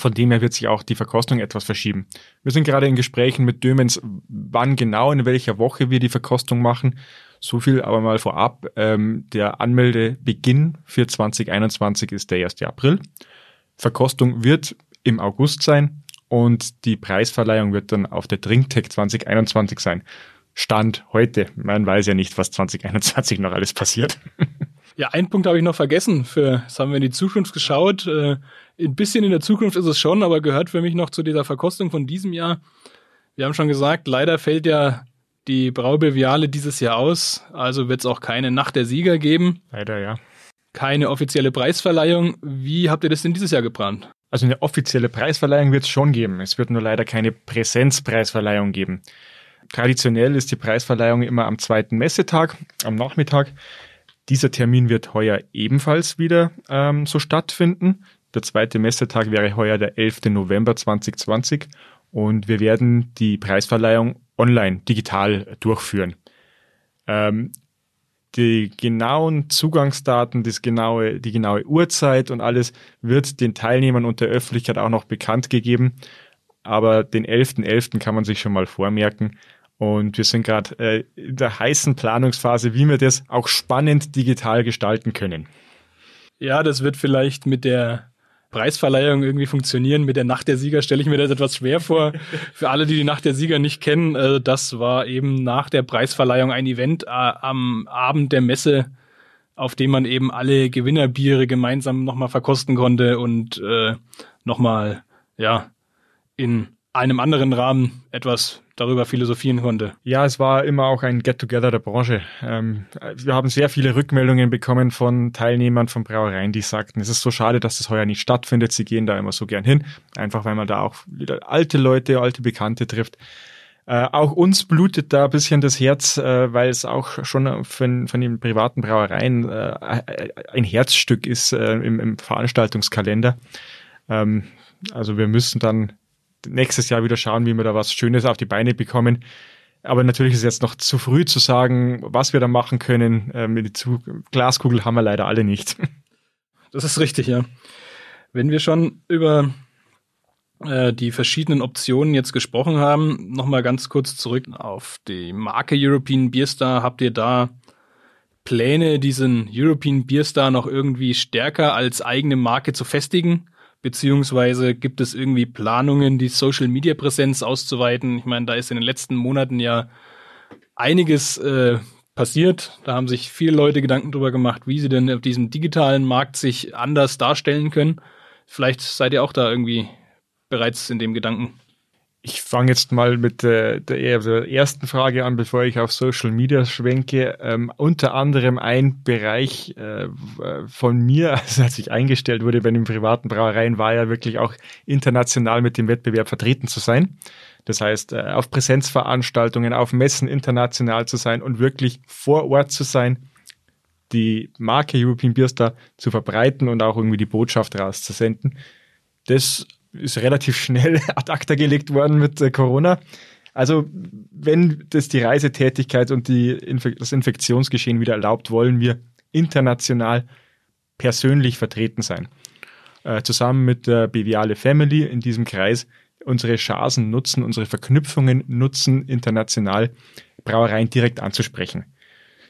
Von 0.00 0.14
dem 0.14 0.30
her 0.30 0.40
wird 0.40 0.54
sich 0.54 0.66
auch 0.66 0.82
die 0.82 0.94
Verkostung 0.94 1.40
etwas 1.40 1.64
verschieben. 1.64 2.06
Wir 2.42 2.52
sind 2.52 2.64
gerade 2.64 2.86
in 2.86 2.96
Gesprächen 2.96 3.44
mit 3.44 3.62
Dömens, 3.62 4.00
wann 4.28 4.74
genau, 4.74 5.12
in 5.12 5.26
welcher 5.26 5.58
Woche 5.58 5.90
wir 5.90 6.00
die 6.00 6.08
Verkostung 6.08 6.62
machen. 6.62 6.98
So 7.38 7.60
viel 7.60 7.82
aber 7.82 8.00
mal 8.00 8.18
vorab. 8.18 8.66
Ähm, 8.76 9.26
der 9.32 9.60
Anmeldebeginn 9.60 10.78
für 10.84 11.06
2021 11.06 12.12
ist 12.12 12.30
der 12.30 12.44
1. 12.44 12.62
April. 12.62 12.98
Verkostung 13.76 14.42
wird 14.42 14.74
im 15.02 15.20
August 15.20 15.62
sein 15.62 16.02
und 16.28 16.84
die 16.86 16.96
Preisverleihung 16.96 17.72
wird 17.72 17.92
dann 17.92 18.06
auf 18.06 18.26
der 18.26 18.38
Drinktech 18.38 18.88
2021 18.88 19.80
sein. 19.80 20.02
Stand 20.54 21.04
heute. 21.12 21.46
Man 21.56 21.84
weiß 21.84 22.06
ja 22.06 22.14
nicht, 22.14 22.38
was 22.38 22.50
2021 22.50 23.38
noch 23.38 23.52
alles 23.52 23.74
passiert. 23.74 24.18
Ja, 24.96 25.08
einen 25.08 25.30
Punkt 25.30 25.46
habe 25.46 25.56
ich 25.56 25.64
noch 25.64 25.74
vergessen. 25.74 26.24
Für, 26.24 26.62
das 26.64 26.78
haben 26.78 26.90
wir 26.90 26.96
in 26.96 27.02
die 27.02 27.10
Zukunft 27.10 27.52
geschaut. 27.52 28.06
Äh, 28.06 28.36
ein 28.78 28.94
bisschen 28.94 29.24
in 29.24 29.30
der 29.30 29.40
Zukunft 29.40 29.76
ist 29.76 29.86
es 29.86 29.98
schon, 29.98 30.22
aber 30.22 30.40
gehört 30.40 30.70
für 30.70 30.82
mich 30.82 30.94
noch 30.94 31.10
zu 31.10 31.22
dieser 31.22 31.44
Verkostung 31.44 31.90
von 31.90 32.06
diesem 32.06 32.32
Jahr. 32.32 32.60
Wir 33.36 33.46
haben 33.46 33.54
schon 33.54 33.68
gesagt, 33.68 34.08
leider 34.08 34.38
fällt 34.38 34.66
ja 34.66 35.04
die 35.48 35.70
Braubeviale 35.70 36.48
dieses 36.48 36.80
Jahr 36.80 36.96
aus, 36.96 37.44
also 37.52 37.88
wird 37.88 38.00
es 38.00 38.06
auch 38.06 38.20
keine 38.20 38.50
Nacht 38.50 38.76
der 38.76 38.84
Sieger 38.84 39.18
geben. 39.18 39.62
Leider, 39.70 39.98
ja. 39.98 40.16
Keine 40.72 41.10
offizielle 41.10 41.50
Preisverleihung. 41.50 42.36
Wie 42.42 42.90
habt 42.90 43.02
ihr 43.02 43.10
das 43.10 43.22
denn 43.22 43.32
dieses 43.32 43.50
Jahr 43.50 43.62
geplant? 43.62 44.08
Also 44.30 44.46
eine 44.46 44.62
offizielle 44.62 45.08
Preisverleihung 45.08 45.72
wird 45.72 45.82
es 45.82 45.88
schon 45.88 46.12
geben. 46.12 46.40
Es 46.40 46.58
wird 46.58 46.70
nur 46.70 46.82
leider 46.82 47.04
keine 47.04 47.32
Präsenzpreisverleihung 47.32 48.70
geben. 48.70 49.02
Traditionell 49.72 50.36
ist 50.36 50.50
die 50.52 50.56
Preisverleihung 50.56 51.22
immer 51.22 51.46
am 51.46 51.58
zweiten 51.58 51.98
Messetag, 51.98 52.56
am 52.84 52.94
Nachmittag. 52.94 53.52
Dieser 54.30 54.52
Termin 54.52 54.88
wird 54.88 55.12
heuer 55.12 55.40
ebenfalls 55.52 56.16
wieder 56.16 56.52
ähm, 56.68 57.04
so 57.04 57.18
stattfinden. 57.18 58.04
Der 58.32 58.42
zweite 58.42 58.78
Messetag 58.78 59.32
wäre 59.32 59.56
heuer 59.56 59.76
der 59.76 59.98
11. 59.98 60.26
November 60.26 60.76
2020 60.76 61.66
und 62.12 62.46
wir 62.46 62.60
werden 62.60 63.12
die 63.18 63.38
Preisverleihung 63.38 64.20
online, 64.38 64.82
digital 64.88 65.56
durchführen. 65.58 66.14
Ähm, 67.08 67.50
die 68.36 68.70
genauen 68.76 69.50
Zugangsdaten, 69.50 70.44
das 70.44 70.62
genaue, 70.62 71.18
die 71.18 71.32
genaue 71.32 71.66
Uhrzeit 71.66 72.30
und 72.30 72.40
alles 72.40 72.72
wird 73.02 73.40
den 73.40 73.54
Teilnehmern 73.54 74.04
und 74.04 74.20
der 74.20 74.28
Öffentlichkeit 74.28 74.78
auch 74.78 74.88
noch 74.90 75.06
bekannt 75.06 75.50
gegeben. 75.50 75.94
Aber 76.62 77.02
den 77.02 77.26
11.11. 77.26 77.64
.11. 77.64 77.98
kann 77.98 78.14
man 78.14 78.22
sich 78.22 78.40
schon 78.40 78.52
mal 78.52 78.66
vormerken. 78.66 79.36
Und 79.80 80.18
wir 80.18 80.24
sind 80.24 80.42
gerade 80.42 80.78
äh, 80.78 81.04
in 81.16 81.36
der 81.36 81.58
heißen 81.58 81.94
Planungsphase, 81.94 82.74
wie 82.74 82.86
wir 82.86 82.98
das 82.98 83.24
auch 83.28 83.48
spannend 83.48 84.14
digital 84.14 84.62
gestalten 84.62 85.14
können. 85.14 85.46
Ja, 86.38 86.62
das 86.62 86.82
wird 86.82 86.98
vielleicht 86.98 87.46
mit 87.46 87.64
der 87.64 88.10
Preisverleihung 88.50 89.22
irgendwie 89.22 89.46
funktionieren. 89.46 90.04
Mit 90.04 90.16
der 90.16 90.24
Nacht 90.24 90.48
der 90.48 90.58
Sieger 90.58 90.82
stelle 90.82 91.00
ich 91.00 91.08
mir 91.08 91.16
das 91.16 91.30
etwas 91.30 91.56
schwer 91.56 91.80
vor. 91.80 92.12
Für 92.52 92.68
alle, 92.68 92.84
die 92.84 92.94
die 92.94 93.04
Nacht 93.04 93.24
der 93.24 93.32
Sieger 93.32 93.58
nicht 93.58 93.80
kennen, 93.80 94.16
äh, 94.16 94.38
das 94.38 94.78
war 94.78 95.06
eben 95.06 95.42
nach 95.44 95.70
der 95.70 95.82
Preisverleihung 95.82 96.52
ein 96.52 96.66
Event 96.66 97.04
äh, 97.04 97.08
am 97.08 97.88
Abend 97.88 98.32
der 98.32 98.42
Messe, 98.42 98.90
auf 99.56 99.76
dem 99.76 99.92
man 99.92 100.04
eben 100.04 100.30
alle 100.30 100.68
Gewinnerbiere 100.68 101.46
gemeinsam 101.46 102.04
nochmal 102.04 102.28
verkosten 102.28 102.76
konnte 102.76 103.18
und 103.18 103.56
äh, 103.64 103.94
nochmal, 104.44 105.04
ja, 105.38 105.70
in 106.36 106.68
einem 106.92 107.20
anderen 107.20 107.52
Rahmen 107.52 108.02
etwas 108.10 108.62
darüber 108.74 109.04
philosophieren 109.04 109.60
konnte. 109.60 109.92
Ja, 110.02 110.24
es 110.24 110.38
war 110.38 110.64
immer 110.64 110.86
auch 110.86 111.02
ein 111.02 111.22
Get-Together 111.22 111.70
der 111.70 111.78
Branche. 111.78 112.22
Ähm, 112.42 112.86
wir 113.14 113.34
haben 113.34 113.48
sehr 113.48 113.68
viele 113.68 113.94
Rückmeldungen 113.94 114.50
bekommen 114.50 114.90
von 114.90 115.32
Teilnehmern 115.32 115.88
von 115.88 116.02
Brauereien, 116.02 116.52
die 116.52 116.62
sagten, 116.62 117.00
es 117.00 117.08
ist 117.08 117.20
so 117.20 117.30
schade, 117.30 117.60
dass 117.60 117.78
das 117.78 117.90
heuer 117.90 118.06
nicht 118.06 118.20
stattfindet. 118.20 118.72
Sie 118.72 118.84
gehen 118.84 119.06
da 119.06 119.18
immer 119.18 119.32
so 119.32 119.46
gern 119.46 119.64
hin, 119.64 119.84
einfach 120.16 120.44
weil 120.44 120.54
man 120.54 120.66
da 120.66 120.80
auch 120.80 120.96
wieder 121.06 121.50
alte 121.50 121.78
Leute, 121.78 122.20
alte 122.20 122.42
Bekannte 122.42 122.86
trifft. 122.86 123.18
Äh, 123.86 124.08
auch 124.12 124.32
uns 124.32 124.64
blutet 124.64 125.12
da 125.12 125.24
ein 125.24 125.30
bisschen 125.30 125.60
das 125.60 125.78
Herz, 125.78 126.16
äh, 126.16 126.52
weil 126.52 126.70
es 126.70 126.84
auch 126.84 127.24
schon 127.24 127.64
von, 127.64 128.08
von 128.08 128.20
den 128.20 128.40
privaten 128.40 128.80
Brauereien 128.80 129.48
äh, 129.48 130.02
ein 130.52 130.64
Herzstück 130.64 131.26
ist 131.26 131.52
äh, 131.52 131.74
im, 131.74 132.00
im 132.00 132.18
Veranstaltungskalender. 132.18 133.36
Ähm, 134.08 134.44
also 134.92 135.18
wir 135.18 135.28
müssen 135.28 135.58
dann 135.58 135.92
nächstes 136.48 136.88
Jahr 136.88 137.04
wieder 137.04 137.16
schauen, 137.16 137.46
wie 137.46 137.54
wir 137.54 137.64
da 137.64 137.74
was 137.74 137.92
Schönes 137.92 138.24
auf 138.24 138.36
die 138.36 138.46
Beine 138.46 138.74
bekommen. 138.74 139.24
Aber 139.82 140.04
natürlich 140.04 140.34
ist 140.34 140.40
es 140.40 140.44
jetzt 140.44 140.62
noch 140.62 140.74
zu 140.74 140.98
früh 140.98 141.24
zu 141.24 141.38
sagen, 141.38 142.00
was 142.02 142.32
wir 142.32 142.40
da 142.40 142.48
machen 142.48 142.78
können. 142.78 143.30
Ähm, 143.34 143.70
Glaskugel 144.30 144.84
haben 144.84 144.94
wir 144.94 145.02
leider 145.02 145.26
alle 145.26 145.44
nicht. 145.44 145.76
Das 146.72 146.84
ist 146.84 147.00
richtig, 147.00 147.26
ja. 147.26 147.44
Wenn 148.32 148.52
wir 148.52 148.60
schon 148.60 149.02
über 149.08 149.52
äh, 150.64 150.92
die 150.92 151.10
verschiedenen 151.10 151.62
Optionen 151.62 152.14
jetzt 152.14 152.32
gesprochen 152.32 152.76
haben, 152.76 153.32
nochmal 153.32 153.64
ganz 153.64 153.88
kurz 153.88 154.16
zurück 154.16 154.46
auf 154.52 154.98
die 155.08 155.32
Marke 155.32 155.74
European 155.76 156.30
Beer 156.30 156.46
Star. 156.46 156.84
Habt 156.84 157.00
ihr 157.00 157.10
da 157.10 157.50
Pläne, 158.44 159.00
diesen 159.00 159.48
European 159.52 160.06
Beer 160.06 160.22
Star 160.22 160.52
noch 160.52 160.66
irgendwie 160.66 161.14
stärker 161.14 161.74
als 161.74 162.02
eigene 162.02 162.36
Marke 162.36 162.72
zu 162.72 162.84
festigen? 162.84 163.49
Beziehungsweise 163.82 164.74
gibt 164.74 165.00
es 165.00 165.14
irgendwie 165.14 165.46
Planungen, 165.46 166.18
die 166.18 166.28
Social 166.28 166.68
Media 166.68 166.94
Präsenz 166.94 167.42
auszuweiten? 167.42 168.18
Ich 168.18 168.26
meine, 168.26 168.46
da 168.46 168.54
ist 168.54 168.70
in 168.70 168.76
den 168.76 168.84
letzten 168.84 169.16
Monaten 169.16 169.58
ja 169.58 169.88
einiges 170.76 171.38
äh, 171.38 171.78
passiert. 172.14 172.78
Da 172.84 172.94
haben 172.94 173.08
sich 173.08 173.30
viele 173.30 173.56
Leute 173.56 173.80
Gedanken 173.80 174.12
drüber 174.12 174.30
gemacht, 174.32 174.66
wie 174.66 174.78
sie 174.78 174.90
denn 174.90 175.10
auf 175.10 175.22
diesem 175.22 175.48
digitalen 175.48 176.04
Markt 176.04 176.36
sich 176.36 176.76
anders 176.76 177.16
darstellen 177.16 177.70
können. 177.70 178.00
Vielleicht 178.46 178.82
seid 178.82 179.14
ihr 179.14 179.22
auch 179.22 179.32
da 179.32 179.50
irgendwie 179.50 179.88
bereits 180.50 180.90
in 180.90 180.98
dem 180.98 181.14
Gedanken. 181.14 181.58
Ich 182.22 182.42
fange 182.42 182.70
jetzt 182.70 182.92
mal 182.92 183.16
mit 183.16 183.42
äh, 183.44 183.80
der, 183.80 184.18
der, 184.18 184.50
ersten 184.50 184.86
Frage 184.86 185.24
an, 185.24 185.36
bevor 185.36 185.64
ich 185.64 185.78
auf 185.78 185.90
Social 185.90 186.30
Media 186.30 186.66
schwenke. 186.66 187.38
Ähm, 187.40 187.72
unter 187.78 188.12
anderem 188.12 188.58
ein 188.58 189.02
Bereich 189.02 189.74
äh, 189.78 190.08
von 190.66 190.98
mir, 190.98 191.32
also 191.40 191.62
als 191.62 191.78
ich 191.78 191.90
eingestellt 191.90 192.42
wurde 192.44 192.60
bei 192.60 192.70
den 192.70 192.84
privaten 192.84 193.28
Brauereien, 193.28 193.78
war 193.78 193.94
ja 193.94 194.10
wirklich 194.10 194.38
auch 194.38 194.52
international 194.84 195.62
mit 195.62 195.78
dem 195.78 195.88
Wettbewerb 195.88 196.28
vertreten 196.28 196.66
zu 196.66 196.78
sein. 196.78 197.16
Das 197.64 197.80
heißt, 197.80 198.12
äh, 198.12 198.20
auf 198.20 198.50
Präsenzveranstaltungen, 198.50 199.72
auf 199.72 199.94
Messen 199.94 200.28
international 200.28 201.06
zu 201.06 201.16
sein 201.16 201.40
und 201.40 201.58
wirklich 201.58 202.00
vor 202.06 202.50
Ort 202.50 202.70
zu 202.70 202.84
sein, 202.84 203.30
die 204.12 204.50
Marke 204.58 204.98
European 204.98 205.32
Beer 205.32 205.48
Star 205.48 205.74
zu 205.96 206.10
verbreiten 206.10 206.68
und 206.68 206.82
auch 206.82 206.96
irgendwie 206.96 207.16
die 207.16 207.26
Botschaft 207.26 207.78
rauszusenden. 207.78 208.58
Das 209.26 209.66
ist 209.92 210.18
relativ 210.18 210.56
schnell 210.56 211.00
ad 211.16 211.30
acta 211.30 211.54
gelegt 211.54 211.92
worden 211.92 212.18
mit 212.18 212.40
äh, 212.40 212.50
Corona. 212.50 212.98
Also 213.52 213.88
wenn 214.30 214.86
das 214.90 215.08
die 215.08 215.20
Reisetätigkeit 215.20 216.10
und 216.10 216.28
die 216.28 216.50
Inf 216.50 216.86
das 216.98 217.12
Infektionsgeschehen 217.12 218.00
wieder 218.00 218.12
erlaubt, 218.12 218.50
wollen 218.50 218.80
wir 218.80 219.00
international 219.32 220.26
persönlich 220.98 221.58
vertreten 221.58 222.02
sein. 222.02 222.28
Äh, 223.02 223.22
zusammen 223.22 223.64
mit 223.64 223.86
der 223.86 224.08
Beviale 224.08 224.56
Family 224.56 225.02
in 225.02 225.20
diesem 225.20 225.44
Kreis 225.44 225.86
unsere 226.24 226.56
Chancen 226.56 227.10
nutzen, 227.10 227.42
unsere 227.42 227.66
Verknüpfungen 227.66 228.44
nutzen, 228.46 229.08
international 229.08 229.90
Brauereien 230.44 230.90
direkt 230.90 231.20
anzusprechen. 231.20 231.86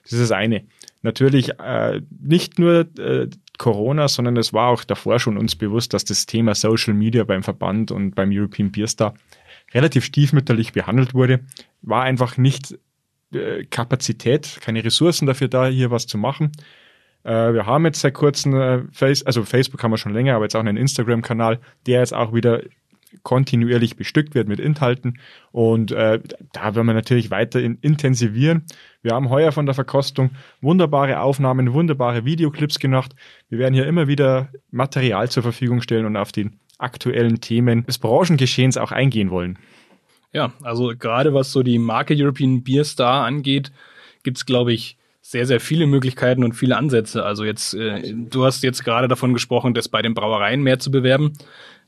Das 0.03 0.13
ist 0.13 0.23
das 0.23 0.33
eine. 0.33 0.65
Natürlich 1.03 1.59
äh, 1.61 2.01
nicht 2.21 2.59
nur 2.59 2.89
äh, 2.99 3.29
Corona, 3.61 4.09
sondern 4.09 4.39
es 4.39 4.55
war 4.55 4.69
auch 4.69 4.85
davor 4.85 5.21
schon 5.21 5.37
uns 5.37 5.55
bewusst, 5.55 5.93
dass 5.93 6.07
das 6.07 6.25
Thema 6.25 6.55
Social 6.55 6.95
Media 6.95 7.25
beim 7.25 7.43
Verband 7.43 7.91
und 7.91 8.15
beim 8.15 8.31
European 8.33 8.73
Beer 8.73 8.87
Star 8.87 9.13
relativ 9.75 10.07
stiefmütterlich 10.07 10.73
behandelt 10.73 11.13
wurde. 11.13 11.41
War 11.83 12.03
einfach 12.03 12.39
nicht 12.39 12.79
äh, 13.35 13.65
Kapazität, 13.67 14.57
keine 14.63 14.83
Ressourcen 14.83 15.27
dafür 15.27 15.49
da, 15.49 15.67
hier 15.67 15.91
was 15.91 16.07
zu 16.07 16.17
machen. 16.17 16.53
Äh, 17.23 17.53
wir 17.53 17.67
haben 17.67 17.85
jetzt 17.85 18.01
seit 18.01 18.15
kurzem, 18.15 18.55
äh, 18.55 18.83
Face, 18.93 19.27
also 19.27 19.45
Facebook 19.45 19.83
haben 19.83 19.91
wir 19.91 19.99
schon 19.99 20.15
länger, 20.15 20.37
aber 20.37 20.47
jetzt 20.47 20.57
auch 20.57 20.61
einen 20.61 20.79
Instagram-Kanal, 20.79 21.61
der 21.87 22.01
jetzt 22.01 22.15
auch 22.15 22.33
wieder 22.33 22.63
kontinuierlich 23.25 23.95
bestückt 23.95 24.35
wird 24.35 24.49
mit 24.49 24.59
Inhalten. 24.59 25.19
Und 25.53 25.93
äh, 25.93 26.21
da 26.55 26.75
werden 26.75 26.87
wir 26.87 26.95
natürlich 26.95 27.31
weiter 27.31 27.61
in, 27.61 27.77
intensivieren. 27.83 28.65
Wir 29.03 29.13
haben 29.13 29.31
heuer 29.31 29.51
von 29.53 29.65
der 29.65 29.75
Verkostung 29.75 30.31
wunderbare 30.61 31.21
Aufnahmen, 31.21 31.73
wunderbare 31.73 32.25
Videoclips 32.25 32.79
gemacht. 32.79 33.15
Wir 33.49 33.59
werden 33.59 33.75
hier 33.75 33.87
immer 33.87 34.09
wieder 34.09 34.51
Material 34.71 35.31
zur 35.31 35.43
Verfügung 35.43 35.81
stellen 35.81 36.05
und 36.05 36.17
auf 36.17 36.33
die 36.33 36.51
aktuellen 36.79 37.41
Themen 37.41 37.87
des 37.87 37.99
Branchengeschehens 37.99 38.77
auch 38.77 38.93
eingehen 38.93 39.31
wollen. 39.31 39.59
Ja, 40.33 40.53
also 40.63 40.93
gerade 40.99 41.35
was 41.35 41.51
so 41.51 41.63
die 41.63 41.79
Marke 41.79 42.15
European 42.17 42.63
Beer 42.63 42.85
Star 42.85 43.25
angeht, 43.25 43.73
gibt's 44.23 44.47
glaube 44.47 44.73
ich, 44.73 44.97
sehr, 45.23 45.47
sehr 45.47 45.61
viele 45.61 45.87
Möglichkeiten 45.87 46.45
und 46.45 46.55
viele 46.55 46.77
Ansätze. 46.77 47.25
Also 47.25 47.45
jetzt, 47.45 47.75
äh, 47.75 48.15
du 48.15 48.45
hast 48.45 48.63
jetzt 48.63 48.85
gerade 48.85 49.09
davon 49.09 49.33
gesprochen, 49.33 49.75
das 49.75 49.89
bei 49.89 50.03
den 50.03 50.15
Brauereien 50.15 50.63
mehr 50.63 50.79
zu 50.79 50.91
bewerben. 50.91 51.33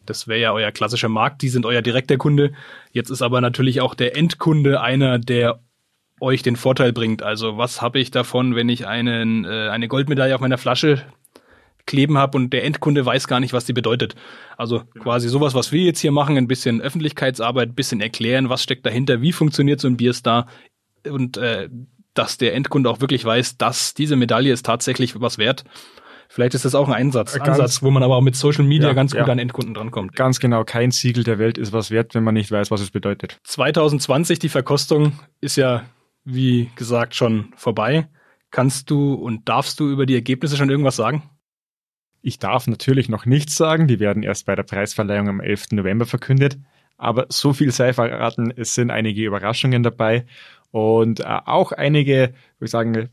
Das 0.06 0.28
wäre 0.28 0.40
ja 0.40 0.52
euer 0.52 0.70
klassischer 0.70 1.08
Markt, 1.08 1.42
die 1.42 1.48
sind 1.48 1.64
euer 1.64 1.82
direkter 1.82 2.16
Kunde. 2.16 2.52
Jetzt 2.90 3.10
ist 3.10 3.22
aber 3.22 3.40
natürlich 3.40 3.80
auch 3.80 3.94
der 3.94 4.16
Endkunde 4.16 4.80
einer, 4.80 5.18
der 5.18 5.60
euch 6.22 6.42
den 6.42 6.56
Vorteil 6.56 6.92
bringt. 6.92 7.22
Also 7.22 7.58
was 7.58 7.82
habe 7.82 7.98
ich 7.98 8.10
davon, 8.10 8.54
wenn 8.54 8.68
ich 8.68 8.86
einen, 8.86 9.44
äh, 9.44 9.68
eine 9.68 9.88
Goldmedaille 9.88 10.34
auf 10.34 10.40
meiner 10.40 10.58
Flasche 10.58 11.02
kleben 11.84 12.16
habe 12.16 12.38
und 12.38 12.52
der 12.52 12.64
Endkunde 12.64 13.04
weiß 13.04 13.26
gar 13.26 13.40
nicht, 13.40 13.52
was 13.52 13.64
die 13.64 13.72
bedeutet. 13.72 14.14
Also 14.56 14.84
genau. 14.92 15.04
quasi 15.04 15.28
sowas, 15.28 15.54
was 15.54 15.72
wir 15.72 15.82
jetzt 15.82 15.98
hier 15.98 16.12
machen, 16.12 16.36
ein 16.36 16.46
bisschen 16.46 16.80
Öffentlichkeitsarbeit, 16.80 17.70
ein 17.70 17.74
bisschen 17.74 18.00
erklären, 18.00 18.48
was 18.48 18.62
steckt 18.62 18.86
dahinter, 18.86 19.20
wie 19.20 19.32
funktioniert 19.32 19.80
so 19.80 19.88
ein 19.88 19.96
Bierstar 19.96 20.46
und 21.04 21.36
äh, 21.36 21.68
dass 22.14 22.38
der 22.38 22.54
Endkunde 22.54 22.88
auch 22.88 23.00
wirklich 23.00 23.24
weiß, 23.24 23.56
dass 23.56 23.94
diese 23.94 24.16
Medaille 24.16 24.52
ist 24.52 24.64
tatsächlich 24.64 25.20
was 25.20 25.38
wert 25.38 25.64
Vielleicht 26.32 26.54
ist 26.54 26.64
das 26.64 26.74
auch 26.74 26.88
ein 26.88 26.94
Einsatz, 26.94 27.34
ganz, 27.34 27.46
Ansatz, 27.46 27.82
wo 27.82 27.90
man 27.90 28.02
aber 28.02 28.16
auch 28.16 28.22
mit 28.22 28.34
Social 28.36 28.64
Media 28.64 28.88
ja, 28.88 28.94
ganz 28.94 29.12
gut 29.12 29.26
ja. 29.26 29.26
an 29.26 29.38
Endkunden 29.38 29.74
drankommt. 29.74 30.16
Ganz 30.16 30.40
genau, 30.40 30.64
kein 30.64 30.90
Siegel 30.90 31.24
der 31.24 31.38
Welt 31.38 31.58
ist 31.58 31.74
was 31.74 31.90
wert, 31.90 32.14
wenn 32.14 32.24
man 32.24 32.32
nicht 32.32 32.50
weiß, 32.50 32.70
was 32.70 32.80
es 32.80 32.90
bedeutet. 32.90 33.38
2020, 33.44 34.38
die 34.38 34.48
Verkostung 34.48 35.12
ist 35.42 35.56
ja, 35.56 35.82
wie 36.24 36.70
gesagt, 36.76 37.14
schon 37.14 37.52
vorbei. 37.56 38.08
Kannst 38.50 38.90
du 38.90 39.14
und 39.14 39.48
darfst 39.48 39.80
du 39.80 39.88
über 39.88 40.06
die 40.06 40.14
Ergebnisse 40.14 40.56
schon 40.56 40.70
irgendwas 40.70 40.96
sagen? 40.96 41.22
Ich 42.20 42.38
darf 42.38 42.66
natürlich 42.66 43.08
noch 43.08 43.26
nichts 43.26 43.56
sagen. 43.56 43.88
Die 43.88 43.98
werden 43.98 44.22
erst 44.22 44.46
bei 44.46 44.54
der 44.54 44.62
Preisverleihung 44.62 45.28
am 45.28 45.40
11. 45.40 45.72
November 45.72 46.06
verkündet. 46.06 46.58
Aber 46.96 47.26
so 47.30 47.52
viel 47.52 47.72
sei 47.72 47.92
verraten, 47.92 48.52
es 48.54 48.74
sind 48.74 48.90
einige 48.90 49.24
Überraschungen 49.24 49.82
dabei 49.82 50.24
und 50.70 51.20
äh, 51.20 51.24
auch 51.24 51.72
einige, 51.72 52.32
würde 52.58 52.64
ich 52.64 52.70
sagen, 52.70 53.10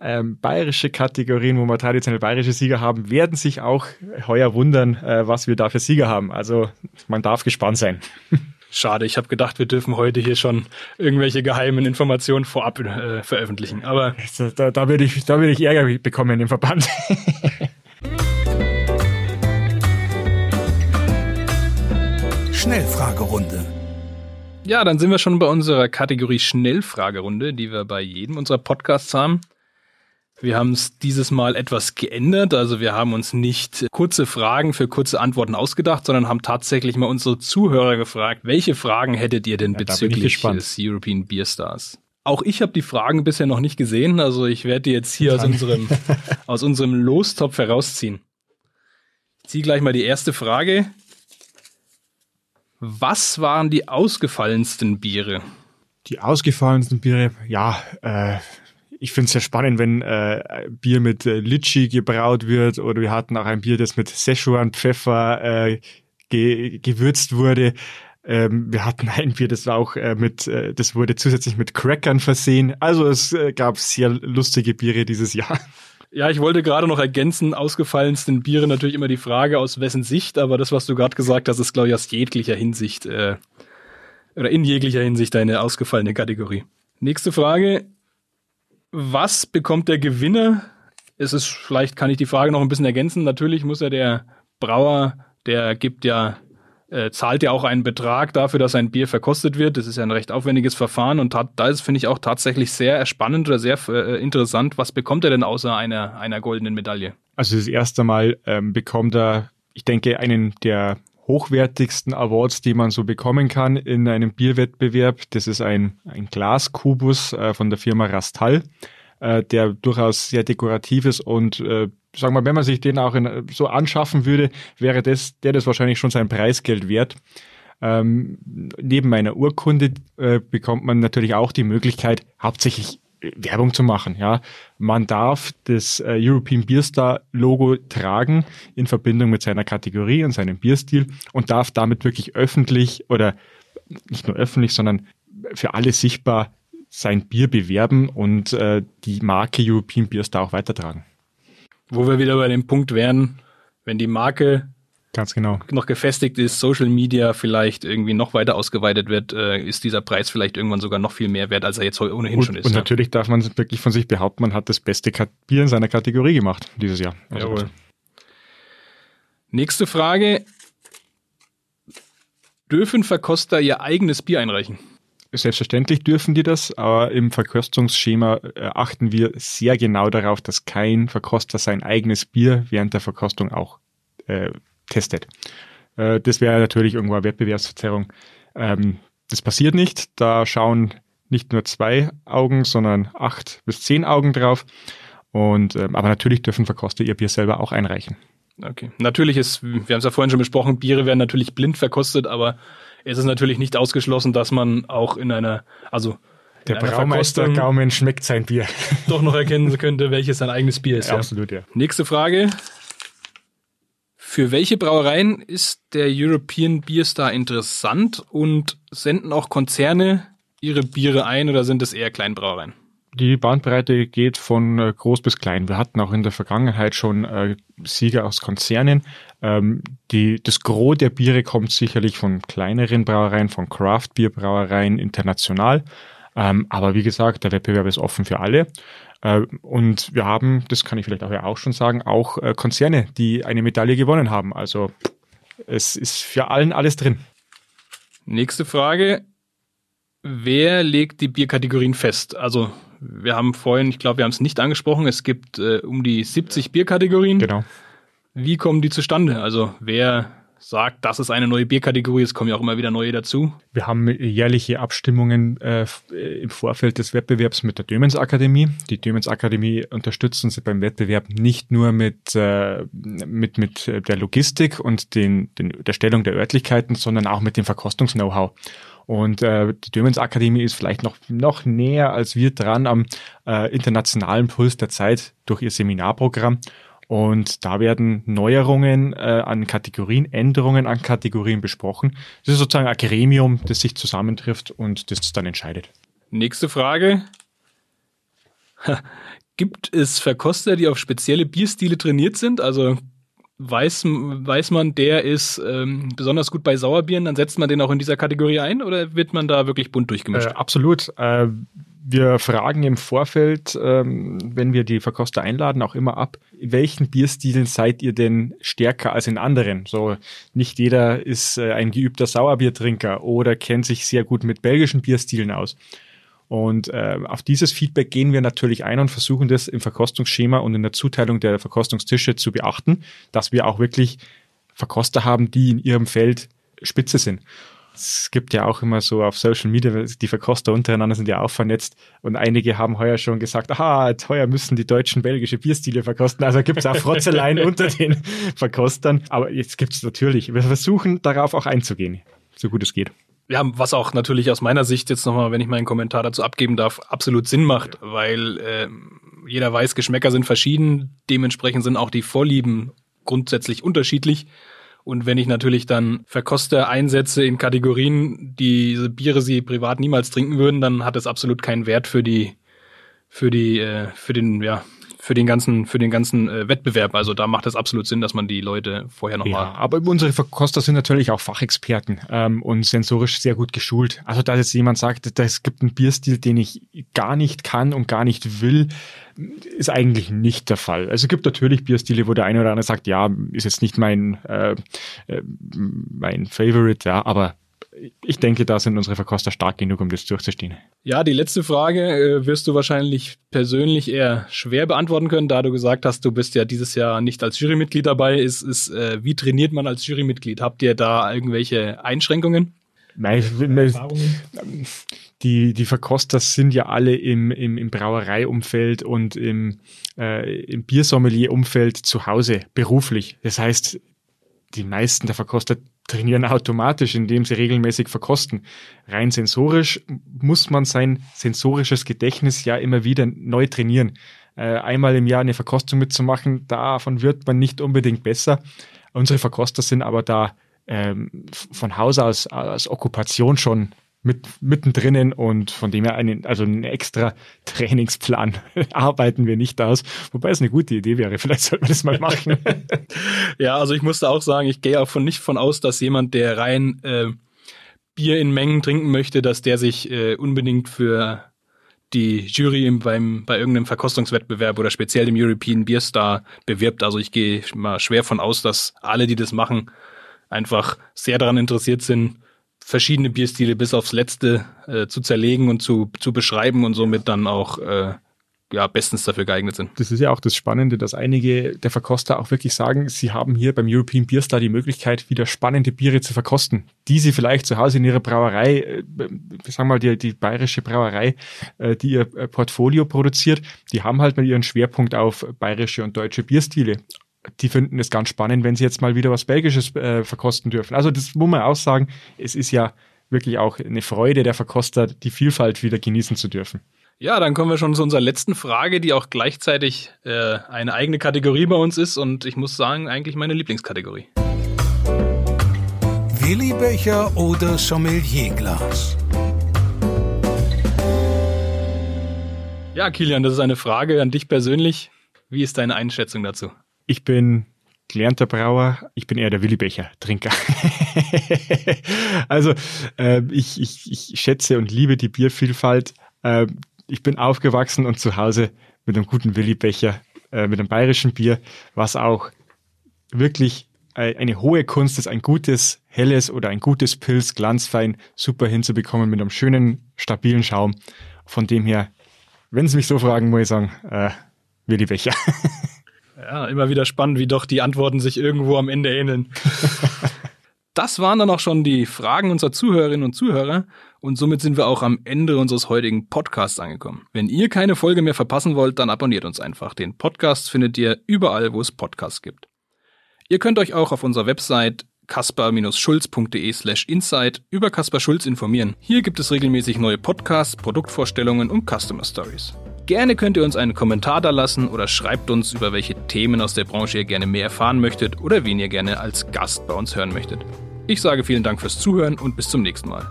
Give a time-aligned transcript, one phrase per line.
[0.00, 3.86] ähm, bayerische Kategorien, wo wir traditionell bayerische Sieger haben, werden sich auch
[4.26, 6.32] heuer wundern, äh, was wir da für Sieger haben.
[6.32, 6.68] Also
[7.08, 8.00] man darf gespannt sein.
[8.76, 10.66] Schade, ich habe gedacht, wir dürfen heute hier schon
[10.98, 13.84] irgendwelche geheimen Informationen vorab äh, veröffentlichen.
[13.84, 14.16] Aber
[14.56, 16.84] da, da würde ich, da würde ich Ärger bekommen im Verband.
[22.52, 23.64] Schnellfragerunde.
[24.64, 29.14] Ja, dann sind wir schon bei unserer Kategorie Schnellfragerunde, die wir bei jedem unserer Podcasts
[29.14, 29.40] haben.
[30.44, 32.52] Wir haben es dieses Mal etwas geändert.
[32.52, 37.06] Also wir haben uns nicht kurze Fragen für kurze Antworten ausgedacht, sondern haben tatsächlich mal
[37.06, 41.98] unsere Zuhörer gefragt, welche Fragen hättet ihr denn ja, bezüglich des European Beer Stars?
[42.24, 44.20] Auch ich habe die Fragen bisher noch nicht gesehen.
[44.20, 45.88] Also ich werde die jetzt hier aus unserem,
[46.46, 48.20] aus unserem Lostopf herausziehen.
[49.42, 50.84] Ich ziehe gleich mal die erste Frage.
[52.80, 55.40] Was waren die ausgefallensten Biere?
[56.08, 58.36] Die ausgefallensten Biere, ja, äh,
[59.04, 63.10] ich finde es sehr spannend, wenn äh, Bier mit äh, Litschi gebraut wird oder wir
[63.10, 65.80] hatten auch ein Bier, das mit Szechuan Pfeffer äh,
[66.30, 67.74] ge gewürzt wurde.
[68.24, 71.74] Ähm, wir hatten ein Bier, das war auch äh, mit, äh, das wurde zusätzlich mit
[71.74, 72.76] Crackern versehen.
[72.80, 75.60] Also es äh, gab sehr lustige Biere dieses Jahr.
[76.10, 80.38] Ja, ich wollte gerade noch ergänzen, ausgefallensten Biere natürlich immer die Frage, aus wessen Sicht,
[80.38, 83.36] aber das, was du gerade gesagt hast, ist, glaube ich, aus jeglicher Hinsicht äh,
[84.34, 86.64] oder in jeglicher Hinsicht eine ausgefallene Kategorie.
[87.00, 87.84] Nächste Frage.
[88.96, 90.62] Was bekommt der Gewinner?
[91.16, 93.24] Es ist, vielleicht kann ich die Frage noch ein bisschen ergänzen.
[93.24, 94.24] Natürlich muss ja der
[94.60, 95.14] Brauer,
[95.46, 96.36] der gibt ja
[96.90, 99.76] äh, zahlt ja auch einen Betrag dafür, dass ein Bier verkostet wird.
[99.76, 103.04] Das ist ja ein recht aufwendiges Verfahren und da ist, finde ich, auch tatsächlich sehr
[103.04, 104.78] spannend oder sehr äh, interessant.
[104.78, 107.14] Was bekommt er denn außer einer, einer goldenen Medaille?
[107.34, 112.90] Also das erste Mal ähm, bekommt er, ich denke, einen der hochwertigsten Awards, die man
[112.90, 115.22] so bekommen kann in einem Bierwettbewerb.
[115.30, 118.62] Das ist ein, ein Glaskubus äh, von der Firma Rastal,
[119.20, 123.14] äh, der durchaus sehr dekorativ ist und äh, sagen wir, wenn man sich den auch
[123.14, 127.16] in, so anschaffen würde, wäre das, der das wahrscheinlich schon sein Preisgeld wert.
[127.80, 128.38] Ähm,
[128.80, 133.00] neben meiner Urkunde äh, bekommt man natürlich auch die Möglichkeit, hauptsächlich
[133.36, 134.16] Werbung zu machen.
[134.18, 134.40] Ja,
[134.78, 138.44] man darf das äh, European Beer Star Logo tragen
[138.74, 143.34] in Verbindung mit seiner Kategorie und seinem Bierstil und darf damit wirklich öffentlich oder
[144.08, 145.06] nicht nur öffentlich, sondern
[145.54, 146.54] für alle sichtbar
[146.88, 151.04] sein Bier bewerben und äh, die Marke European Beer Star auch weitertragen.
[151.88, 153.40] Wo wir wieder bei dem Punkt wären,
[153.84, 154.68] wenn die Marke
[155.14, 155.60] Ganz genau.
[155.70, 160.28] noch gefestigt ist, Social Media vielleicht irgendwie noch weiter ausgeweitet wird, äh, ist dieser Preis
[160.28, 162.66] vielleicht irgendwann sogar noch viel mehr wert, als er jetzt ohnehin und, schon ist.
[162.66, 162.78] Und ja.
[162.78, 165.12] natürlich darf man wirklich von sich behaupten, man hat das beste
[165.46, 167.14] Bier in seiner Kategorie gemacht dieses Jahr.
[167.30, 167.70] Also Jawohl.
[169.50, 170.44] Nächste Frage.
[172.72, 174.80] Dürfen Verkoster ihr eigenes Bier einreichen?
[175.30, 181.08] Selbstverständlich dürfen die das, aber im Verkostungsschema äh, achten wir sehr genau darauf, dass kein
[181.08, 183.78] Verkoster sein eigenes Bier während der Verkostung auch
[184.26, 184.50] äh,
[184.88, 185.26] testet.
[185.96, 188.12] Äh, das wäre natürlich irgendwo eine Wettbewerbsverzerrung.
[188.54, 188.98] Ähm,
[189.30, 190.10] das passiert nicht.
[190.16, 190.94] Da schauen
[191.28, 194.66] nicht nur zwei Augen, sondern acht bis zehn Augen drauf.
[195.32, 198.16] Und, ähm, aber natürlich dürfen Verkoster ihr Bier selber auch einreichen.
[198.62, 198.92] Okay.
[198.98, 202.56] Natürlich ist, wir haben es ja vorhin schon besprochen, Biere werden natürlich blind verkostet, aber
[203.04, 206.18] es ist natürlich nicht ausgeschlossen, dass man auch in einer, also
[206.68, 208.66] der Braumeister Gaumen schmeckt sein Bier.
[209.08, 211.08] Doch noch erkennen könnte, welches sein eigenes Bier ist.
[211.10, 211.60] Ja, Absolut, ja.
[211.74, 212.48] Nächste Frage.
[214.34, 220.26] Für welche Brauereien ist der European Beer Star interessant und senden auch Konzerne
[220.60, 222.72] ihre Biere ein oder sind es eher Kleinbrauereien?
[223.14, 225.68] Die Bandbreite geht von äh, groß bis klein.
[225.68, 227.54] Wir hatten auch in der Vergangenheit schon äh,
[227.84, 229.04] Sieger aus Konzernen.
[229.40, 235.84] Ähm, die, das Gros der Biere kommt sicherlich von kleineren Brauereien, von Craft-Bier-Brauereien international.
[236.34, 238.66] Ähm, aber wie gesagt, der Wettbewerb ist offen für alle.
[239.24, 242.54] Äh, und wir haben, das kann ich vielleicht auch ja auch schon sagen, auch äh,
[242.54, 244.54] Konzerne, die eine Medaille gewonnen haben.
[244.54, 244.92] Also
[245.66, 247.18] es ist für allen alles drin.
[248.26, 249.24] Nächste Frage.
[250.22, 252.36] Wer legt die Bierkategorien fest?
[252.36, 252.70] Also
[253.00, 256.22] wir haben vorhin, ich glaube, wir haben es nicht angesprochen, es gibt äh, um die
[256.22, 257.38] 70 Bierkategorien.
[257.38, 257.64] Genau.
[258.34, 259.40] Wie kommen die zustande?
[259.40, 260.30] Also wer
[260.68, 263.52] sagt, das ist eine neue Bierkategorie, es kommen ja auch immer wieder neue dazu.
[263.72, 268.68] Wir haben jährliche Abstimmungen äh, im Vorfeld des Wettbewerbs mit der Dömens Akademie.
[268.88, 274.80] Die Dömens Akademie unterstützen sie beim Wettbewerb nicht nur mit, äh, mit, mit der Logistik
[274.80, 278.52] und den, den, der Stellung der Örtlichkeiten, sondern auch mit dem Verkostungs-Know-how.
[279.06, 283.04] Und äh, die Dömens Akademie ist vielleicht noch, noch näher als wir dran am
[283.46, 286.58] äh, internationalen Puls der Zeit durch ihr Seminarprogramm.
[287.08, 292.16] Und da werden Neuerungen äh, an Kategorien, Änderungen an Kategorien besprochen.
[292.44, 295.90] Das ist sozusagen ein Gremium, das sich zusammentrifft und das dann entscheidet.
[296.30, 297.22] Nächste Frage.
[299.56, 302.60] Gibt es Verkoster, die auf spezielle Bierstile trainiert sind?
[302.60, 302.96] Also
[303.58, 307.90] weiß, weiß man, der ist ähm, besonders gut bei Sauerbieren, dann setzt man den auch
[307.90, 310.48] in dieser Kategorie ein oder wird man da wirklich bunt durchgemischt?
[310.48, 311.12] Äh, absolut.
[311.16, 311.48] Äh,
[312.06, 317.08] wir fragen im Vorfeld, ähm, wenn wir die Verkoster einladen, auch immer ab, in welchen
[317.08, 319.86] Bierstilen seid ihr denn stärker als in anderen?
[319.86, 320.16] So,
[320.52, 325.50] nicht jeder ist äh, ein geübter Sauerbiertrinker oder kennt sich sehr gut mit belgischen Bierstilen
[325.50, 325.76] aus.
[326.48, 330.74] Und äh, auf dieses Feedback gehen wir natürlich ein und versuchen das im Verkostungsschema und
[330.74, 333.02] in der Zuteilung der Verkostungstische zu beachten,
[333.32, 334.18] dass wir auch wirklich
[334.74, 336.50] Verkoster haben, die in ihrem Feld
[336.82, 337.40] spitze sind.
[337.94, 341.50] Es gibt ja auch immer so auf Social Media, die Verkoster untereinander sind ja auch
[341.50, 346.44] vernetzt und einige haben heuer schon gesagt, aha, heuer müssen die deutschen belgische Bierstile verkosten.
[346.44, 348.22] Also gibt es auch Frotzeleien unter den
[348.56, 349.22] Verkostern.
[349.28, 352.22] Aber jetzt gibt es natürlich, wir versuchen darauf auch einzugehen,
[352.56, 353.12] so gut es geht.
[353.48, 356.76] Ja, was auch natürlich aus meiner Sicht jetzt nochmal, wenn ich meinen Kommentar dazu abgeben
[356.76, 358.88] darf, absolut Sinn macht, weil äh,
[359.46, 362.92] jeder weiß, Geschmäcker sind verschieden, dementsprechend sind auch die Vorlieben
[363.24, 364.46] grundsätzlich unterschiedlich.
[365.04, 370.30] Und wenn ich natürlich dann Verkoster einsetze in Kategorien, die diese Biere sie privat niemals
[370.30, 372.56] trinken würden, dann hat es absolut keinen Wert für die,
[373.28, 374.82] für die, äh, für den, ja,
[375.24, 377.14] für den ganzen, für den ganzen äh, Wettbewerb.
[377.14, 379.72] Also da macht es absolut Sinn, dass man die Leute vorher nochmal.
[379.72, 384.20] Ja, aber unsere Verkoster sind natürlich auch Fachexperten ähm, und sensorisch sehr gut geschult.
[384.26, 386.82] Also dass jetzt jemand sagt, es gibt einen Bierstil, den ich
[387.14, 388.88] gar nicht kann und gar nicht will,
[389.78, 391.08] ist eigentlich nicht der Fall.
[391.08, 393.96] Also es gibt natürlich Bierstile, wo der eine oder andere sagt, ja, ist jetzt nicht
[393.96, 394.74] mein, äh,
[395.26, 397.54] äh mein Favorite, ja, aber
[398.24, 400.74] ich denke, da sind unsere Verkoster stark genug, um das durchzustehen.
[401.02, 405.70] Ja, die letzte Frage äh, wirst du wahrscheinlich persönlich eher schwer beantworten können, da du
[405.70, 408.38] gesagt hast, du bist ja dieses Jahr nicht als Jurymitglied dabei.
[408.38, 410.60] Ist, ist, äh, wie trainiert man als Jurymitglied?
[410.60, 412.74] Habt ihr da irgendwelche Einschränkungen?
[413.16, 413.44] Nein,
[415.42, 419.78] die, die Verkoster sind ja alle im, im, im Brauereiumfeld und im,
[420.18, 423.38] äh, im Biersommelier-Umfeld zu Hause, beruflich.
[423.42, 424.00] Das heißt,
[424.74, 428.64] die meisten der Verkoster trainieren automatisch, indem sie regelmäßig verkosten.
[429.08, 430.04] Rein sensorisch
[430.40, 434.18] muss man sein sensorisches Gedächtnis ja immer wieder neu trainieren.
[434.56, 438.62] Äh, einmal im Jahr eine Verkostung mitzumachen, davon wird man nicht unbedingt besser.
[439.12, 440.54] Unsere Verkoster sind aber da
[440.86, 441.30] ähm,
[441.72, 443.92] von Haus aus als Okkupation schon
[444.24, 447.34] mit, mittendrin und von dem her einen, also einen extra
[447.66, 448.54] Trainingsplan
[448.92, 450.02] arbeiten wir nicht aus.
[450.32, 451.38] Wobei es eine gute Idee wäre.
[451.38, 452.56] Vielleicht sollten wir das mal machen.
[453.58, 456.34] ja, also ich musste auch sagen, ich gehe auch von nicht von aus, dass jemand,
[456.34, 457.26] der rein äh,
[458.14, 461.44] Bier in Mengen trinken möchte, dass der sich äh, unbedingt für
[462.14, 467.02] die Jury beim, bei irgendeinem Verkostungswettbewerb oder speziell dem European Beer Star bewirbt.
[467.02, 469.90] Also ich gehe mal schwer von aus, dass alle, die das machen,
[470.48, 472.36] einfach sehr daran interessiert sind,
[472.84, 477.46] verschiedene Bierstile bis aufs letzte äh, zu zerlegen und zu, zu beschreiben und somit dann
[477.46, 478.12] auch äh,
[478.74, 479.90] ja, bestens dafür geeignet sind.
[479.96, 483.54] Das ist ja auch das Spannende, dass einige der Verkoster auch wirklich sagen, sie haben
[483.54, 487.64] hier beim European Beer Star die Möglichkeit, wieder spannende Biere zu verkosten, die sie vielleicht
[487.64, 489.02] zu Hause in ihrer Brauerei, äh,
[489.64, 491.36] sagen wir mal die, die bayerische Brauerei,
[491.78, 493.62] äh, die ihr äh, Portfolio produziert,
[493.92, 496.98] die haben halt mal ihren Schwerpunkt auf bayerische und deutsche Bierstile
[497.60, 500.94] die finden es ganz spannend, wenn sie jetzt mal wieder was Belgisches äh, verkosten dürfen.
[500.94, 502.92] Also das muss man auch sagen, es ist ja
[503.30, 506.80] wirklich auch eine Freude der Verkoster, die Vielfalt wieder genießen zu dürfen.
[507.18, 511.18] Ja, dann kommen wir schon zu unserer letzten Frage, die auch gleichzeitig äh, eine eigene
[511.18, 514.28] Kategorie bei uns ist und ich muss sagen, eigentlich meine Lieblingskategorie.
[516.40, 519.16] Willi Becher oder Sommelierglas?
[522.94, 525.10] Ja, Kilian, das ist eine Frage an dich persönlich.
[525.48, 526.70] Wie ist deine Einschätzung dazu?
[527.06, 527.66] Ich bin
[528.08, 530.50] gelernter Brauer, ich bin eher der Willibecher-Trinker.
[532.48, 532.74] also
[533.18, 536.14] äh, ich, ich, ich schätze und liebe die Biervielfalt.
[536.42, 536.66] Äh,
[537.06, 538.70] ich bin aufgewachsen und zu Hause
[539.04, 540.20] mit einem guten Willibecher,
[540.52, 541.60] äh, mit einem bayerischen Bier,
[541.94, 542.50] was auch
[543.32, 548.66] wirklich äh, eine hohe Kunst ist, ein gutes helles oder ein gutes Pilz glanzfein super
[548.66, 550.94] hinzubekommen mit einem schönen, stabilen Schaum.
[551.46, 552.10] Von dem her,
[552.70, 554.30] wenn Sie mich so fragen, muss ich sagen, äh,
[554.86, 555.34] Willi Becher.
[556.36, 559.52] Ja, immer wieder spannend, wie doch die Antworten sich irgendwo am Ende ähneln.
[560.94, 563.86] das waren dann auch schon die Fragen unserer Zuhörerinnen und Zuhörer
[564.20, 567.26] und somit sind wir auch am Ende unseres heutigen Podcasts angekommen.
[567.32, 569.94] Wenn ihr keine Folge mehr verpassen wollt, dann abonniert uns einfach.
[569.94, 572.68] Den Podcast findet ihr überall, wo es Podcasts gibt.
[573.48, 578.96] Ihr könnt euch auch auf unserer Website kaspar-schulz.de slash insight über Kaspar Schulz informieren.
[578.98, 582.74] Hier gibt es regelmäßig neue Podcasts, Produktvorstellungen und Customer Stories.
[583.06, 586.72] Gerne könnt ihr uns einen Kommentar da lassen oder schreibt uns, über welche Themen aus
[586.72, 590.16] der Branche ihr gerne mehr erfahren möchtet oder wen ihr gerne als Gast bei uns
[590.16, 590.60] hören möchtet.
[591.06, 593.26] Ich sage vielen Dank fürs Zuhören und bis zum nächsten Mal.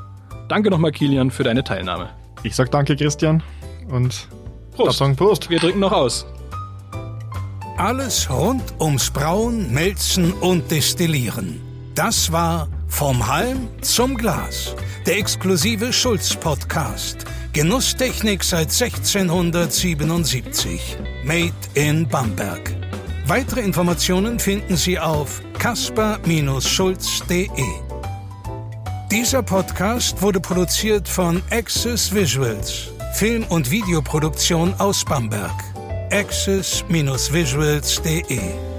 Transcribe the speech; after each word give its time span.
Danke 0.48 0.70
nochmal, 0.70 0.92
Kilian, 0.92 1.32
für 1.32 1.44
deine 1.44 1.64
Teilnahme. 1.64 2.12
Ich 2.44 2.56
sag 2.56 2.70
danke, 2.70 2.96
Christian. 2.96 3.42
Und 3.90 4.28
Prost. 4.76 5.00
Sagen 5.00 5.16
Prost. 5.16 5.50
Wir 5.50 5.60
trinken 5.60 5.80
noch 5.80 5.92
aus. 5.92 6.28
Alles 7.78 8.30
rund 8.30 8.62
ums 8.80 9.10
Brauen, 9.10 9.74
Melzen 9.74 10.34
und 10.34 10.70
Destillieren. 10.70 11.60
Das 11.96 12.32
war 12.32 12.68
Vom 12.88 13.28
Halm 13.28 13.70
zum 13.82 14.16
Glas, 14.18 14.76
der 15.08 15.18
exklusive 15.18 15.92
Schulz-Podcast 15.92 17.26
Genusstechnik 17.54 18.44
seit 18.44 18.72
1677. 18.72 20.98
Made 21.24 21.54
in 21.76 22.08
Bamberg. 22.08 22.76
Weitere 23.28 23.62
Informationen 23.62 24.40
finden 24.40 24.76
Sie 24.76 25.00
auf 25.00 25.44
kasper-schulz.de. 25.60 27.48
Dieser 29.12 29.44
Podcast 29.44 30.24
wurde 30.24 30.40
produziert 30.40 31.08
von 31.08 31.44
Access 31.52 32.12
Visuals, 32.12 32.90
Film- 33.14 33.46
und 33.50 33.70
Videoproduktion 33.70 34.74
aus 34.80 35.06
Bamberg. 35.06 35.54
access-visuals.de 36.12 38.73